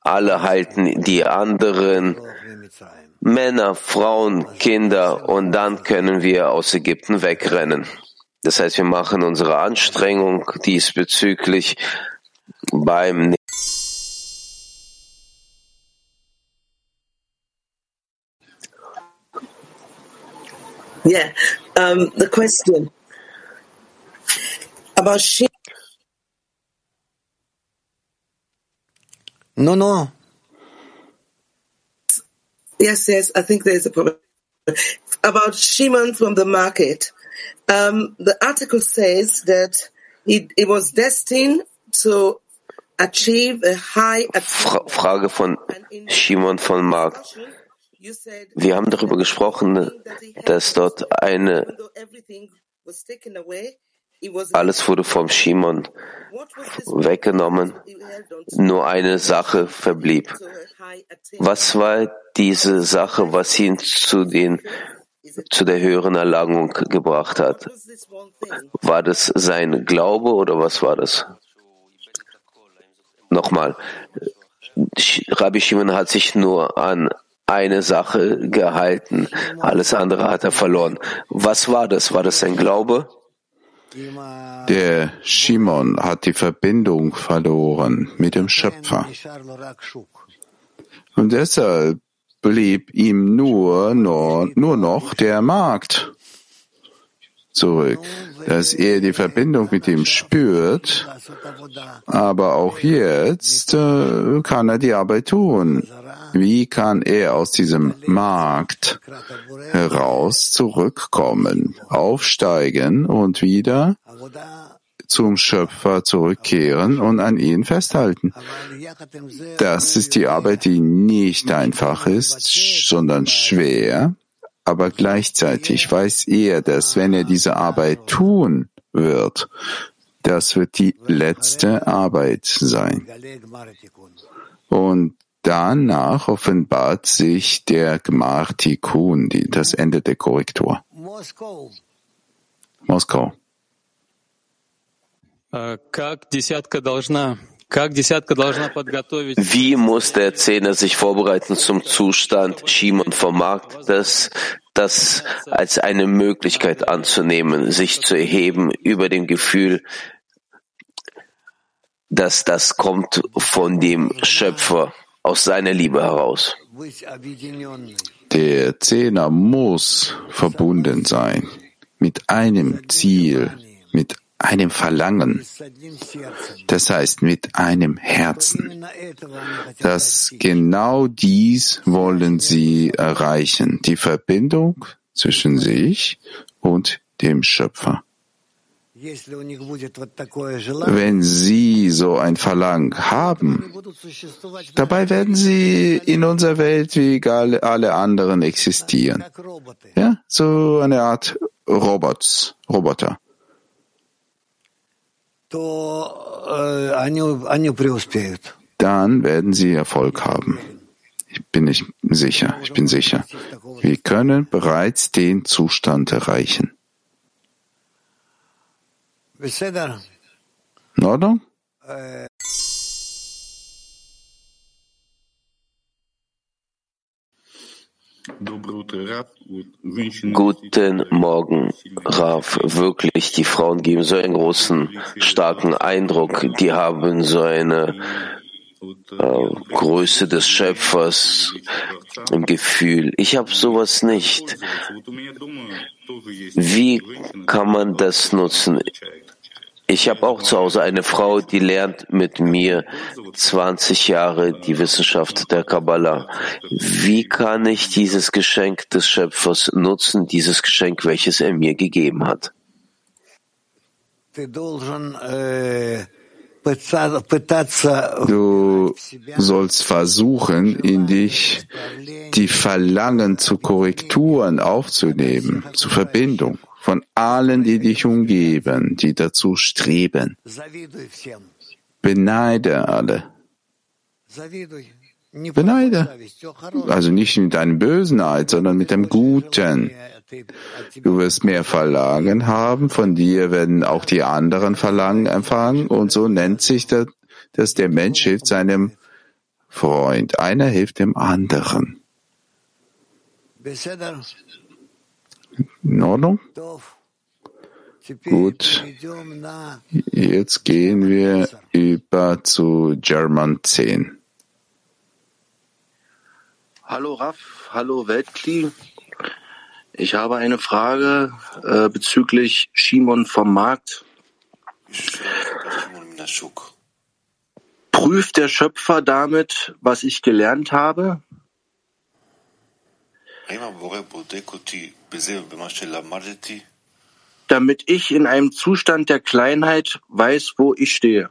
alle 0.00 0.42
halten 0.42 1.02
die 1.02 1.24
anderen 1.24 2.16
Männer, 3.20 3.74
Frauen, 3.74 4.46
Kinder 4.58 5.28
und 5.28 5.50
dann 5.52 5.82
können 5.82 6.22
wir 6.22 6.50
aus 6.50 6.74
Ägypten 6.74 7.22
wegrennen. 7.22 7.86
Das 8.42 8.60
heißt, 8.60 8.76
wir 8.76 8.84
machen 8.84 9.22
unsere 9.22 9.56
Anstrengung 9.56 10.44
diesbezüglich 10.64 11.76
beim 12.70 13.34
Yeah. 21.04 21.32
Um, 21.76 22.10
the 22.16 22.28
question. 22.32 22.90
about 24.96 25.20
Shimon. 25.20 25.50
No, 29.56 29.74
no. 29.74 30.10
Yes, 32.78 33.08
yes, 33.08 33.30
I 33.36 33.42
think 33.42 33.64
there's 33.64 33.86
a 33.86 33.90
problem. 33.90 34.16
About 35.22 35.54
Shimon 35.54 36.14
from 36.14 36.34
the 36.34 36.44
market. 36.44 37.12
Um, 37.68 38.16
the 38.18 38.36
article 38.42 38.80
says 38.80 39.42
that 39.42 39.88
he, 40.26 40.48
he 40.56 40.64
was 40.64 40.90
destined 40.92 41.62
to 42.02 42.40
achieve 42.98 43.62
a 43.62 43.74
high 43.74 44.26
Fra 44.40 44.80
Frage 44.88 45.30
von 45.30 45.56
Shimon 46.08 46.58
von 46.58 46.84
Mark. 46.84 47.16
Wir 48.54 48.76
haben 48.76 48.90
darüber 48.90 49.16
gesprochen, 49.16 49.90
dass 50.44 50.74
dort 50.74 51.22
eine 51.22 51.76
alles 54.52 54.88
wurde 54.88 55.04
vom 55.04 55.28
Shimon 55.28 55.88
weggenommen, 56.86 57.74
nur 58.52 58.86
eine 58.86 59.18
Sache 59.18 59.66
verblieb. 59.66 60.34
Was 61.38 61.76
war 61.76 62.10
diese 62.36 62.82
Sache, 62.82 63.32
was 63.32 63.58
ihn 63.58 63.78
zu 63.78 64.24
den 64.24 64.60
zu 65.50 65.64
der 65.64 65.80
höheren 65.80 66.16
Erlangung 66.16 66.68
gebracht 66.68 67.40
hat? 67.40 67.66
War 68.82 69.02
das 69.02 69.32
sein 69.34 69.84
Glaube 69.86 70.34
oder 70.34 70.58
was 70.58 70.82
war 70.82 70.96
das? 70.96 71.26
Nochmal, 73.30 73.76
Rabbi 75.30 75.60
Shimon 75.60 75.94
hat 75.94 76.08
sich 76.08 76.34
nur 76.34 76.76
an 76.76 77.08
eine 77.46 77.82
Sache 77.82 78.48
gehalten, 78.48 79.28
alles 79.60 79.92
andere 79.94 80.30
hat 80.30 80.44
er 80.44 80.52
verloren. 80.52 80.98
Was 81.28 81.68
war 81.68 81.88
das? 81.88 82.12
War 82.12 82.22
das 82.22 82.40
sein 82.40 82.56
Glaube? 82.56 83.08
Der 84.68 85.12
Shimon 85.22 85.98
hat 86.00 86.26
die 86.26 86.32
Verbindung 86.32 87.14
verloren 87.14 88.10
mit 88.18 88.34
dem 88.34 88.48
Schöpfer. 88.48 89.06
Und 91.14 91.32
deshalb 91.32 92.00
blieb 92.42 92.92
ihm 92.92 93.36
nur, 93.36 93.94
nur, 93.94 94.50
nur 94.56 94.76
noch 94.76 95.14
der 95.14 95.40
Markt 95.42 96.12
zurück, 97.54 98.00
dass 98.46 98.74
er 98.74 99.00
die 99.00 99.12
Verbindung 99.12 99.68
mit 99.70 99.88
ihm 99.88 100.04
spürt, 100.04 101.08
aber 102.06 102.56
auch 102.56 102.80
jetzt 102.80 103.72
äh, 103.72 104.40
kann 104.42 104.68
er 104.68 104.78
die 104.78 104.92
Arbeit 104.92 105.28
tun. 105.28 105.88
Wie 106.32 106.66
kann 106.66 107.02
er 107.02 107.34
aus 107.34 107.52
diesem 107.52 107.94
Markt 108.06 109.00
heraus 109.70 110.50
zurückkommen, 110.50 111.76
aufsteigen 111.88 113.06
und 113.06 113.40
wieder 113.40 113.96
zum 115.06 115.36
Schöpfer 115.36 116.02
zurückkehren 116.02 116.98
und 116.98 117.20
an 117.20 117.36
ihn 117.36 117.64
festhalten. 117.64 118.32
Das 119.58 119.96
ist 119.96 120.14
die 120.14 120.26
Arbeit, 120.26 120.64
die 120.64 120.80
nicht 120.80 121.52
einfach 121.52 122.06
ist, 122.06 122.48
sondern 122.88 123.26
schwer, 123.26 124.14
aber 124.64 124.90
gleichzeitig 124.90 125.90
weiß 125.90 126.26
er, 126.28 126.62
dass 126.62 126.96
wenn 126.96 127.12
er 127.12 127.24
diese 127.24 127.56
Arbeit 127.56 128.06
tun 128.06 128.68
wird, 128.92 129.48
das 130.22 130.56
wird 130.56 130.78
die 130.78 130.94
letzte 131.06 131.86
Arbeit 131.86 132.46
sein. 132.46 133.06
Und 134.68 135.16
danach 135.42 136.28
offenbart 136.28 137.06
sich 137.06 137.64
der 137.66 137.98
Gmartikun, 137.98 139.28
das 139.48 139.74
Ende 139.74 140.00
der 140.00 140.16
Korrektur. 140.16 140.82
Moskau. 142.86 143.32
Wie 147.70 149.76
muss 149.76 150.12
der 150.12 150.34
Zehner 150.34 150.74
sich 150.74 150.96
vorbereiten 150.96 151.56
zum 151.56 151.84
Zustand 151.84 152.70
Shimon 152.70 153.12
vom 153.12 153.38
Markt, 153.38 153.88
das, 153.88 154.30
das 154.74 155.24
als 155.50 155.78
eine 155.78 156.06
Möglichkeit 156.06 156.88
anzunehmen, 156.88 157.72
sich 157.72 158.02
zu 158.02 158.16
erheben 158.16 158.70
über 158.70 159.08
dem 159.08 159.26
Gefühl, 159.26 159.82
dass 162.10 162.44
das 162.44 162.76
kommt 162.76 163.22
von 163.36 163.80
dem 163.80 164.12
Schöpfer 164.22 164.92
aus 165.22 165.44
seiner 165.44 165.72
Liebe 165.72 166.02
heraus? 166.02 166.56
Der 168.32 168.80
Zehner 168.80 169.30
muss 169.30 170.14
verbunden 170.28 171.04
sein 171.04 171.48
mit 171.98 172.28
einem 172.28 172.88
Ziel, 172.88 173.52
mit 173.92 174.16
einem 174.44 174.70
Verlangen. 174.70 175.44
Das 176.66 176.90
heißt, 176.90 177.22
mit 177.22 177.54
einem 177.54 177.96
Herzen. 177.96 178.84
Das 179.78 180.34
genau 180.38 181.06
dies 181.06 181.82
wollen 181.84 182.38
sie 182.40 182.90
erreichen. 182.90 183.80
Die 183.84 183.96
Verbindung 183.96 184.84
zwischen 185.14 185.58
sich 185.58 186.18
und 186.60 187.00
dem 187.20 187.42
Schöpfer. 187.42 188.04
Wenn 190.86 191.22
Sie 191.22 191.90
so 191.90 192.16
ein 192.16 192.36
Verlangen 192.36 192.96
haben, 192.96 193.72
dabei 194.76 195.10
werden 195.10 195.34
Sie 195.34 195.96
in 195.96 196.24
unserer 196.24 196.56
Welt 196.58 196.96
wie 196.96 197.20
alle 197.24 197.92
anderen 197.92 198.42
existieren. 198.42 199.24
Ja, 199.96 200.22
so 200.26 200.78
eine 200.80 201.02
Art 201.02 201.38
Robots, 201.68 202.54
Roboter. 202.68 203.18
Dann 208.78 209.22
werden 209.22 209.52
Sie 209.52 209.72
Erfolg 209.72 210.24
haben. 210.24 210.58
Ich 211.28 211.44
bin 211.46 211.64
nicht 211.64 211.84
sicher. 212.02 212.58
Ich 212.62 212.72
bin 212.72 212.86
sicher. 212.86 213.24
Wir 213.80 213.96
können 213.96 214.46
bereits 214.48 215.10
den 215.10 215.44
Zustand 215.44 216.12
erreichen. 216.12 216.72
In 220.96 221.04
Ordnung? 221.04 221.40
Guten 230.32 231.04
Morgen, 231.10 231.74
Raf. 232.06 232.58
Wirklich, 232.62 233.32
die 233.32 233.44
Frauen 233.44 233.82
geben 233.82 234.02
so 234.02 234.16
einen 234.16 234.32
großen, 234.32 234.88
starken 235.18 235.74
Eindruck. 235.74 236.46
Die 236.58 236.72
haben 236.72 237.22
so 237.22 237.42
eine 237.42 238.00
äh, 238.80 239.48
Größe 239.72 240.26
des 240.26 240.48
Schöpfers 240.48 241.54
im 242.32 242.46
Gefühl. 242.46 243.12
Ich 243.18 243.36
habe 243.36 243.50
sowas 243.50 244.02
nicht. 244.02 244.56
Wie 246.54 247.02
kann 247.44 247.70
man 247.70 247.96
das 247.96 248.32
nutzen? 248.32 248.80
Ich 249.86 250.08
habe 250.08 250.26
auch 250.26 250.42
zu 250.42 250.56
Hause 250.56 250.80
eine 250.82 251.02
Frau, 251.02 251.40
die 251.40 251.58
lernt 251.58 252.10
mit 252.10 252.40
mir 252.40 252.84
20 253.34 254.08
Jahre 254.08 254.58
die 254.58 254.78
Wissenschaft 254.78 255.50
der 255.50 255.62
Kabbalah. 255.62 256.26
Wie 256.70 257.24
kann 257.24 257.66
ich 257.66 257.90
dieses 257.90 258.32
Geschenk 258.32 258.88
des 258.88 259.06
Schöpfers 259.06 259.72
nutzen, 259.74 260.26
dieses 260.26 260.62
Geschenk, 260.62 261.04
welches 261.04 261.42
er 261.42 261.52
mir 261.52 261.74
gegeben 261.74 262.26
hat? 262.26 262.52
Du 268.26 268.94
sollst 269.36 269.82
versuchen, 269.82 270.80
in 270.80 271.06
dich 271.06 271.68
die 272.34 272.48
Verlangen 272.48 273.36
zu 273.36 273.58
Korrekturen 273.58 274.60
aufzunehmen, 274.60 275.62
zur 275.74 275.90
Verbindung 275.90 276.58
von 276.84 277.02
allen, 277.14 277.64
die 277.64 277.78
dich 277.78 278.04
umgeben, 278.04 278.94
die 278.96 279.14
dazu 279.14 279.56
streben. 279.56 280.36
Beneide 282.02 282.88
alle. 282.88 283.24
Beneide. 285.54 286.18
Also 286.88 287.10
nicht 287.10 287.38
mit 287.38 287.56
einem 287.56 287.78
bösen 287.78 288.18
Neid, 288.18 288.50
sondern 288.50 288.76
mit 288.76 288.90
dem 288.90 289.08
Guten. 289.08 289.92
Du 291.02 291.16
wirst 291.16 291.42
mehr 291.42 291.64
Verlangen 291.64 292.46
haben, 292.46 292.90
von 292.90 293.14
dir 293.14 293.50
werden 293.50 293.82
auch 293.82 294.04
die 294.04 294.22
anderen 294.22 294.76
Verlangen 294.76 295.24
empfangen 295.24 295.86
und 295.86 296.12
so 296.12 296.28
nennt 296.28 296.60
sich 296.60 296.86
das, 296.86 297.06
dass 297.52 297.72
der 297.72 297.88
Mensch 297.88 298.22
hilft 298.24 298.46
seinem 298.46 298.92
Freund. 299.70 300.38
Einer 300.38 300.66
hilft 300.66 300.98
dem 300.98 301.16
anderen. 301.16 302.02
In 305.82 306.02
Ordnung? 306.02 306.40
Gut. 308.24 308.84
Jetzt 310.12 310.64
gehen 310.64 311.08
wir 311.08 311.48
über 311.72 312.44
zu 312.44 312.96
German 313.00 313.60
10. 313.62 314.18
Hallo 316.82 317.14
Raff, 317.14 317.70
hallo 317.72 318.06
Weltkli. 318.06 318.70
Ich 319.94 320.14
habe 320.14 320.36
eine 320.36 320.58
Frage 320.58 321.32
äh, 321.62 321.88
bezüglich 321.88 322.68
Shimon 322.72 323.26
vom 323.26 323.54
Markt. 323.54 324.04
Prüft 327.90 328.36
der 328.36 328.48
Schöpfer 328.48 329.02
damit, 329.02 329.74
was 329.80 330.02
ich 330.02 330.20
gelernt 330.20 330.72
habe? 330.72 331.22
Damit 337.48 337.82
ich 337.86 338.10
in 338.10 338.26
einem 338.26 338.52
Zustand 338.52 339.08
der 339.10 339.20
Kleinheit 339.20 340.00
weiß, 340.08 340.54
wo 340.56 340.74
ich 340.74 340.94
stehe. 340.94 341.30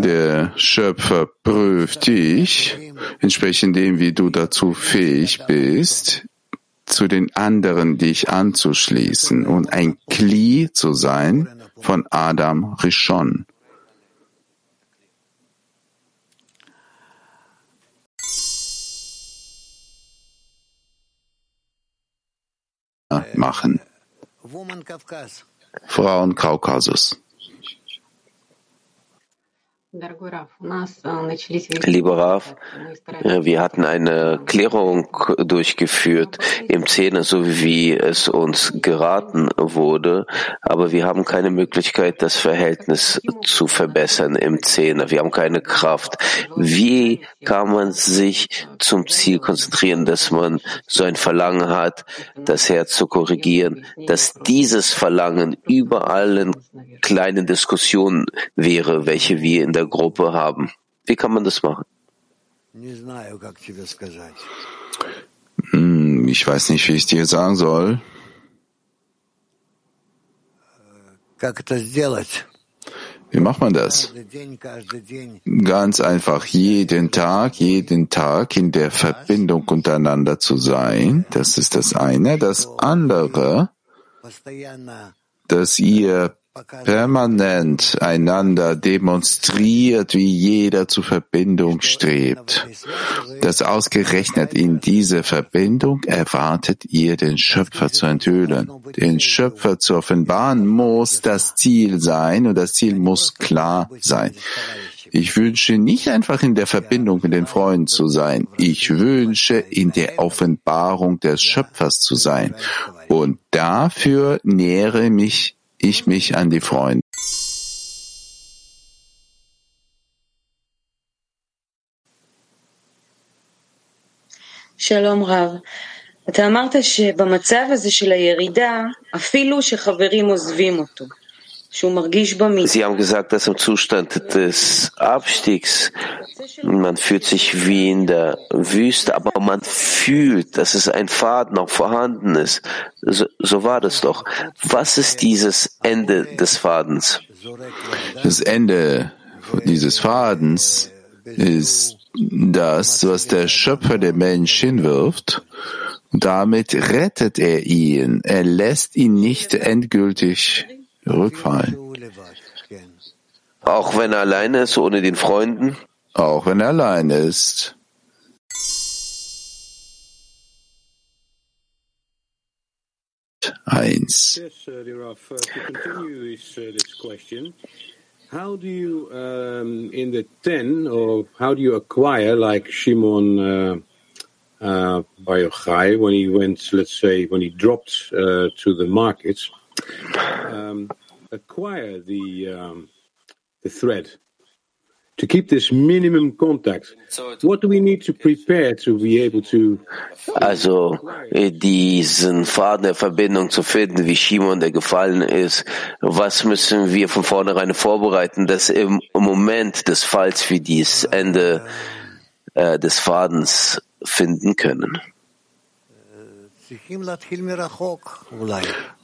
Der 0.00 0.52
Schöpfer 0.56 1.26
prüft 1.42 2.06
dich, 2.06 2.78
entsprechend 3.20 3.76
dem, 3.76 3.98
wie 3.98 4.12
du 4.12 4.30
dazu 4.30 4.72
fähig 4.72 5.44
bist, 5.46 6.24
zu 6.92 7.08
den 7.08 7.34
anderen 7.34 7.98
dich 7.98 8.28
anzuschließen 8.28 9.46
und 9.46 9.72
ein 9.72 9.98
Kli 10.08 10.70
zu 10.72 10.92
sein 10.92 11.62
von 11.80 12.06
Adam 12.10 12.74
Rishon. 12.74 13.46
machen. 23.34 23.80
Frauen 25.86 26.34
Kaukasus. 26.34 27.16
Lieber 31.84 32.16
Raf, 32.16 32.56
wir 33.22 33.60
hatten 33.60 33.84
eine 33.84 34.40
Klärung 34.46 35.06
durchgeführt 35.36 36.38
im 36.66 36.86
Zehner, 36.86 37.24
so 37.24 37.46
wie 37.46 37.94
es 37.94 38.26
uns 38.26 38.72
geraten 38.80 39.50
wurde, 39.58 40.24
aber 40.62 40.92
wir 40.92 41.04
haben 41.04 41.26
keine 41.26 41.50
Möglichkeit, 41.50 42.22
das 42.22 42.36
Verhältnis 42.38 43.20
zu 43.44 43.66
verbessern 43.66 44.34
im 44.34 44.62
Zehner. 44.62 45.10
Wir 45.10 45.18
haben 45.18 45.30
keine 45.30 45.60
Kraft. 45.60 46.16
Wie 46.56 47.20
kann 47.44 47.70
man 47.70 47.92
sich 47.92 48.66
zum 48.78 49.06
Ziel 49.06 49.40
konzentrieren, 49.40 50.06
dass 50.06 50.30
man 50.30 50.60
so 50.86 51.04
ein 51.04 51.16
Verlangen 51.16 51.68
hat, 51.68 52.06
das 52.34 52.70
Herz 52.70 52.96
zu 52.96 53.06
korrigieren, 53.06 53.84
dass 54.06 54.32
dieses 54.46 54.94
Verlangen 54.94 55.58
über 55.66 56.08
allen 56.08 56.56
kleinen 57.02 57.46
Diskussionen 57.46 58.24
wäre, 58.56 59.04
welche 59.04 59.42
wir 59.42 59.64
in 59.64 59.74
der 59.74 59.81
Gruppe 59.86 60.32
haben. 60.32 60.70
Wie 61.04 61.16
kann 61.16 61.32
man 61.32 61.44
das 61.44 61.62
machen? 61.62 61.84
Hm, 65.70 66.28
ich 66.28 66.46
weiß 66.46 66.70
nicht, 66.70 66.88
wie 66.88 66.94
ich 66.94 67.06
dir 67.06 67.26
sagen 67.26 67.56
soll. 67.56 68.00
Wie 73.30 73.40
macht 73.40 73.60
man 73.60 73.72
das? 73.72 74.12
Ganz 75.64 76.00
einfach 76.00 76.44
jeden 76.44 77.10
Tag, 77.10 77.54
jeden 77.56 78.10
Tag 78.10 78.56
in 78.56 78.70
der 78.72 78.90
Verbindung 78.90 79.66
untereinander 79.68 80.38
zu 80.38 80.56
sein. 80.56 81.24
Das 81.30 81.58
ist 81.58 81.74
das 81.74 81.94
eine. 81.94 82.38
Das 82.38 82.68
andere, 82.78 83.70
dass 85.48 85.78
ihr 85.78 86.36
permanent 86.84 87.96
einander 88.02 88.76
demonstriert, 88.76 90.14
wie 90.14 90.28
jeder 90.28 90.86
zur 90.86 91.04
Verbindung 91.04 91.80
strebt. 91.80 92.66
Das 93.40 93.62
ausgerechnet 93.62 94.52
in 94.52 94.78
diese 94.80 95.22
Verbindung 95.22 96.02
erwartet 96.04 96.84
ihr, 96.84 97.16
den 97.16 97.38
Schöpfer 97.38 97.90
zu 97.90 98.04
enthüllen. 98.04 98.70
Den 98.96 99.18
Schöpfer 99.18 99.78
zu 99.78 99.96
offenbaren 99.96 100.66
muss 100.66 101.22
das 101.22 101.54
Ziel 101.54 102.00
sein 102.00 102.46
und 102.46 102.54
das 102.56 102.74
Ziel 102.74 102.96
muss 102.96 103.34
klar 103.34 103.88
sein. 104.00 104.32
Ich 105.10 105.36
wünsche 105.36 105.78
nicht 105.78 106.08
einfach 106.08 106.42
in 106.42 106.54
der 106.54 106.66
Verbindung 106.66 107.20
mit 107.22 107.32
den 107.32 107.46
Freunden 107.46 107.86
zu 107.86 108.08
sein. 108.08 108.46
Ich 108.58 108.90
wünsche 108.90 109.56
in 109.56 109.92
der 109.92 110.18
Offenbarung 110.18 111.18
des 111.20 111.42
Schöpfers 111.42 112.00
zu 112.00 112.14
sein. 112.14 112.54
Und 113.08 113.38
dafür 113.50 114.40
nähere 114.42 115.10
mich 115.10 115.56
ich 115.81 116.07
mich 116.07 116.35
an 116.35 116.49
die 116.49 116.61
Freunde. 116.61 117.01
שלום 124.77 125.23
רב. 125.23 125.51
אתה 126.29 126.47
אמרת 126.47 126.83
שבמצב 126.83 127.65
הזה 127.71 127.91
של 127.91 128.11
הירידה, 128.11 128.83
אפילו 129.15 129.61
שחברים 129.61 130.25
עוזבים 130.25 130.79
אותו, 130.79 131.05
Sie 131.74 132.84
haben 132.84 132.96
gesagt, 132.98 133.32
dass 133.32 133.46
im 133.46 133.56
Zustand 133.56 134.34
des 134.34 134.92
Abstiegs 134.96 135.90
man 136.62 136.96
fühlt 136.96 137.24
sich 137.24 137.66
wie 137.66 137.90
in 137.90 138.06
der 138.06 138.38
Wüste, 138.50 139.14
aber 139.14 139.40
man 139.40 139.60
fühlt, 139.62 140.58
dass 140.58 140.74
es 140.74 140.88
ein 140.88 141.08
Faden 141.08 141.54
noch 141.54 141.70
vorhanden 141.70 142.34
ist. 142.34 142.62
So, 143.00 143.26
so 143.38 143.62
war 143.64 143.80
das 143.80 144.00
doch. 144.00 144.24
Was 144.62 144.98
ist 144.98 145.22
dieses 145.22 145.78
Ende 145.82 146.24
des 146.36 146.56
Fadens? 146.56 147.20
Das 148.22 148.40
Ende 148.40 149.12
dieses 149.64 149.98
Fadens 149.98 150.90
ist 151.24 151.96
das, 152.14 153.06
was 153.06 153.28
der 153.28 153.48
Schöpfer 153.48 153.98
der 153.98 154.12
Mensch 154.12 154.60
hinwirft. 154.60 155.42
Damit 156.12 156.74
rettet 156.74 157.38
er 157.38 157.64
ihn. 157.64 158.20
Er 158.24 158.44
lässt 158.44 158.96
ihn 158.96 159.14
nicht 159.14 159.54
endgültig 159.54 160.66
rückfallen. 161.06 161.76
Auch 163.60 163.96
wenn 163.96 164.12
er 164.12 164.20
alleine 164.20 164.62
ist, 164.62 164.76
ohne 164.78 165.02
den 165.02 165.14
Freunden? 165.14 165.76
Auch 166.14 166.46
wenn 166.46 166.60
er 166.60 166.68
alleine 166.68 167.18
ist. 167.18 167.76
Eins. 173.64 174.40
How 178.32 178.56
do 178.56 178.66
you, 178.66 179.10
um, 179.12 179.90
in 179.92 180.10
the 180.10 180.26
ten, 180.42 180.86
or 180.88 181.26
how 181.38 181.52
do 181.52 181.60
you 181.60 181.74
acquire, 181.74 182.34
like 182.34 182.66
Shimon 182.72 183.38
uh, 183.38 183.76
uh, 184.62 185.02
Bar 185.18 185.36
Yochai, 185.36 186.00
when 186.00 186.14
he 186.14 186.28
went, 186.30 186.72
let's 186.72 186.98
say, 186.98 187.26
when 187.26 187.42
he 187.42 187.50
dropped 187.50 188.10
uh, 188.14 188.48
to 188.56 188.74
the 188.74 188.86
markets, 188.86 189.50
um, 190.50 190.90
acquire 191.30 192.00
the 192.00 192.48
um, 192.48 192.88
the 193.62 193.70
thread 193.70 194.10
to 195.18 195.26
keep 195.26 195.48
this 195.48 195.70
minimum 195.70 196.32
contact. 196.32 196.96
What 197.42 197.60
do 197.60 197.68
we 197.68 197.80
need 197.80 198.02
to 198.02 198.12
prepare 198.12 198.74
to 198.76 198.98
be 198.98 199.22
able 199.22 199.42
to? 199.42 199.78
Also 200.34 200.98
diesen 201.32 202.44
Faden 202.44 202.84
der 202.84 202.94
Verbindung 202.94 203.50
zu 203.50 203.62
finden, 203.62 204.06
wie 204.06 204.16
Shimon 204.16 204.60
der 204.60 204.72
gefallen 204.72 205.22
ist. 205.22 205.64
Was 206.00 206.44
müssen 206.44 206.92
wir 206.92 207.08
von 207.08 207.22
vornherein 207.22 207.74
vorbereiten, 207.74 208.46
dass 208.46 208.70
im 208.70 209.00
Moment 209.14 209.86
des 209.86 210.02
Falls 210.02 210.48
wir 210.50 210.60
dieses 210.60 211.04
Ende 211.04 211.64
äh, 212.54 212.78
des 212.78 212.98
Fadens 212.98 213.80
finden 214.02 214.56
können? 214.56 215.00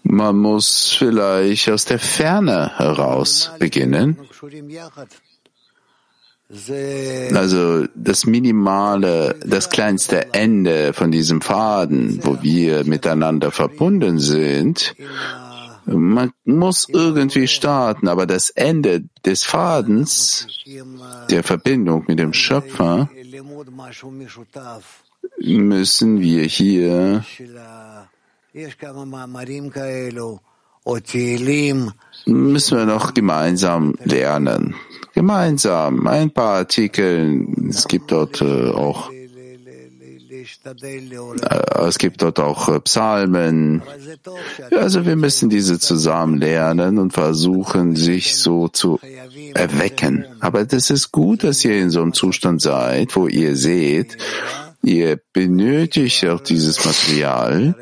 Man 0.02 0.36
muss 0.36 0.94
vielleicht 0.98 1.70
aus 1.70 1.84
der 1.84 1.98
Ferne 1.98 2.72
heraus 2.76 3.50
beginnen. 3.58 4.16
Also 7.34 7.86
das 7.94 8.24
minimale, 8.24 9.36
das 9.44 9.68
kleinste 9.68 10.32
Ende 10.32 10.94
von 10.94 11.10
diesem 11.10 11.42
Faden, 11.42 12.20
wo 12.24 12.42
wir 12.42 12.84
miteinander 12.84 13.50
verbunden 13.50 14.18
sind, 14.18 14.94
man 15.84 16.32
muss 16.44 16.86
irgendwie 16.88 17.48
starten, 17.48 18.08
aber 18.08 18.26
das 18.26 18.50
Ende 18.50 19.04
des 19.24 19.44
Fadens, 19.44 20.46
der 21.30 21.42
Verbindung 21.42 22.04
mit 22.06 22.18
dem 22.18 22.32
Schöpfer, 22.32 23.08
müssen 25.40 26.20
wir 26.20 26.44
hier 26.44 27.24
müssen 32.26 32.78
wir 32.78 32.86
noch 32.86 33.14
gemeinsam 33.14 33.94
lernen. 34.04 34.74
Gemeinsam 35.14 36.06
ein 36.06 36.30
paar 36.30 36.56
Artikel. 36.56 37.46
Es 37.68 37.86
gibt 37.86 38.10
dort 38.12 38.40
äh, 38.40 38.70
auch 38.70 39.10
Äh, 40.64 41.86
es 41.86 41.98
gibt 41.98 42.22
dort 42.22 42.40
auch 42.40 42.68
äh, 42.68 42.80
Psalmen. 42.80 43.82
Also 44.70 45.04
wir 45.06 45.16
müssen 45.16 45.50
diese 45.50 45.78
zusammen 45.78 46.38
lernen 46.38 46.98
und 46.98 47.12
versuchen, 47.12 47.96
sich 47.96 48.36
so 48.36 48.68
zu 48.68 49.00
erwecken. 49.54 50.26
Aber 50.40 50.64
das 50.64 50.90
ist 50.90 51.12
gut, 51.12 51.44
dass 51.44 51.64
ihr 51.64 51.80
in 51.80 51.90
so 51.90 52.02
einem 52.02 52.12
Zustand 52.12 52.62
seid, 52.62 53.14
wo 53.16 53.26
ihr 53.26 53.56
seht, 53.56 54.16
ihr 54.88 55.20
benötigt 55.32 56.24
auch 56.26 56.40
dieses 56.40 56.84
Material. 56.84 57.74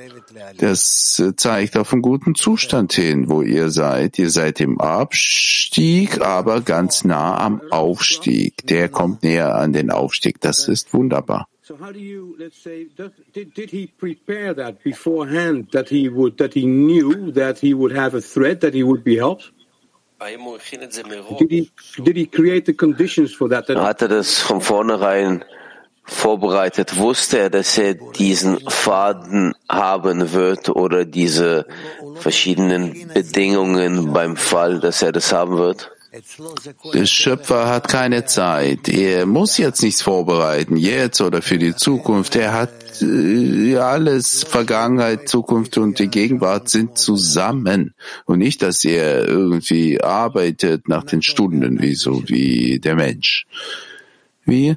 Das 0.59 1.22
zeigt 1.36 1.76
auf 1.76 1.92
einen 1.92 2.02
guten 2.02 2.34
Zustand 2.34 2.92
hin, 2.92 3.28
wo 3.28 3.42
ihr 3.42 3.70
seid. 3.70 4.18
Ihr 4.18 4.30
seid 4.30 4.61
im 4.61 4.80
Abstieg, 4.80 6.20
aber 6.20 6.61
ganz 6.61 7.04
nah 7.04 7.38
am 7.38 7.62
Aufstieg. 7.70 8.66
Der 8.66 8.88
kommt 8.88 9.22
näher 9.22 9.54
an 9.57 9.72
den 9.72 9.90
Aufstieg. 9.90 10.40
Das 10.40 10.68
ist 10.68 10.92
wunderbar. 10.92 11.48
So 11.62 11.74
how 11.80 11.90
do 11.90 11.98
you, 11.98 12.36
let's 12.38 12.62
say, 12.62 12.86
does, 12.96 13.11
did, 13.34 13.57
did 13.57 13.70
he 13.70 13.88
prepare 13.98 14.54
that 14.54 14.84
beforehand 14.84 15.72
that 15.72 15.88
he 15.88 16.09
would, 16.09 16.38
that 16.38 16.54
he 16.54 16.64
knew 16.64 17.32
that 17.32 17.59
he 17.59 17.74
would 17.74 17.90
have 17.90 18.16
a 18.16 18.20
threat, 18.20 18.61
that 18.61 18.72
he 18.72 18.84
would 18.84 19.02
be 19.02 19.16
helped? 19.16 19.50
Did 20.20 21.50
he, 21.50 21.70
did 22.02 22.16
he 22.16 22.26
create 22.26 22.66
the 22.66 22.72
conditions 22.72 23.34
for 23.34 23.48
that? 23.48 23.66
that 23.66 23.78
Hat 23.78 24.00
er 24.00 24.09
das 24.09 24.40
von 24.40 24.61
vornherein 24.61 25.44
vorbereitet? 26.07 26.96
Wusste 26.96 27.38
er, 27.38 27.50
dass 27.50 27.76
er 27.76 27.94
diesen 27.94 28.59
Faden 28.68 29.54
haben 29.68 30.32
wird 30.32 30.68
oder 30.70 31.04
diese 31.04 31.66
verschiedenen 32.14 33.09
Bedingungen 33.12 34.12
beim 34.12 34.36
Fall, 34.36 34.80
dass 34.80 35.02
er 35.02 35.12
das 35.12 35.32
haben 35.32 35.59
wird? 35.59 35.90
Der 36.94 37.04
Schöpfer 37.04 37.68
hat 37.68 37.88
keine 37.88 38.24
Zeit. 38.24 38.88
Er 38.88 39.26
muss 39.26 39.59
jetzt 39.59 39.82
nichts 39.82 40.00
vorbereiten, 40.00 40.78
jetzt 40.78 41.20
oder 41.20 41.42
für 41.42 41.59
die 41.59 41.74
Zukunft. 41.74 42.36
Er 42.36 42.54
hat 42.54 43.02
äh, 43.02 43.76
alles, 43.76 44.42
Vergangenheit, 44.44 45.28
Zukunft 45.28 45.76
und 45.76 45.98
die 45.98 46.09
Gegenwart 46.09 46.70
sind 46.70 46.96
zusammen. 46.96 47.92
Und 48.24 48.38
nicht, 48.38 48.62
dass 48.62 48.82
er 48.84 49.28
irgendwie 49.28 50.00
arbeitet 50.00 50.88
nach 50.88 51.04
den 51.04 51.20
Stunden, 51.20 51.82
wie 51.82 51.94
so 51.94 52.22
wie 52.26 52.78
der 52.78 52.94
Mensch. 52.94 53.46
Wie? 54.46 54.74